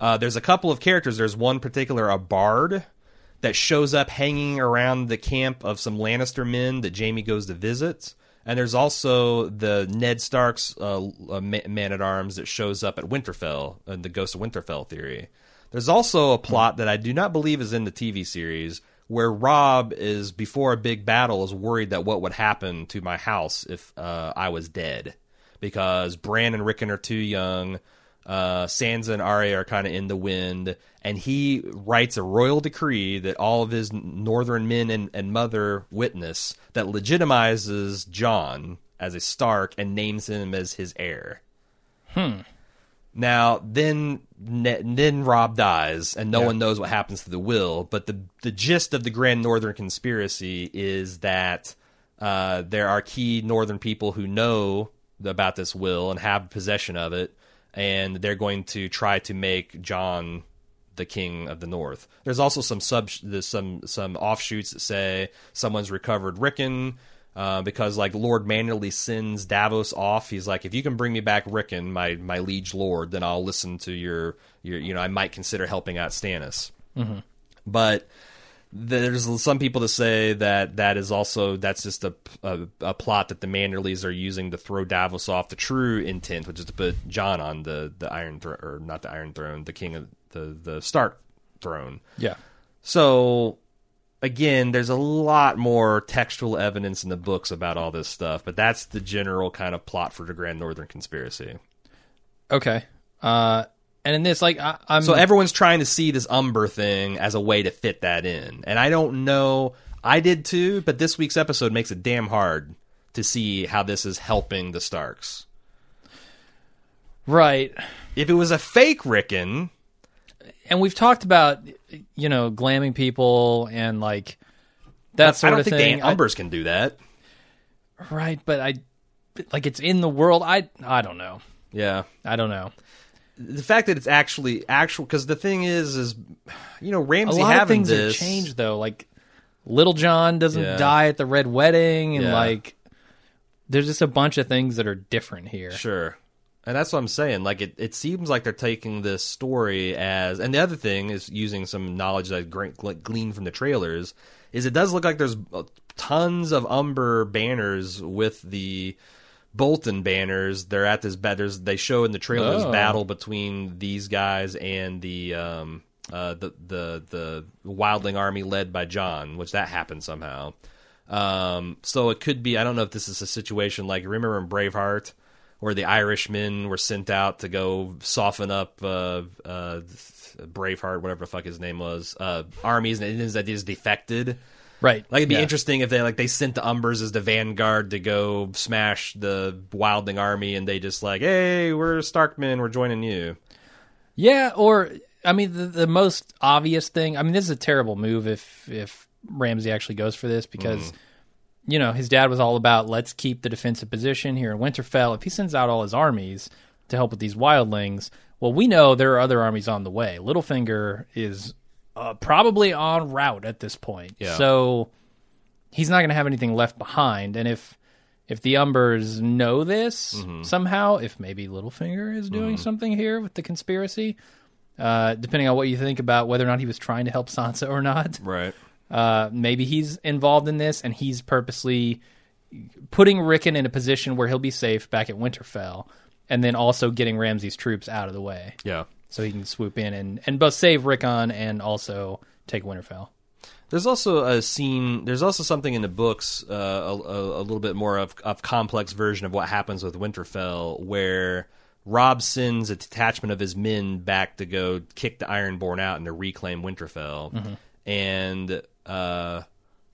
[0.00, 1.16] Uh, there's a couple of characters.
[1.16, 2.84] There's one particular, a bard,
[3.40, 7.54] that shows up hanging around the camp of some Lannister men that Jaime goes to
[7.54, 8.14] visit.
[8.46, 13.04] And there's also the Ned Stark's uh, uh, man at arms that shows up at
[13.04, 15.28] Winterfell, uh, the Ghost of Winterfell theory.
[15.70, 19.32] There's also a plot that I do not believe is in the TV series where
[19.32, 23.64] Robb is before a big battle is worried that what would happen to my house
[23.68, 25.14] if uh, I was dead
[25.60, 27.80] because Bran and Rickon are too young.
[28.24, 32.60] Uh, Sansa and Arya are kind of in the wind, and he writes a royal
[32.60, 39.14] decree that all of his northern men and, and mother witness that legitimizes Jon as
[39.14, 41.40] a Stark and names him as his heir.
[43.18, 46.46] Now, then, then Robb dies, and no Yeah.
[46.46, 47.82] one knows what happens to the will.
[47.82, 51.74] But the the gist of the Grand Northern Conspiracy is that
[52.20, 54.90] uh, there are key Northern people who know
[55.24, 57.36] about this will and have possession of it,
[57.74, 60.44] and they're going to try to make Jon
[60.94, 62.06] the king of the North.
[62.22, 66.98] There's also some sub some some offshoots that say someone's recovered Rickon.
[67.38, 71.20] Uh, because like Lord Manderley sends Davos off, he's like, if you can bring me
[71.20, 75.06] back Rickon, my my liege lord, then I'll listen to your your you know I
[75.06, 76.72] might consider helping out Stannis.
[77.64, 78.08] But
[78.72, 82.12] there's some people to say that that is also that's just a,
[82.42, 86.48] a, a plot that the Manderleys are using to throw Davos off the true intent,
[86.48, 89.62] which is to put Jon on the the Iron Throne or not the Iron Throne,
[89.62, 91.20] the King of the the Stark
[91.60, 92.00] throne.
[92.16, 92.34] Yeah.
[92.82, 93.58] So
[94.22, 98.56] again, there's a lot more textual evidence in the books about all this stuff, but
[98.56, 101.58] that's the general kind of plot for the Grand Northern Conspiracy.
[102.50, 102.84] Okay.
[103.22, 103.64] Uh,
[104.04, 107.34] and in this, like, I, I'm So everyone's trying to see this Umber thing as
[107.34, 108.64] a way to fit that in.
[108.64, 109.74] And I don't know.
[110.02, 112.74] I did too, but this week's episode makes it damn hard
[113.14, 115.46] to see how this is helping the Starks.
[117.26, 117.72] right.
[118.16, 119.70] If it was a fake Rickon,
[120.70, 121.60] And we've talked about,
[122.14, 124.38] you know, glamming people and like
[125.14, 125.96] that sort I don't of think thing.
[125.98, 126.96] the Umbers can do that.
[128.10, 128.74] Right, but I
[129.52, 130.42] like it's in the world.
[130.44, 131.40] I I don't know.
[131.72, 132.04] Yeah.
[132.24, 132.72] I don't know.
[133.36, 136.14] The fact that it's actually actual, because the thing is, is
[136.80, 138.78] you know Ramsay A Ramsay lot of things this have changed though.
[138.78, 139.08] Like
[139.66, 140.76] Little John doesn't Yeah.
[140.76, 142.34] die at the red wedding, and Yeah.
[142.34, 142.76] like
[143.68, 145.70] there's just a bunch of things that are different here.
[145.72, 146.16] Sure.
[146.68, 147.44] And that's what I'm saying.
[147.44, 151.30] Like it, it seems like they're taking this story as, and the other thing is
[151.30, 154.12] using some knowledge that I gleaned from the trailers.
[154.52, 155.62] Is it does look like there's uh,
[155.96, 158.98] tons of Umber banners with the
[159.54, 160.66] Bolton banners.
[160.66, 162.70] They're at this there's They show in the trailers Oh.
[162.70, 165.82] battle between these guys and the um
[166.12, 170.52] uh the the the Wildling army led by Jon, which that happened somehow.
[171.08, 172.58] Um, so it could be.
[172.58, 175.14] I don't know if this is a situation like remember in Braveheart,
[175.60, 179.80] where the Irishmen were sent out to go soften up uh, uh,
[180.40, 184.38] Braveheart, whatever the fuck his name was, uh, armies, and it is that just defected.
[184.80, 185.04] Right.
[185.10, 185.40] Like it'd be Yeah.
[185.42, 189.60] interesting if they like they sent the Umbers as the vanguard to go smash the
[189.72, 193.36] Wildling army, and they just like, hey, we're Starkmen, we're joining you.
[194.14, 194.90] Yeah, or
[195.24, 197.16] I mean, the, the most obvious thing.
[197.16, 200.92] I mean, this is a terrible move if if Ramsay actually goes for this because
[201.68, 205.14] you know his dad was all about let's keep the defensive position here in Winterfell.
[205.14, 206.50] If he sends out all his armies
[206.88, 210.18] to help with these wildlings, well, we know there are other armies on the way.
[210.20, 211.54] Littlefinger is
[211.94, 214.34] uh, probably en route at this point, Yeah.
[214.36, 214.88] so
[215.70, 217.36] he's not going to have anything left behind.
[217.36, 217.76] And if
[218.28, 220.42] if the Umbers know this Mm-hmm.
[220.44, 224.16] somehow, if maybe Littlefinger is doing something here with the conspiracy,
[224.78, 227.28] uh, depending on what you think about whether or not he was trying to help
[227.28, 228.54] Sansa or not, Right.
[228.90, 232.00] Uh, maybe he's involved in this and he's purposely
[232.90, 235.86] putting Rickon in a position where he'll be safe back at Winterfell,
[236.30, 238.84] and then also getting Ramsay's troops out of the way Yeah.
[239.10, 243.08] so he can swoop in and, and both save Rickon and also take Winterfell.
[243.70, 245.04] There's also a scene.
[245.04, 248.40] There's also something in the books, uh, a, a, a little bit more of of
[248.40, 251.48] complex version of what happens with Winterfell, where
[251.84, 256.06] Robb sends a detachment of his men back to go kick the Ironborn out and
[256.06, 257.56] to reclaim Winterfell.
[257.84, 259.42] And uh,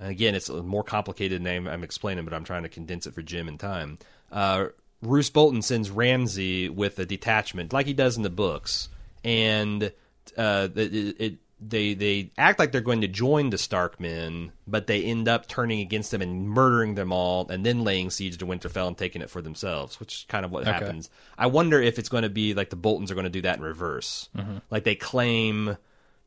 [0.00, 1.66] and again, it's a more complicated name.
[1.66, 3.98] I'm explaining, but I'm trying to condense it for Jim and time.
[4.32, 4.66] Uh,
[5.02, 8.88] Roose Bolton sends Ramsay with a detachment, like he does in the books,
[9.22, 9.92] and
[10.36, 14.86] uh, it, it they they act like they're going to join the Stark men, but
[14.86, 18.46] they end up turning against them and murdering them all, and then laying siege to
[18.46, 21.10] Winterfell and taking it for themselves, which is kind of what happens.
[21.38, 23.58] I wonder if it's going to be like the Boltons are going to do that
[23.58, 24.28] in reverse,
[24.70, 25.76] like they claim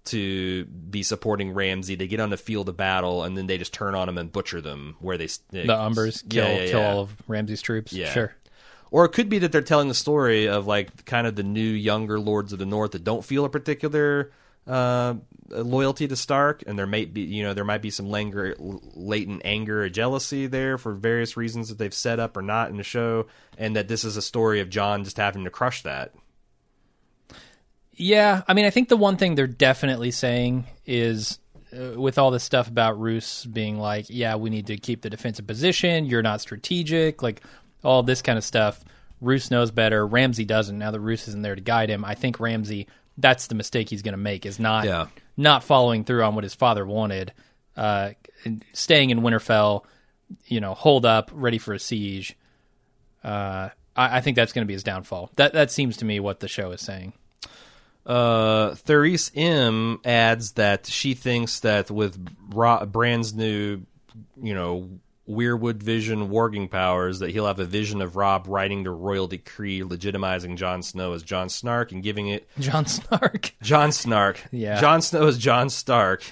[0.07, 3.73] to be supporting Ramsay, they get on the field of battle, and then they just
[3.73, 6.99] turn on them and butcher them where they The Umbers kill Yeah, yeah, kill all
[7.01, 7.93] of Ramsay's troops.
[7.93, 8.11] Yeah.
[8.11, 8.35] Sure.
[8.89, 11.61] Or it could be that they're telling the story of like kind of the new
[11.61, 14.31] younger lords of the north that don't feel a particular
[14.65, 15.15] uh,
[15.49, 19.41] loyalty to Stark, and there might be you know there might be some linger, latent
[19.45, 22.83] anger or jealousy there for various reasons that they've set up or not in the
[22.83, 23.27] show,
[23.57, 26.13] and that this is a story of Jon just having to crush that.
[27.97, 31.39] Yeah, I mean, I think the one thing they're definitely saying is
[31.73, 35.09] uh, with all this stuff about Roose being like, yeah, we need to keep the
[35.09, 36.05] defensive position.
[36.05, 37.41] You're not strategic, like
[37.83, 38.83] all this kind of stuff.
[39.19, 40.05] Roose knows better.
[40.05, 40.77] Ramsay doesn't.
[40.77, 42.87] Now that Roose isn't there to guide him, I think Ramsay.
[43.17, 45.07] That's the mistake he's going to make is not Yeah.
[45.35, 47.33] not following through on what his father wanted,
[47.75, 48.11] uh,
[48.73, 49.85] staying in Winterfell.
[50.45, 52.37] You know, hold up, ready for a siege.
[53.23, 55.31] Uh, I, I think that's going to be his downfall.
[55.35, 57.13] That that seems to me what the show is saying.
[58.07, 62.17] Uh, Therese M adds that she thinks that with
[62.49, 63.81] Ra- Bran's new,
[64.41, 64.89] you know,
[65.29, 69.81] Weirwood Vision warging powers that he'll have a vision of Robb writing the royal decree
[69.81, 73.53] legitimizing Jon Snow as Jon Snark and giving it John Snark.
[73.61, 74.41] Jon Snark.
[74.51, 74.79] Yeah.
[74.79, 76.23] Jon Snow is Jon Stark.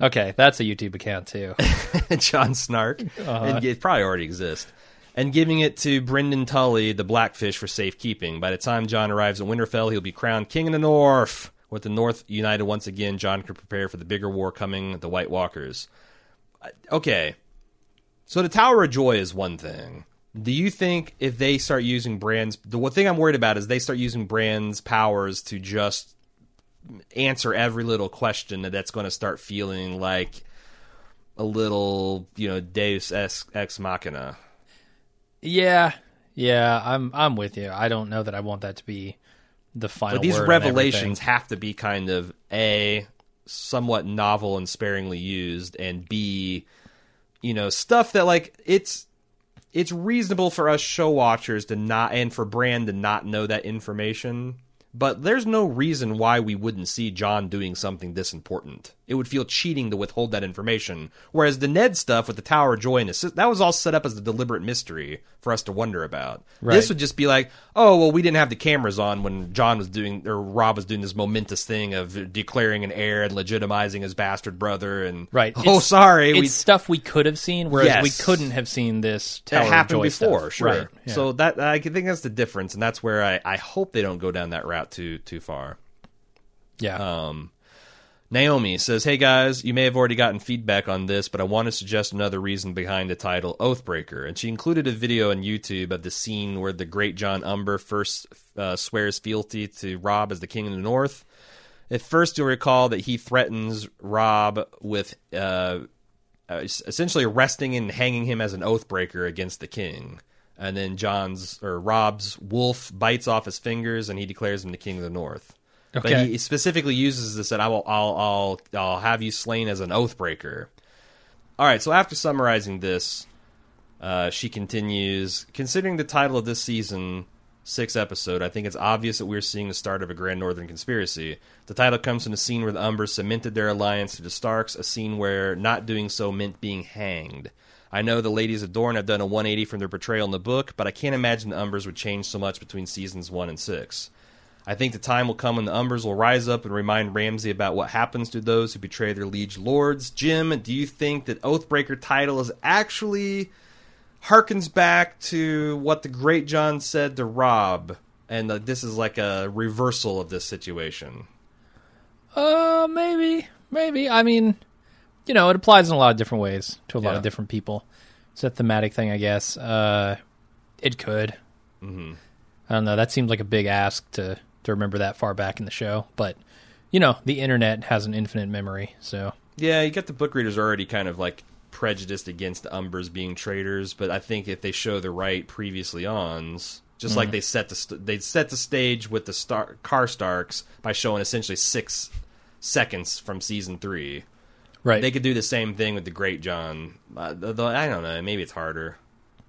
[0.00, 1.54] Okay, that's a YouTube account too.
[2.18, 3.02] Jon Snark.
[3.18, 4.72] And it probably already exists.
[5.14, 8.40] And giving it to Brynden Tully, the Blackfish, for safekeeping.
[8.40, 11.52] By the time Jon arrives at Winterfell, he'll be crowned King of the North.
[11.70, 15.08] With the North united once again, Jon can prepare for the bigger war coming, the
[15.08, 15.88] White Walkers.
[16.90, 17.36] Okay.
[18.26, 20.04] So the Tower of Joy is one thing.
[20.40, 23.68] Do you think if they start using Bran's the one thing I'm worried about is
[23.68, 26.16] they start using Bran's powers to just
[27.14, 30.42] answer every little question that that's going to start feeling like
[31.36, 34.36] a little, you know, Deus ex, ex machina.
[35.44, 35.92] Yeah,
[36.34, 37.70] yeah, I'm I'm with you.
[37.70, 39.16] I don't know that I want that to be
[39.74, 40.16] the final.
[40.16, 43.06] But these revelations have to be kind of a
[43.46, 46.64] somewhat novel and sparingly used, and b,
[47.42, 49.06] you know, stuff that like it's
[49.72, 53.64] it's reasonable for us show watchers to not and for Bran to not know that
[53.64, 54.56] information.
[54.96, 58.93] But there's no reason why we wouldn't see Jon doing something this important.
[59.06, 61.10] It would feel cheating to withhold that information.
[61.30, 63.94] Whereas the Ned stuff with the Tower of Joy and assist, that was all set
[63.94, 66.42] up as a deliberate mystery for us to wonder about.
[66.62, 66.74] Right.
[66.74, 69.76] This would just be like, oh well, we didn't have the cameras on when Jon
[69.76, 74.00] was doing or Robb was doing this momentous thing of declaring an heir and legitimizing
[74.00, 75.04] his bastard brother.
[75.04, 75.52] And Right.
[75.56, 79.02] oh It's- sorry, It's we stuff we could have seen, whereas we couldn't have seen
[79.02, 79.40] this.
[79.40, 80.52] Tower that of happened Joy before, stuff.
[80.54, 80.66] sure.
[80.68, 81.12] Right, yeah.
[81.12, 84.16] So that I think that's the difference, and that's where I, I hope they don't
[84.18, 85.76] go down that route too too far.
[86.80, 87.50] yeah, Um,
[88.34, 91.66] Naomi says, "Hey guys, you may have already gotten feedback on this, but I want
[91.66, 95.92] to suggest another reason behind the title Oathbreaker." And she included a video on YouTube
[95.92, 100.48] of the scene where the Greatjon Umber first uh, swears fealty to Robb as the
[100.48, 101.24] King of the North.
[101.92, 105.82] At first, you'll recall that he threatens Robb with uh,
[106.48, 106.56] uh,
[106.86, 110.20] essentially arresting and hanging him as an oathbreaker against the king.
[110.58, 114.76] And then Jon's or Robb's wolf bites off his fingers, and he declares him the
[114.76, 115.54] king of the north.
[116.02, 119.80] But he specifically uses this that I will, I'll, I'll, I'll have you slain as
[119.80, 120.66] an oathbreaker.
[121.58, 121.80] All right.
[121.80, 123.26] So after summarizing this,
[124.00, 125.46] uh, she continues.
[125.54, 127.26] Considering the title of this season
[127.62, 130.66] six episode, I think it's obvious that we're seeing the start of a grand northern
[130.66, 131.38] conspiracy.
[131.66, 134.76] The title comes from a scene where the Umbers cemented their alliance to the Starks,
[134.76, 137.50] a scene where not doing so meant being hanged.
[137.90, 140.40] I know the ladies of Dorne have done a 180 from their portrayal in the
[140.40, 143.58] book, but I can't imagine the Umbers would change so much between seasons one and
[143.58, 144.10] six.
[144.66, 147.50] I think the time will come when the Umbers will rise up and remind Ramsay
[147.50, 150.08] about what happens to those who betray their liege lords.
[150.10, 153.50] Jim, do you think that Oathbreaker title is actually
[154.24, 159.50] harkens back to what the Greatjon said to Robb, and that this is like a
[159.50, 161.26] reversal of this situation?
[162.34, 164.08] uh, maybe, maybe.
[164.08, 164.56] I mean,
[165.26, 167.16] you know, it applies in a lot of different ways to a lot Yeah.
[167.18, 167.84] of different people.
[168.32, 169.56] It's a thematic thing, I guess.
[169.56, 170.16] Uh,
[170.82, 171.34] it could.
[171.82, 172.14] Mm-hmm.
[172.68, 172.96] I don't know.
[172.96, 176.06] That seems like a big ask to to remember that far back in the show,
[176.16, 176.36] but
[176.90, 180.58] you know, the internet has an infinite memory, so Yeah, you got the book readers
[180.58, 184.72] already kind of like prejudiced against the Umbers being traitors, but I think if they
[184.72, 189.10] show the right previously ons, just like they set the st- they set the stage
[189.10, 192.10] with the Star- Karstarks by showing essentially six
[192.60, 194.24] seconds from season three.
[194.84, 195.02] right.
[195.02, 196.92] They could do the same thing with the Greatjon.
[197.16, 198.96] Uh, though I don't know, maybe it's harder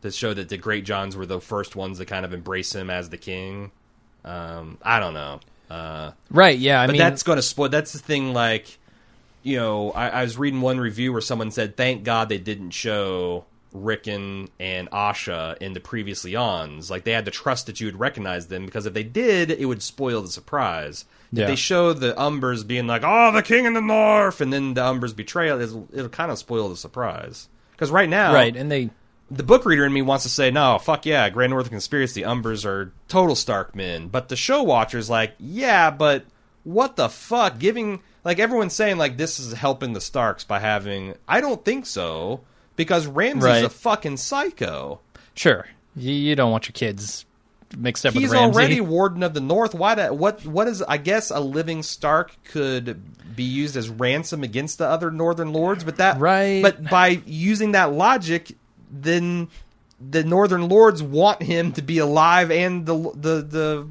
[0.02, 2.90] to show that the Great Johns were the first ones to kind of embrace him
[2.90, 3.72] as the king.
[4.26, 5.40] Um, I don't know.
[5.70, 6.58] Uh, right.
[6.58, 6.82] Yeah.
[6.82, 7.70] I but mean, that's going to spoil.
[7.70, 8.34] That's the thing.
[8.34, 8.78] Like,
[9.44, 12.72] you know, I, I was reading one review where someone said, "Thank God they didn't
[12.72, 16.90] show Rickon and Asha in the previously ons.
[16.90, 19.66] Like, they had to trust that you would recognize them because if they did, it
[19.66, 21.06] would spoil the surprise.
[21.32, 21.44] Yeah.
[21.44, 24.74] If they show the Umbers being like, "Oh, the King in the North," and then
[24.74, 27.48] the Umbers betrayal, it'll, it'll kind of spoil the surprise.
[27.72, 28.90] Because right now, right, and they
[29.32, 32.28] the book reader in me wants to say, no, fuck yeah, Grand Northern Conspiracy, the
[32.28, 34.08] Umbers are total Stark men.
[34.08, 36.26] But the show watcher's like, yeah, but
[36.64, 37.58] what the fuck?
[37.60, 41.16] Giving, like, everyone's saying, like, this is helping the Starks by having.
[41.28, 42.42] I don't think so,
[42.76, 43.64] because Ramsay's Right.
[43.64, 45.00] a fucking psycho.
[45.34, 47.26] sure you, you don't want your kids
[47.78, 48.46] mixed up He's with Ramsay.
[48.60, 49.74] already Warden of the North.
[49.74, 49.96] Why?
[49.96, 50.46] That, what?
[50.46, 50.82] What is?
[50.84, 53.02] I guess a living Stark could
[53.36, 56.62] be used as ransom against the other Northern Lords, but that Right.
[56.62, 58.56] But by using that logic,
[58.90, 59.50] then
[60.00, 63.88] the Northern Lords want him to be alive and the the the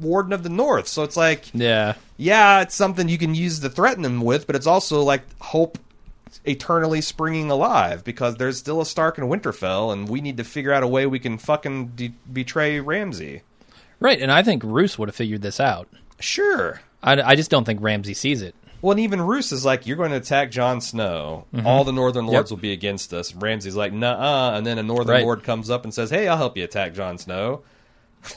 [0.00, 0.88] Warden of the North.
[0.88, 1.94] So it's like, yeah.
[2.16, 5.78] yeah, it's something you can use to threaten him with, but it's also like hope
[6.44, 10.72] eternally springing alive because there's still a Stark in Winterfell, and we need to figure
[10.72, 13.42] out a way we can fucking de- betray Ramsay.
[14.00, 15.88] Right, and I think Roose would have figured this out.
[16.20, 16.80] Sure.
[17.02, 18.54] I, I just don't think Ramsay sees it.
[18.80, 21.46] Well, and even Roose is like, "You're going to attack Jon Snow.
[21.64, 22.44] All the Northern Lords Mm-hmm.
[22.44, 22.50] Yep.
[22.50, 25.24] will be against us." Ramsay's like, "Nuh-uh," and then a Northern Right.
[25.24, 27.62] Lord comes up and says, "Hey, I'll help you attack Jon Snow."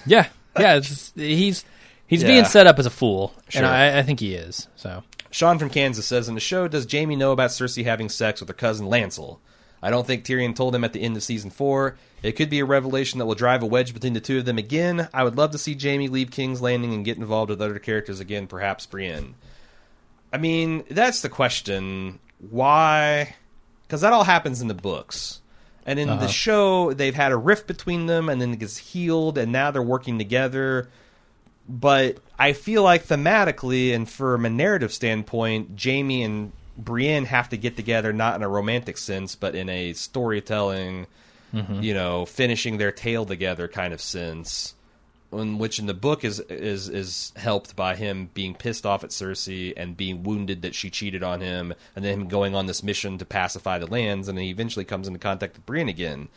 [0.05, 0.27] Yeah,
[0.59, 0.75] yeah.
[0.77, 1.65] It's, he's
[2.07, 2.27] he's Yeah.
[2.29, 3.63] being set up as a fool, Sure.
[3.63, 4.67] and I, I think he is.
[4.75, 8.39] So Sean from Kansas says in the show, does Jaime know about Cersei having sex
[8.41, 9.39] with her cousin Lancel?
[9.83, 11.95] I don't think Tyrion told him at the end of season four.
[12.21, 14.59] It could be a revelation that will drive a wedge between the two of them
[14.59, 15.09] again.
[15.11, 18.19] I would love to see Jaime leave King's Landing and get involved with other characters
[18.19, 19.33] again, perhaps Brienne.
[20.31, 22.19] I mean, that's the question.
[22.49, 23.35] Why?
[23.83, 25.41] Because that all happens in the books.
[25.85, 26.27] And in the uh-huh.
[26.27, 29.81] show, they've had a rift between them, and then it gets healed, and now they're
[29.81, 30.89] working together
[31.67, 37.57] but I feel like thematically and from a narrative standpoint, Jaime and Brienne have to
[37.57, 41.07] get together not in a romantic sense, but in a storytelling,
[41.53, 41.81] mm-hmm.
[41.81, 44.73] you know, finishing their tale together kind of sense.
[45.33, 49.11] In which in the book is is is helped by him being pissed off at
[49.11, 52.83] Cersei and being wounded that she cheated on him, and then him going on this
[52.83, 56.27] mission to pacify the lands, and then he eventually comes into contact with Brienne again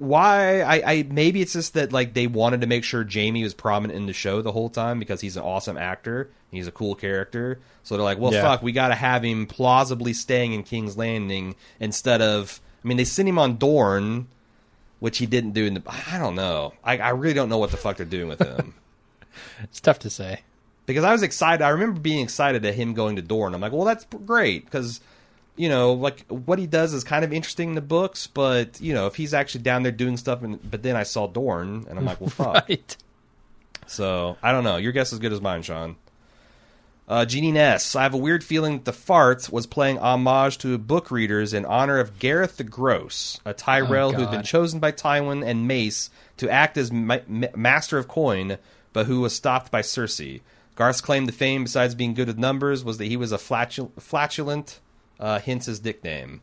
[0.00, 3.52] why I, I maybe it's just that like they wanted to make sure Jaime was
[3.52, 6.30] prominent in the show the whole time because he's an awesome actor.
[6.50, 7.60] He's a cool character.
[7.82, 8.42] So they're like, well, Yeah.
[8.42, 12.60] fuck, we got to have him plausibly staying in King's Landing instead of.
[12.82, 14.28] I mean, they sent him on Dorne,
[15.00, 15.82] which he didn't do in the.
[16.12, 16.74] I don't know.
[16.84, 18.74] I, I really don't know what the fuck they're doing with him.
[19.64, 20.42] it's tough to say.
[20.86, 21.64] because I was excited.
[21.64, 23.54] I remember being excited at him going to Dorne.
[23.54, 25.00] I'm like, well, that's great because
[25.56, 28.94] you know, like what he does is kind of interesting in the books, but you
[28.94, 31.98] know, if he's actually down there doing stuff, and but then I saw Dorne, and
[31.98, 32.64] I'm like, well, fuck.
[32.68, 32.96] Right.
[33.86, 34.76] So I don't know.
[34.76, 35.96] Your guess is as good as mine, Sean.
[37.10, 37.96] Uh, Jeannie Ness.
[37.96, 41.64] I have a weird feeling that the farts was playing homage to book readers in
[41.64, 46.10] honor of Gareth the Gross, a Tyrell Oh, who'd been chosen by Tywin and Mace
[46.36, 48.58] to act as ma- ma- master of coin,
[48.92, 50.40] but who was stopped by Cersei.
[50.76, 53.90] Garth's claim to fame, besides being good with numbers, was that he was a flatu-
[54.00, 54.78] flatulent,
[55.18, 56.42] uh, hence his nickname.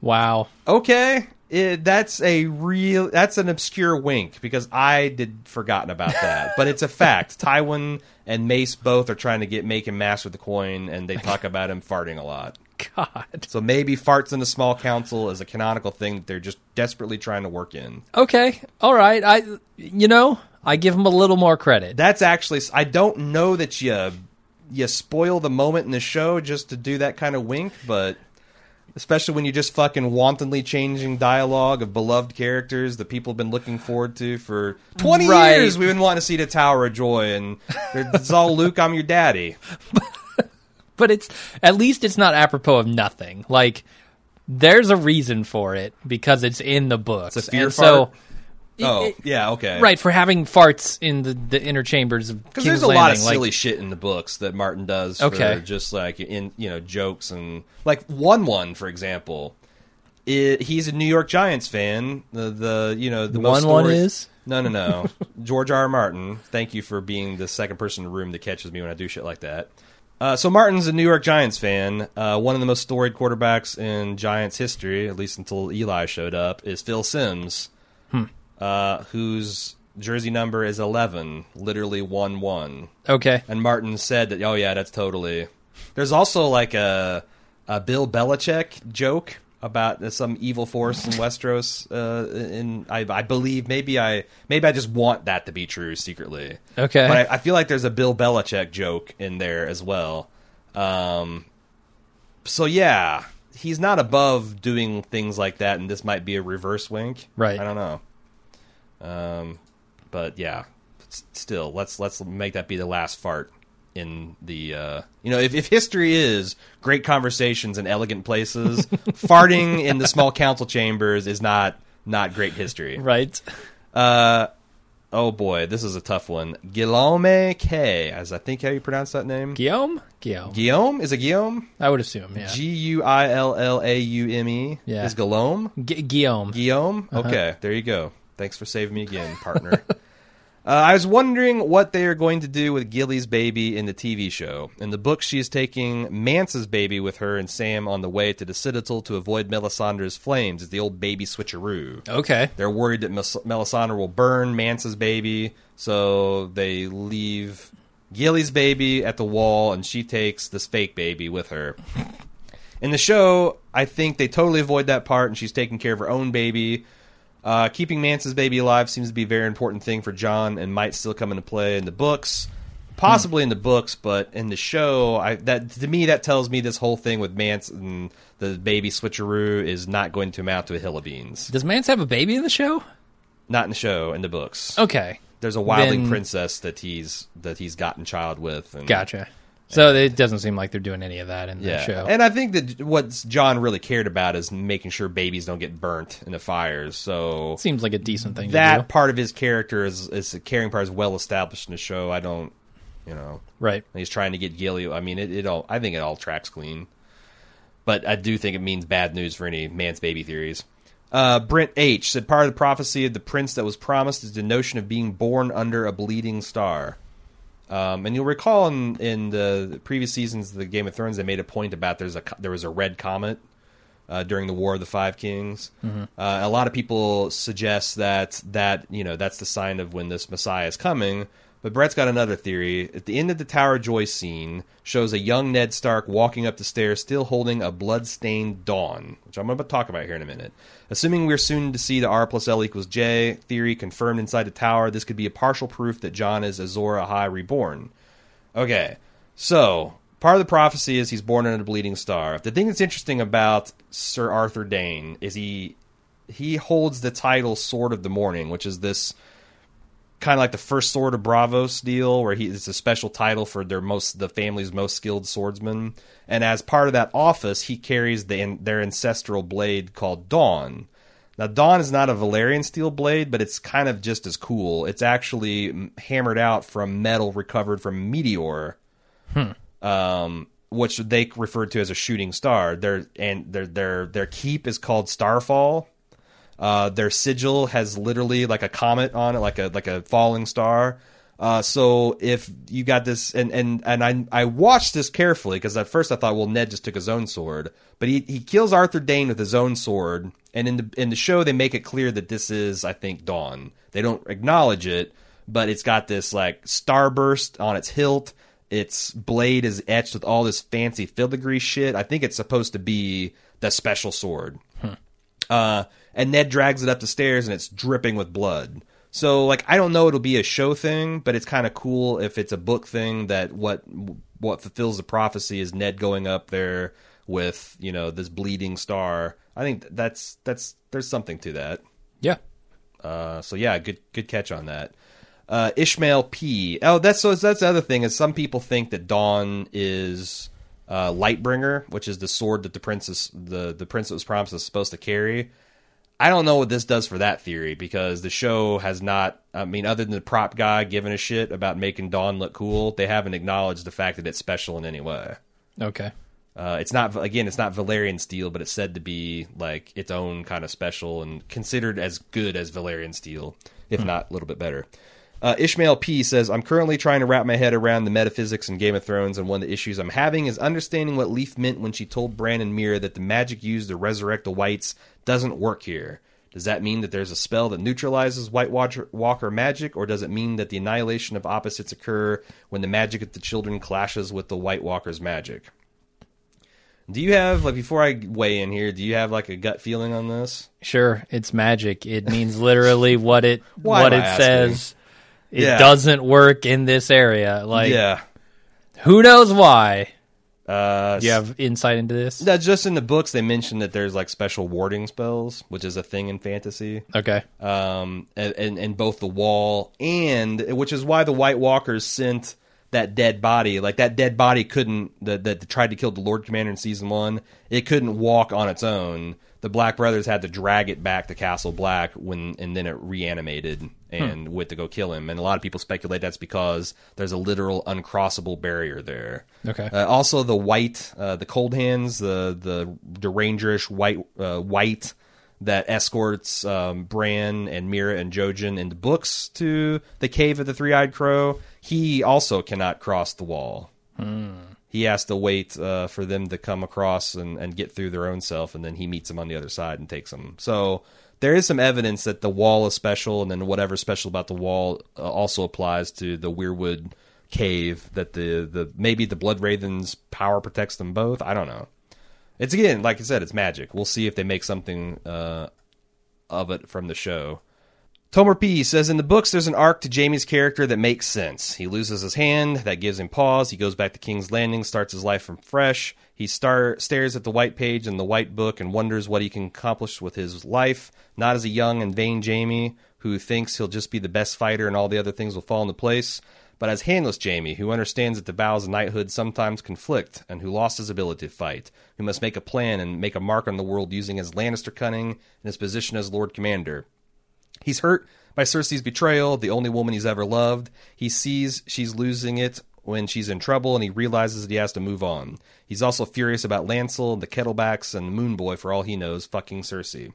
[0.00, 0.46] Wow.
[0.68, 6.54] Okay, it, that's a real that's an obscure wink because I did forgotten about that,
[6.56, 7.38] but it's a fact.
[7.38, 11.16] Tywin and Mace both are trying to get make him master the coin, and they
[11.16, 12.58] talk about him farting a lot.
[12.96, 13.46] God.
[13.46, 17.18] So maybe farts in the small council is a canonical thing that they're just desperately
[17.18, 18.02] trying to work in.
[18.14, 18.58] Okay.
[18.80, 19.22] All right.
[19.22, 19.42] I.
[19.76, 21.98] You know, I give him a little more credit.
[21.98, 24.12] That's actually I don't know that you
[24.70, 28.16] you spoil the moment in the show just to do that kind of wink, but
[28.94, 33.50] especially when you're just fucking wantonly changing dialogue of beloved characters that people have been
[33.50, 35.56] looking forward to for 20 Right.
[35.56, 35.78] years.
[35.78, 37.56] We've been wanting to see the Tower of Joy, and
[37.94, 39.56] it's all Luke, I'm your daddy.
[40.96, 41.28] but it's
[41.62, 43.44] at least it's not apropos of nothing.
[43.48, 43.84] Like
[44.48, 47.36] there's a reason for it because it's in the books.
[47.36, 48.10] It's a fear and so,
[48.80, 49.80] Oh, yeah, okay.
[49.80, 53.18] right for having farts in the, the inner chambers of Because there's a lot of
[53.18, 55.18] Landing, like- silly shit in the books that Martin does.
[55.18, 55.60] For Okay.
[55.64, 59.54] just like in you know jokes and like one one for example.
[60.24, 62.22] It, he's a New York Giants fan.
[62.32, 64.28] The the you know the One one is?
[64.46, 65.06] no no no
[65.42, 65.80] George R.
[65.82, 65.88] R.
[65.88, 66.36] Martin.
[66.44, 68.94] Thank you for being the second person in the room that catches me when I
[68.94, 69.68] do shit like that.
[70.20, 72.06] Uh, so Martin's a New York Giants fan.
[72.16, 76.32] Uh, one of the most storied quarterbacks in Giants history, at least until Eli showed
[76.34, 77.70] up, is Phil Simms,
[78.62, 82.88] uh, whose jersey number is eleven, literally one one.
[83.08, 83.42] okay.
[83.48, 85.48] And Martin said that, oh yeah, that's totally.
[85.94, 87.24] There's also like a,
[87.66, 91.90] a Bill Belichick joke about some evil force in Westeros.
[91.90, 95.96] Uh, in I, I believe maybe I maybe I just want that to be true
[95.96, 96.58] secretly.
[96.78, 97.08] Okay.
[97.08, 100.28] but I, I feel like there's a Bill Belichick joke in there as well.
[100.76, 101.46] Um,
[102.44, 103.24] so yeah,
[103.56, 107.28] he's not above doing things like that, and this might be a reverse wink.
[107.36, 107.58] Right.
[107.58, 108.00] I don't know.
[109.02, 109.58] Um,
[110.10, 110.64] but yeah,
[111.32, 113.52] still, let's let's make that be the last fart
[113.94, 119.84] in the uh, you know if, if history is great conversations in elegant places, farting
[119.84, 122.98] in the small council chambers is not not great history.
[122.98, 123.40] Right.
[123.92, 124.46] Uh,
[125.12, 126.56] oh boy, this is a tough one.
[126.72, 129.54] Guillaume K, as I think how you pronounce that name.
[129.54, 130.00] Guillaume?
[130.20, 130.52] Guillaume.
[130.52, 131.68] Guillaume is it Guillaume?
[131.78, 132.46] I would assume, yeah.
[132.46, 134.78] G U I L L A U M E.
[134.86, 135.04] Yeah.
[135.04, 135.70] Is Guillaume?
[135.76, 136.50] Gu- Guillaume.
[136.52, 137.08] Guillaume?
[137.12, 138.12] Okay, there you go.
[138.36, 139.82] Thanks for saving me again, partner.
[139.90, 139.94] uh,
[140.64, 144.30] I was wondering what they are going to do with Gilly's baby in the TV
[144.30, 144.70] show.
[144.78, 148.32] In the book, she is taking Mance's baby with her and Sam on the way
[148.32, 150.62] to the Citadel to avoid Melisandre's flames.
[150.62, 152.08] It's the old baby switcheroo.
[152.08, 152.50] Okay.
[152.56, 157.70] They're worried that Melisandre will burn Mance's baby, so they leave
[158.12, 161.76] Gilly's baby at the wall, and she takes this fake baby with her.
[162.80, 166.00] In the show, I think they totally avoid that part, and she's taking care of
[166.00, 166.84] her own baby.
[167.44, 170.72] Uh, keeping Mance's baby alive seems to be a very important thing for Jon, and
[170.72, 172.48] might still come into play in the books.
[172.96, 176.60] possibly in the books, but in the show, I that to me that tells me
[176.60, 180.74] this whole thing with Mance and the baby switcheroo is not going to amount to
[180.76, 181.48] a hill of beans.
[181.48, 182.84] Does Mance have a baby in the show?
[183.48, 184.78] Not in the show, in the books.
[184.78, 188.72] Okay, There's a wildling Then- princess that he's that he's gotten child with.
[188.74, 189.26] And, gotcha.
[189.72, 192.06] So it doesn't seem like they're doing any of that in the Yeah, show.
[192.08, 195.80] and I think that what Jon really cared about is making sure babies don't get
[195.80, 196.94] burnt in the fires.
[196.96, 198.82] So Seems like a decent thing to that do.
[198.84, 202.10] part of his character is is a caring part is well established in the show.
[202.12, 202.52] I don't,
[203.06, 203.82] you know, Right.
[203.94, 204.86] he's trying to get Gilly.
[204.92, 205.64] I mean, it, it all.
[205.70, 206.86] I think it all tracks clean,
[207.86, 210.64] but I do think it means bad news for any man's baby theories.
[211.10, 214.32] Uh, Brent H said part of the prophecy of the prince that was promised is
[214.32, 216.96] the notion of being born under a bleeding star.
[217.72, 221.22] Um, and you'll recall in, in the previous seasons of the Game of Thrones, they
[221.22, 223.38] made a point about there's a there was a red comet
[224.10, 225.70] uh, during the War of the Five Kings.
[226.18, 230.10] Uh, a lot of people suggest that that you know that's the sign of when
[230.10, 231.28] this Messiah is coming.
[231.62, 232.90] But Brett's got another theory.
[232.92, 236.44] At the end of the Tower of Joy scene, shows a young Ned Stark walking
[236.44, 240.16] up the stairs, still holding a blood-stained Dawn, which I'm going to talk about here
[240.16, 240.52] in a minute.
[240.90, 244.50] Assuming we're soon to see the R plus L equals J theory confirmed inside the
[244.50, 247.90] tower, this could be a partial proof that Jon is Azor Ahai reborn.
[248.56, 248.96] Okay,
[249.36, 252.38] so part of the prophecy is he's born under a bleeding star.
[252.38, 255.76] The thing that's interesting about Sir Arthur Dayne is he
[256.28, 259.14] he holds the title Sword of the Morning, which is this
[260.22, 263.44] kind of like the first Sword of Braavos deal, where he it's a special title
[263.44, 265.94] for their most the family's most skilled swordsman.
[266.26, 270.86] And as part of that office, he carries the, their ancestral blade called Dawn.
[271.38, 274.86] Now, Dawn is not a Valyrian steel blade, but it's kind of just as cool.
[274.86, 278.76] It's actually mm, hammered out from metal recovered from meteor,
[279.82, 282.76] um, which they referred to as a shooting star.
[282.76, 285.88] Their and their their their keep is called Starfall.
[286.62, 290.46] Uh, their sigil has literally like a comet on it, like a like a falling
[290.46, 291.00] star.
[291.36, 295.76] Uh, so if you got this, and and and I I watched this carefully because
[295.76, 298.72] at first I thought, well, Ned just took his own sword, but he he kills
[298.72, 301.80] Arthur Dayne with his own sword, and in the in the show they make it
[301.80, 303.72] clear that this is I think Dawn.
[303.90, 305.12] They don't acknowledge it,
[305.48, 308.34] but it's got this like starburst on its hilt.
[308.70, 311.96] Its blade is etched with all this fancy filigree shit.
[311.96, 314.60] I think it's supposed to be the special sword.
[315.50, 315.84] Uh,
[316.14, 318.82] and Ned drags it up the stairs and it's dripping with blood.
[319.10, 322.18] So like I don't know it'll be a show thing, but it's kind of cool
[322.18, 323.82] if it's a book thing that what
[324.40, 326.94] what fulfills the prophecy is Ned going up there
[327.26, 329.36] with, you know, this bleeding star.
[329.54, 331.82] I think that's that's there's something to that.
[332.20, 332.36] Yeah.
[333.02, 334.94] Uh, so yeah, good good catch on that.
[335.48, 336.78] Uh, Ishmael P.
[336.82, 340.48] Oh, that's so that's the other thing is some people think that Dawn is
[340.88, 344.52] uh, Lightbringer, which is the sword that the princess the the prince that was promised
[344.52, 345.50] is supposed to carry.
[346.20, 349.42] I don't know what this does for that theory because the show has not.
[349.52, 352.92] I mean, other than the prop guy giving a shit about making Dawn look cool,
[352.92, 355.36] they haven't acknowledged the fact that it's special in any way.
[355.80, 356.12] Okay.
[356.54, 360.10] Uh, it's not again, it's not Valyrian steel, but it's said to be like its
[360.10, 363.56] own kind of special and considered as good as Valyrian steel,
[363.88, 364.86] if not a little bit better.
[365.42, 368.78] Uh, Ishmael P says, "I'm currently trying to wrap my head around the metaphysics in
[368.78, 371.80] Game of Thrones, and one of the issues I'm having is understanding what Leaf meant
[371.80, 374.94] when she told Bran and Meera that the magic used to resurrect the Wights
[375.24, 376.20] doesn't work here.
[376.52, 380.30] Does that mean that there's a spell that neutralizes White Walker magic, or does it
[380.30, 384.46] mean that the annihilation of opposites occur when the magic of the children clashes with
[384.48, 385.70] the White Walker's magic?"
[387.10, 388.92] Do you have like before I weigh in here?
[388.92, 390.68] Do you have like a gut feeling on this?
[390.82, 392.06] Sure, it's magic.
[392.06, 394.44] It means literally what it what it asking?
[394.44, 394.94] says.
[395.52, 395.78] It Yeah.
[395.78, 397.62] doesn't work in this area.
[397.64, 398.20] Like yeah,
[399.00, 400.08] who knows why?
[400.66, 402.40] uh, Do you have insight into this?
[402.42, 405.96] No, just in the books they mention that there's like special warding spells, which is
[405.96, 407.02] a thing in fantasy.
[407.14, 407.42] Okay.
[407.60, 412.54] Um, and, and, and both the wall and which is why the White Walkers sent
[412.92, 413.80] that dead body.
[413.80, 417.08] Like that dead body couldn't that that tried to kill the Lord Commander in season
[417.08, 417.40] one.
[417.68, 419.34] It couldn't walk on its own.
[419.62, 422.96] The Black Brothers had to drag it back to Castle Black when, and then it
[422.98, 425.30] reanimated and went to go kill him.
[425.30, 429.44] And a lot of people speculate that's because there's a literal uncrossable barrier there.
[429.66, 429.88] Okay.
[429.92, 435.14] Uh, also, the white, uh, the Coldhands, the the derangerish white uh, white
[435.60, 440.66] that escorts um, Bran and Meera and Jojen in the books to the cave of
[440.66, 441.60] the three eyed crow.
[441.80, 443.90] He also cannot cross the wall.
[444.92, 448.26] He has to wait uh, for them to come across and, and get through their
[448.26, 450.56] own self, and then he meets them on the other side and takes them.
[450.58, 451.02] So
[451.40, 454.54] there is some evidence that the wall is special, and then whatever's special about the
[454.54, 457.12] wall uh, also applies to the Weirwood
[457.50, 458.10] cave.
[458.12, 461.40] That the the maybe the Bloodraven's power protects them both.
[461.40, 461.88] I don't know.
[462.58, 463.94] It's again, like I said, it's magic.
[463.94, 465.68] We'll see if they make something uh,
[466.50, 467.62] of it from the show.
[468.32, 471.74] Tomer P says in the books there's an arc to Jaime's character that makes sense.
[471.74, 473.68] He loses his hand, that gives him pause.
[473.68, 476.16] He goes back to King's Landing, starts his life from fresh.
[476.34, 479.50] He star- stares at the white page and the white book and wonders what he
[479.50, 483.86] can accomplish with his life, not as a young and vain Jaime who thinks he'll
[483.86, 486.40] just be the best fighter and all the other things will fall into place,
[486.78, 490.70] but as handless Jaime who understands that the vows of knighthood sometimes conflict and who
[490.70, 493.76] lost his ability to fight, who must make a plan and make a mark on
[493.76, 497.06] the world using his Lannister cunning and his position as Lord Commander.
[497.80, 500.90] He's hurt by Cersei's betrayal, the only woman he's ever loved.
[501.16, 504.92] He sees she's losing it when she's in trouble and he realizes that he has
[504.92, 505.58] to move on.
[505.86, 509.82] He's also furious about Lancel, the Kettleblacks, and Moon Boy for all he knows, fucking
[509.82, 510.32] Cersei.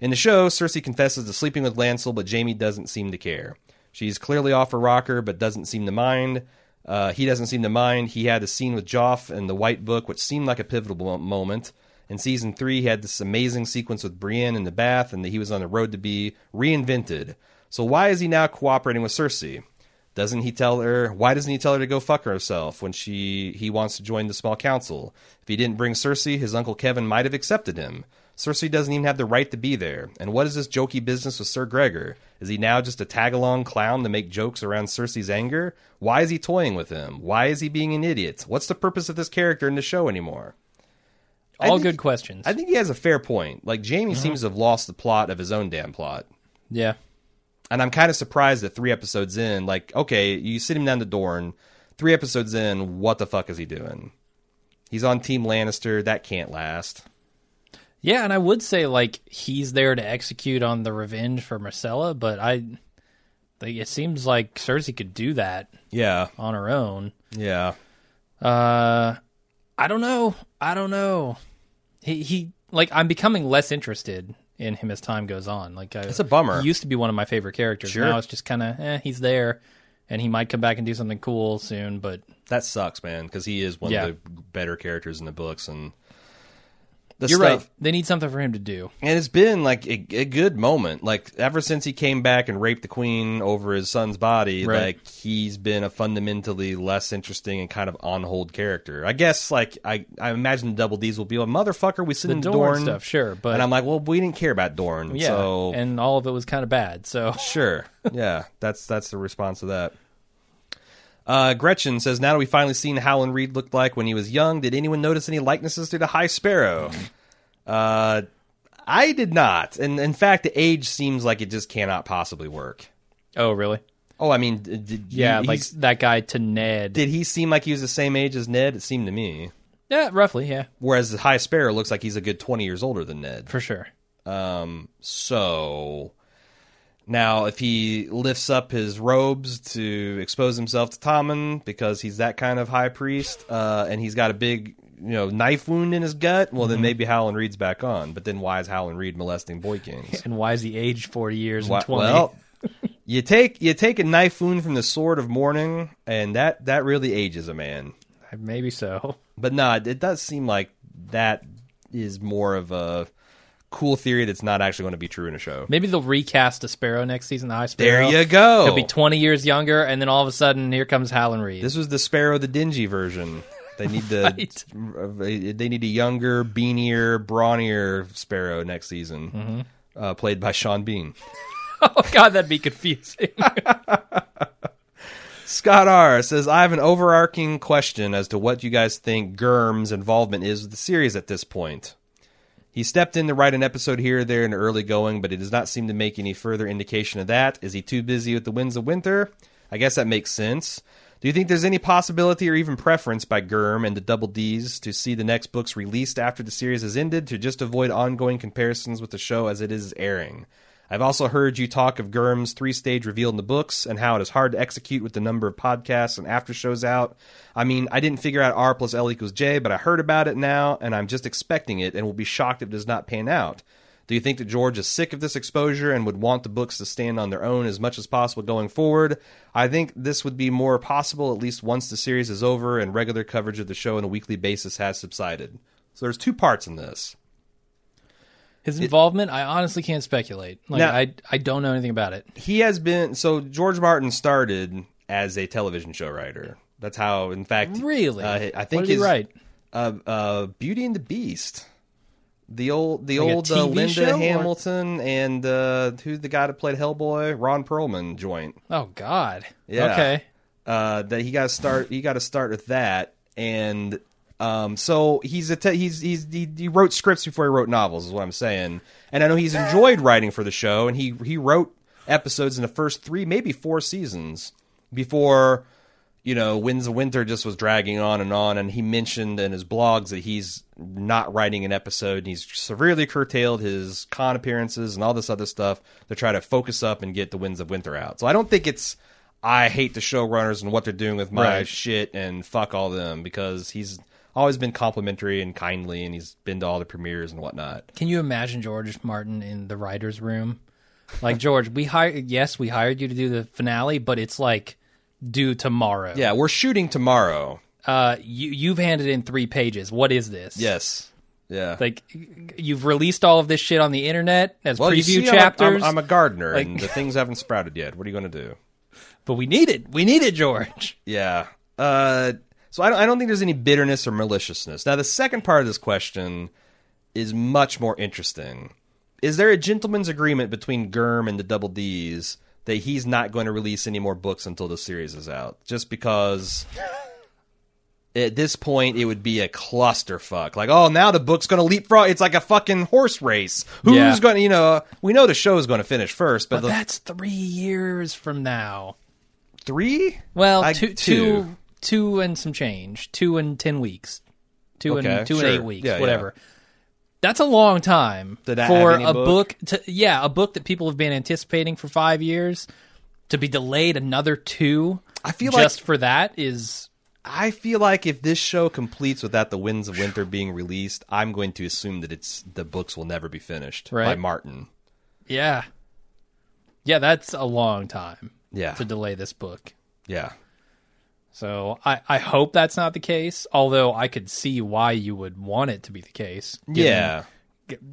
[0.00, 3.56] In the show, Cersei confesses to sleeping with Lancel, but Jaime doesn't seem to care.
[3.92, 6.42] She's clearly off her rocker, but doesn't seem to mind.
[6.84, 8.08] Uh, he doesn't seem to mind.
[8.08, 11.18] He had a scene with Joff and the White Book, which seemed like a pivotal
[11.18, 11.72] moment.
[12.08, 15.30] In season three, he had this amazing sequence with Brienne in the bath, and that
[15.30, 17.36] he was on the road to be reinvented.
[17.70, 19.62] So why is he now cooperating with Cersei?
[20.14, 21.10] Doesn't he tell her?
[21.12, 24.26] Why doesn't he tell her to go fuck herself when she he wants to join
[24.26, 25.14] the small council?
[25.40, 28.04] If he didn't bring Cersei, his uncle Kevan might have accepted him.
[28.36, 30.10] Cersei doesn't even have the right to be there.
[30.18, 32.16] And what is this jokey business with Sir Gregor?
[32.40, 35.74] Is he now just a tag along clown to make jokes around Cersei's anger?
[35.98, 37.20] Why is he toying with him?
[37.20, 38.44] Why is he being an idiot?
[38.48, 40.56] What's the purpose of this character in the show anymore?
[41.68, 42.46] All think- good questions.
[42.46, 43.66] I think he has a fair point.
[43.66, 46.26] Like Jaime seems to have lost the plot of his own damn plot.
[46.70, 46.94] yeah.
[47.70, 50.98] And I'm kind of surprised that three episodes in, like, okay, you sit him down
[50.98, 51.54] to Dorne.
[51.96, 54.12] Three episodes in, what the fuck is he doing?
[54.90, 56.04] He's on Team Lannister.
[56.04, 57.02] That can't last.
[58.02, 62.18] Yeah, and I would say like he's there to execute on the revenge for Myrcella,
[62.18, 62.62] but I
[63.62, 67.12] like, it seems like Cersei could do that Yeah, on her own.
[67.30, 67.72] yeah.
[68.42, 69.14] Uh
[69.78, 70.34] I don't know.
[70.60, 71.38] I don't know.
[72.02, 75.74] He he like I'm becoming less interested in him as time goes on.
[75.74, 76.60] Like I, It's a bummer.
[76.60, 77.90] He used to be one of my favorite characters.
[77.90, 78.04] Sure.
[78.04, 79.60] Now it's just kind of eh, he's there,
[80.10, 81.98] and he might come back and do something cool soon.
[82.00, 84.06] But That sucks, man, because he is one Yeah.
[84.06, 85.92] of the better characters in the books, and
[87.22, 87.68] the you're stuff- right.
[87.80, 88.90] They need something for him to do.
[89.00, 91.02] And it's been like a, a good moment.
[91.02, 94.82] Like ever since he came back and raped the queen over his son's body, Right.
[94.96, 99.04] like he's been a fundamentally less interesting and kind of on hold character.
[99.06, 102.04] I guess like I, I imagine the Double D's will be like motherfucker.
[102.06, 104.36] We sit The in Dorne Dorne stuff, sure, but and I'm like, well, we didn't
[104.36, 107.06] care about Dorne, yeah, so and all of it was kind of bad.
[107.06, 107.86] So Sure.
[108.12, 109.92] Yeah, that's that's the response to that.
[111.26, 114.14] Uh, Gretchen says, "Now that we've finally seen how Howland Reed looked like when he
[114.14, 116.90] was young, did anyone notice any likenesses to the High Sparrow?"
[117.66, 118.22] Uh,
[118.86, 122.86] I did not, and in fact, the age seems like it just cannot possibly work.
[123.36, 123.78] oh really?
[124.18, 126.92] Oh, I mean, did Yeah, he, like that guy to Ned.
[126.92, 128.76] did he seem like he was the same age as Ned?
[128.76, 129.50] It seemed to me.
[129.88, 130.46] yeah, roughly.
[130.48, 133.48] Yeah, Whereas the High Sparrow looks like he's a good twenty years older than Ned.
[133.48, 133.88] for sure.
[134.26, 136.12] Um, so
[137.06, 142.36] now if he lifts up his robes to expose himself to Tommen because he's that
[142.36, 146.02] kind of high priest, uh, and he's got a big you know knife wound in
[146.02, 148.12] his gut, well then maybe Howland Reed's back on.
[148.12, 150.22] But then why is Howland Reed molesting boy kings?
[150.24, 152.12] And why is he aged forty years Why- and twenty?
[152.12, 152.36] well,
[153.06, 156.84] you take you take a knife wound from the sword of mourning, and that that
[156.84, 157.92] really ages a man.
[158.36, 159.16] Maybe so.
[159.36, 160.70] But nah, it does seem like
[161.10, 161.42] that
[161.92, 163.06] is more of a
[163.72, 165.66] cool theory that's not actually going to be true in a show.
[165.68, 167.48] Maybe they'll recast a Sparrow next season.
[167.48, 168.08] The High Sparrow.
[168.10, 168.64] There you go.
[168.66, 171.62] He'll be twenty years younger, and then all of a sudden, here comes Howland Reed.
[171.64, 173.42] This was the Sparrow the Dingy version.
[173.78, 174.32] They need the
[174.74, 175.56] Right.
[175.58, 180.04] they need a younger, beanier, brawnier Sparrow next season, Mm-hmm.
[180.04, 181.14] uh, played by Sean Bean.
[181.82, 183.28] oh God, that'd be confusing.
[185.46, 189.92] Scott R says, "I have an overarching question as to what you guys think Germ's
[189.92, 191.94] involvement is with the series at this point."
[192.72, 195.30] He stepped in to write an episode here or there in the early going, but
[195.30, 197.58] it does not seem to make any further indication of that.
[197.60, 199.30] Is he too busy with the winds of winter?
[199.70, 200.80] I guess that makes sense.
[201.20, 204.80] Do you think there's any possibility or even preference by Germ and the Double D's
[204.80, 208.38] to see the next books released after the series has ended to just avoid ongoing
[208.38, 210.46] comparisons with the show as it is airing?
[210.92, 214.16] I've also heard you talk of Germ's three stage reveal in the books and how
[214.16, 217.16] it is hard to execute with the number of podcasts and after shows out.
[217.56, 220.28] I mean, I didn't figure out R plus L equals J, but I heard about
[220.28, 223.06] it now and I'm just expecting it and will be shocked if it does not
[223.06, 223.62] pan out.
[224.06, 226.76] Do you think that George is sick of this exposure and would want the books
[226.76, 229.16] to stand on their own as much as possible going forward?
[229.54, 232.92] I think this would be more possible at least once the series is over and
[232.92, 235.58] regular coverage of the show on a weekly basis has subsided.
[235.94, 237.16] So there's two parts in this.
[238.62, 240.60] His involvement, I honestly can't speculate.
[240.68, 242.26] Like Now- I, I don't know anything about it.
[242.36, 246.56] he has been so George Martin started as a television show writer.
[246.78, 248.24] That's how, in fact, Really?
[248.24, 249.26] uh, I think What did he his?
[249.72, 251.66] Uh, uh, Beauty and the Beast.
[252.48, 256.46] The old, the Like old uh, Linda show, or- Hamilton and uh, who's the guy
[256.48, 257.34] that played Hellboy?
[257.38, 258.56] Ron Perlman joint.
[258.68, 259.44] Oh God.
[259.66, 259.92] Yeah.
[259.92, 260.24] Okay.
[260.66, 261.88] Uh, that he got to start.
[261.88, 263.98] He got to start with that, and
[264.42, 268.06] um, so he's a te- he's he's he, he wrote scripts before he wrote novels.
[268.06, 268.80] Is what I'm saying.
[269.12, 271.74] And I know he's enjoyed writing for the show, and he he wrote
[272.08, 274.52] episodes in the first three, maybe four seasons
[274.92, 275.64] before
[276.24, 279.50] you know, Winds of Winter just was dragging on and on, and he mentioned in
[279.50, 284.94] his blogs that he's not writing an episode, and he's severely curtailed his con appearances
[284.94, 287.70] and all this other stuff to try to focus up and get the Winds of
[287.70, 288.20] Winter out.
[288.20, 288.96] So I don't think it's
[289.42, 291.66] I hate the showrunners and what they're doing with my Right.
[291.68, 293.98] shit and fuck all them because he's
[294.34, 297.94] always been complimentary and kindly, and he's been to all the premieres and whatnot.
[297.94, 300.60] Can you imagine George Martin in the writers' room?
[301.20, 302.30] Like George, we hired.
[302.30, 304.76] Yes, we hired you to do the finale, but it's like
[305.22, 306.14] due tomorrow.
[306.16, 307.60] Yeah, we're shooting tomorrow.
[307.86, 309.92] Uh, you you've handed in three pages.
[309.92, 310.56] What is this?
[310.56, 311.10] Yes.
[311.48, 311.76] Yeah.
[311.78, 312.02] Like
[312.56, 315.82] you've released all of this shit on the internet as well, preview see, I'm chapters,
[315.82, 317.94] I'm, I'm a gardener, Like- and the things haven't sprouted yet.
[317.94, 318.54] What are you going to do?
[319.26, 319.90] but we need it.
[319.90, 320.98] We need it, George.
[321.04, 321.46] Yeah.
[321.78, 322.32] Uh,
[322.72, 324.84] so I don't, I don't think there's any bitterness or maliciousness.
[324.84, 326.50] Now, the second part of this question
[327.14, 328.74] is much more interesting.
[329.22, 333.46] Is there a gentleman's agreement between Germ and the Double D's that he's not going
[333.46, 335.58] to release any more books until the series is out?
[335.64, 336.66] Just because
[338.14, 340.54] at this point it would be a clusterfuck.
[340.56, 342.10] Like, oh, now the book's going to leapfrog.
[342.10, 343.64] It's like a fucking horse race.
[343.84, 344.18] Who's Yeah.
[344.18, 346.62] going to, you know, we know the show is going to finish first, but, But
[346.62, 348.96] the that's three years from now.
[349.64, 350.18] three?
[350.34, 350.94] Well, I- two, two.
[351.16, 353.12] two, two and some change.
[353.12, 354.22] Two and ten weeks.
[354.78, 355.44] Two Okay, and two sure.
[355.44, 355.84] and eight weeks.
[355.86, 356.00] Yeah, yeah.
[356.00, 356.34] whatever.
[357.20, 359.14] That's a long time for a book?
[359.14, 359.56] book.
[359.66, 362.66] to yeah, a book that people have been anticipating for five years
[363.28, 365.00] to be delayed another two.
[365.24, 366.88] I feel like- just for that is
[367.24, 371.30] I feel like if this show completes without the Winds of Winter being released, I'm
[371.30, 374.66] going to assume that it's the books will never be finished by Martin.
[375.28, 375.62] yeah,
[376.84, 376.98] yeah.
[376.98, 379.74] That's a long time Yeah, to delay this book.
[380.08, 380.32] yeah,
[381.32, 383.46] So I, I hope that's not the case.
[383.52, 386.58] Although I could see why you would want it to be the case.
[386.70, 387.24] given- yeah.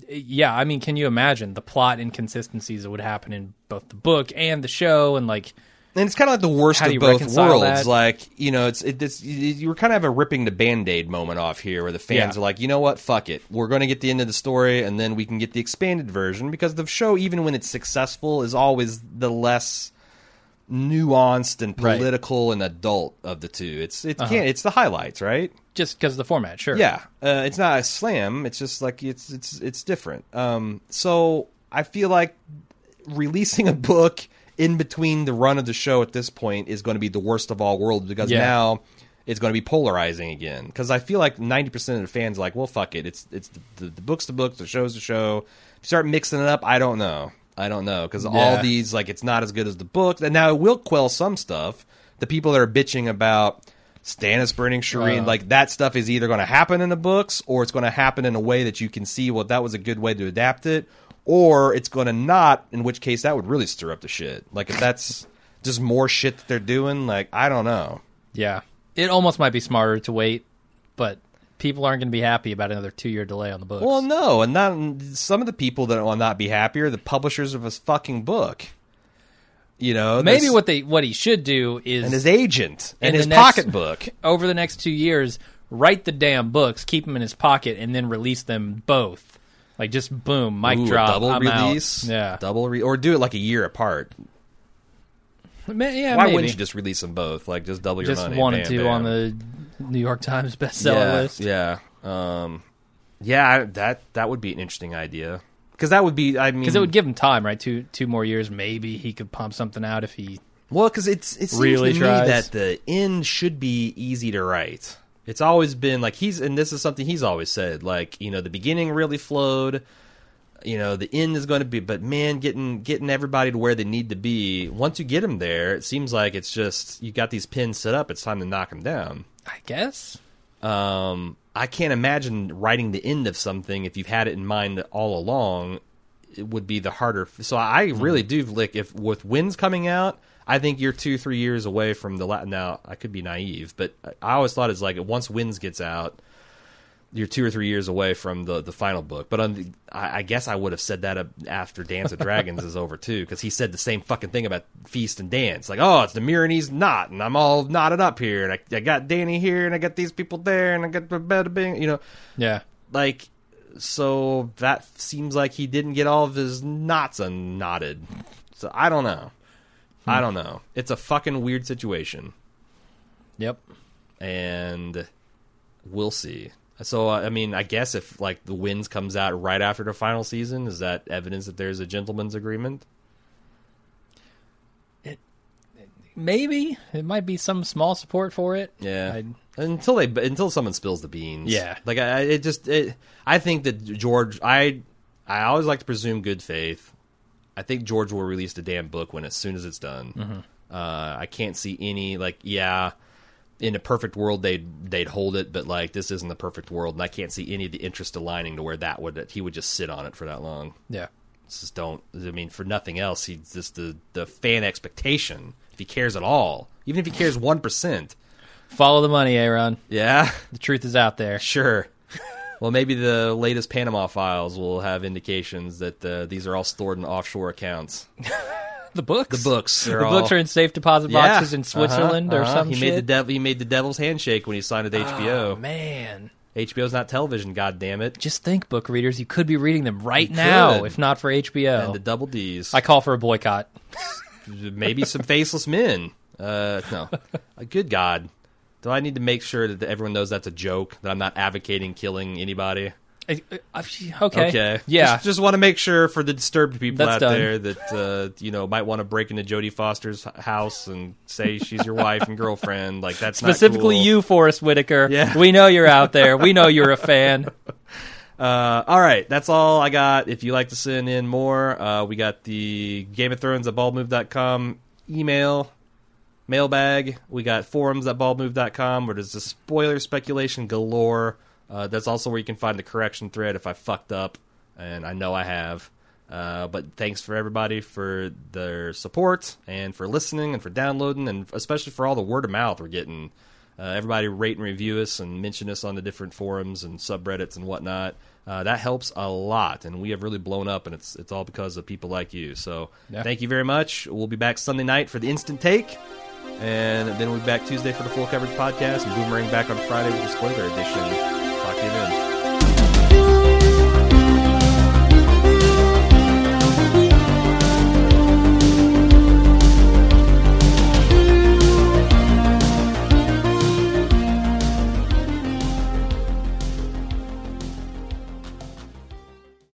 [0.10, 0.54] yeah.
[0.54, 4.32] I mean, can you imagine the plot inconsistencies that would happen in both the book
[4.36, 5.54] and the show, and like
[5.96, 7.64] And it's kind of like the worst How do of you both reconcile worlds.
[7.64, 7.86] that?
[7.86, 10.52] Like you know, it's it, it's you, you were kind of have a ripping the
[10.52, 12.40] band aid moment off here, where the fans Yeah.
[12.40, 14.34] are like, you know what, fuck it, we're going to get the end of the
[14.34, 17.70] story, and then we can get the expanded version because the show, even when it's
[17.70, 19.92] successful, is always the less
[20.72, 21.98] nuanced and Right.
[21.98, 23.80] political and adult of the two.
[23.82, 25.52] It's it can't it's the highlights, right?
[25.76, 26.76] just because of the format, sure.
[26.76, 28.46] Yeah, uh, it's not a slam.
[28.46, 30.26] It's just like it's it's it's different.
[30.34, 32.36] Um, so I feel like
[33.08, 34.28] releasing a book
[34.58, 37.20] in between the run of the show at this point is going to be the
[37.20, 38.40] worst of all worlds because Yeah.
[38.42, 38.82] now
[39.26, 40.66] it's going to be polarizing again.
[40.66, 43.06] Because I feel like ninety percent of the fans are like, well, fuck it.
[43.06, 45.46] It's it's the, the, the book's the book, the show's the show.
[45.82, 46.66] Start mixing it up.
[46.66, 47.32] I don't know.
[47.60, 50.22] I don't know because all these like it's not as good as the book.
[50.22, 51.86] And now it will quell some stuff.
[52.20, 53.64] The people that are bitching about
[54.04, 55.26] Stannis burning Shireen, Uh.
[55.26, 57.90] like that stuff is either going to happen in the books or it's going to
[57.92, 60.26] happen in a way that you can see, well, that was a good way to
[60.26, 60.88] adapt it,
[61.26, 64.46] or it's going to not, in which case that would really stir up the shit.
[64.54, 65.28] Like if that's
[65.64, 68.02] just more shit that they're doing, like I don't know.
[68.34, 68.62] yeah.
[68.96, 70.46] It almost might be smarter to wait,
[70.98, 71.20] but
[71.60, 73.86] people aren't going to be happy about another two year delay on the books.
[73.86, 76.98] Well, no, and not some of the people that will not be happy are the
[76.98, 78.66] publishers of his fucking book.
[79.78, 83.28] You know, Maybe what they what he should do is and his agent and his
[83.28, 84.10] next- pocketbook.
[84.24, 87.94] over the next two years, write the damn books, keep them in his pocket, and
[87.96, 89.40] then release them both.
[89.78, 91.68] Like just boom, mic Ooh, drop, double I'm out.
[91.70, 94.12] release, Yeah, double re- or do it like a year apart.
[95.68, 96.16] Ma- yeah.
[96.18, 96.36] Why maybe.
[96.36, 97.48] wouldn't you just release them both?
[97.48, 98.38] Like just double your just money.
[98.38, 98.88] one bam, and two bam.
[98.88, 99.36] on the
[99.80, 101.40] New York Times bestseller yeah, list?
[101.40, 102.64] Yeah, um,
[103.22, 105.42] yeah, that that would be an interesting idea
[105.72, 106.38] because that would be.
[106.38, 107.60] I mean, Because it would give him time, right?
[107.60, 110.40] Two two more years, maybe he could pump something out if he.
[110.70, 112.22] well, because it's it seems Really to tries.
[112.22, 114.98] me that the end should be easy to write.
[115.26, 117.84] It's always been like he's, and this is something he's always said.
[117.84, 119.84] Like you know, the beginning really flowed.
[120.66, 123.76] You know, the end is going to be, but man, getting getting everybody to where
[123.76, 124.68] they need to be.
[124.68, 127.94] Once you get them there, it seems like it's just you got these pins set
[127.94, 128.12] up.
[128.12, 129.24] It's time to knock them down.
[129.50, 130.18] I guess.
[130.62, 134.82] um, I can't imagine writing the end of something if you've had it in mind
[134.92, 135.80] all along.
[136.36, 137.28] It would be the harder.
[137.42, 141.38] So I really do like if with Winds coming out, I think you're two three
[141.38, 142.50] years away from the Latin.
[142.52, 142.80] now.
[142.86, 146.20] I could be naive, but I always thought it's like once Winds gets out,
[147.12, 149.30] you're two or three years away from the the final book.
[149.30, 152.64] But on the, I, I guess I would have said that after Dance of Dragons
[152.64, 155.70] is over too, because he said the same fucking thing about Feast and Dance.
[155.70, 158.54] Like, oh, it's the mirror and he's not, and I'm all knotted up here, and
[158.54, 161.20] I, I got Dany here, and I got these people there, and I got the
[161.20, 162.00] bed being, you know,
[162.38, 162.62] Yeah.
[162.92, 163.30] like
[163.78, 168.04] so that seems like he didn't get all of his knots unknotted.
[168.56, 169.32] So I don't know.
[170.06, 170.22] I hmm.
[170.22, 170.62] don't know.
[170.76, 172.34] It's a fucking weird situation,
[173.38, 173.60] Yep.
[174.20, 175.08] and
[175.86, 176.52] we'll see.
[176.82, 180.24] So I mean, I guess if like the wins comes out right after the final
[180.24, 182.86] season, is that evidence that there's a gentleman's agreement?
[185.04, 185.20] It,
[186.16, 188.72] maybe it might be some small support for it.
[188.80, 189.14] Yeah.
[189.16, 191.52] I'd- until they until someone spills the beans.
[191.52, 191.78] Yeah.
[191.86, 192.96] Like I it just it,
[193.26, 194.82] I think that George I
[195.28, 196.94] I always like to presume good faith.
[197.58, 200.14] I think George will release the damn book when as soon as it's done.
[200.16, 200.40] Mm-hmm.
[200.74, 202.92] Uh, I can't see any like yeah.
[203.60, 206.96] In a perfect world, they'd they'd hold it, but like this isn't the perfect world,
[206.96, 209.42] and I can't see any of the interest aligning to where that would that he
[209.42, 210.74] would just sit on it for that long.
[210.90, 211.08] Yeah.
[211.50, 212.02] Just don't.
[212.14, 215.54] I mean, for nothing else, he's just the the fan expectation.
[215.74, 218.16] If he cares at all, even if he cares one percent,
[218.70, 219.78] Follow the money, Aaron.
[219.90, 221.40] yeah, The truth is out there.
[221.40, 221.88] Sure.
[222.62, 226.98] well, maybe the latest Panama files will have indications that uh, these are all stored
[227.00, 228.08] in offshore accounts.
[228.94, 229.38] The books.
[229.38, 231.22] The books, The they're books all- are in safe deposit Yeah.
[231.28, 232.54] boxes in Switzerland Uh-huh, or uh-huh.
[232.54, 232.90] some he shit.
[232.94, 235.52] Made the dev- he made the devil's handshake when he signed with HBO.
[235.52, 236.32] Oh, man.
[236.56, 238.18] HBO's not television, God damn it.
[238.18, 240.88] Just think, book readers, you could be reading them right now could.
[240.88, 241.86] if not for HBO.
[241.86, 242.74] And the double D's.
[242.74, 243.70] I call for a boycott.
[244.48, 246.12] maybe some faceless men.
[246.40, 247.10] Uh, no.
[247.70, 248.30] Good God.
[248.82, 250.98] Do I need to make sure that everyone knows that's a joke?
[251.02, 252.94] That I'm not advocating killing anybody?
[253.30, 253.42] I-
[253.76, 253.84] I-
[254.24, 254.48] okay.
[254.50, 254.80] Okay.
[254.88, 255.14] Yeah.
[255.16, 257.34] Just, just want to make sure for the disturbed people That's out done.
[257.40, 261.60] there that uh, you know might want to break into Jodie Foster's house and say
[261.60, 263.02] she's your wife and girlfriend.
[263.02, 264.04] Like that's not Specifically, cool.
[264.04, 265.08] you, Forest Whitaker.
[265.12, 265.38] Yeah.
[265.38, 266.36] We know you're out there.
[266.38, 267.50] We know you're a fan.
[268.40, 270.30] Uh, all right, that's all I got.
[270.30, 273.76] If you like to send in more, uh, we got the Game of Thrones at
[273.76, 274.80] baldmove.com
[275.10, 275.74] email
[276.48, 277.18] mailbag.
[277.28, 281.38] We got forums at baldmove.com where there's a spoiler speculation galore.
[281.70, 284.38] Uh, that's also where you can find the correction thread if I fucked up,
[284.78, 285.90] and I know I have.
[286.30, 291.48] Uh, but thanks for everybody for their support and for listening and for downloading and
[291.54, 293.32] especially for all the word of mouth we're getting.
[293.80, 297.56] Uh, everybody rate and review us and mention us on the different forums and subreddits
[297.56, 298.14] and whatnot.
[298.46, 301.46] Uh, that helps a lot, and we have really blown up, and it's it's all
[301.46, 302.54] because of people like you.
[302.56, 303.24] So Yeah.
[303.24, 304.06] thank you very much.
[304.06, 305.98] We'll be back Sunday night for the instant take,
[306.60, 309.78] and then we'll be back Tuesday for the full coverage podcast, and boomerang back on
[309.88, 311.39] Friday with the spoiler edition.
[311.80, 312.29] Talk to you then.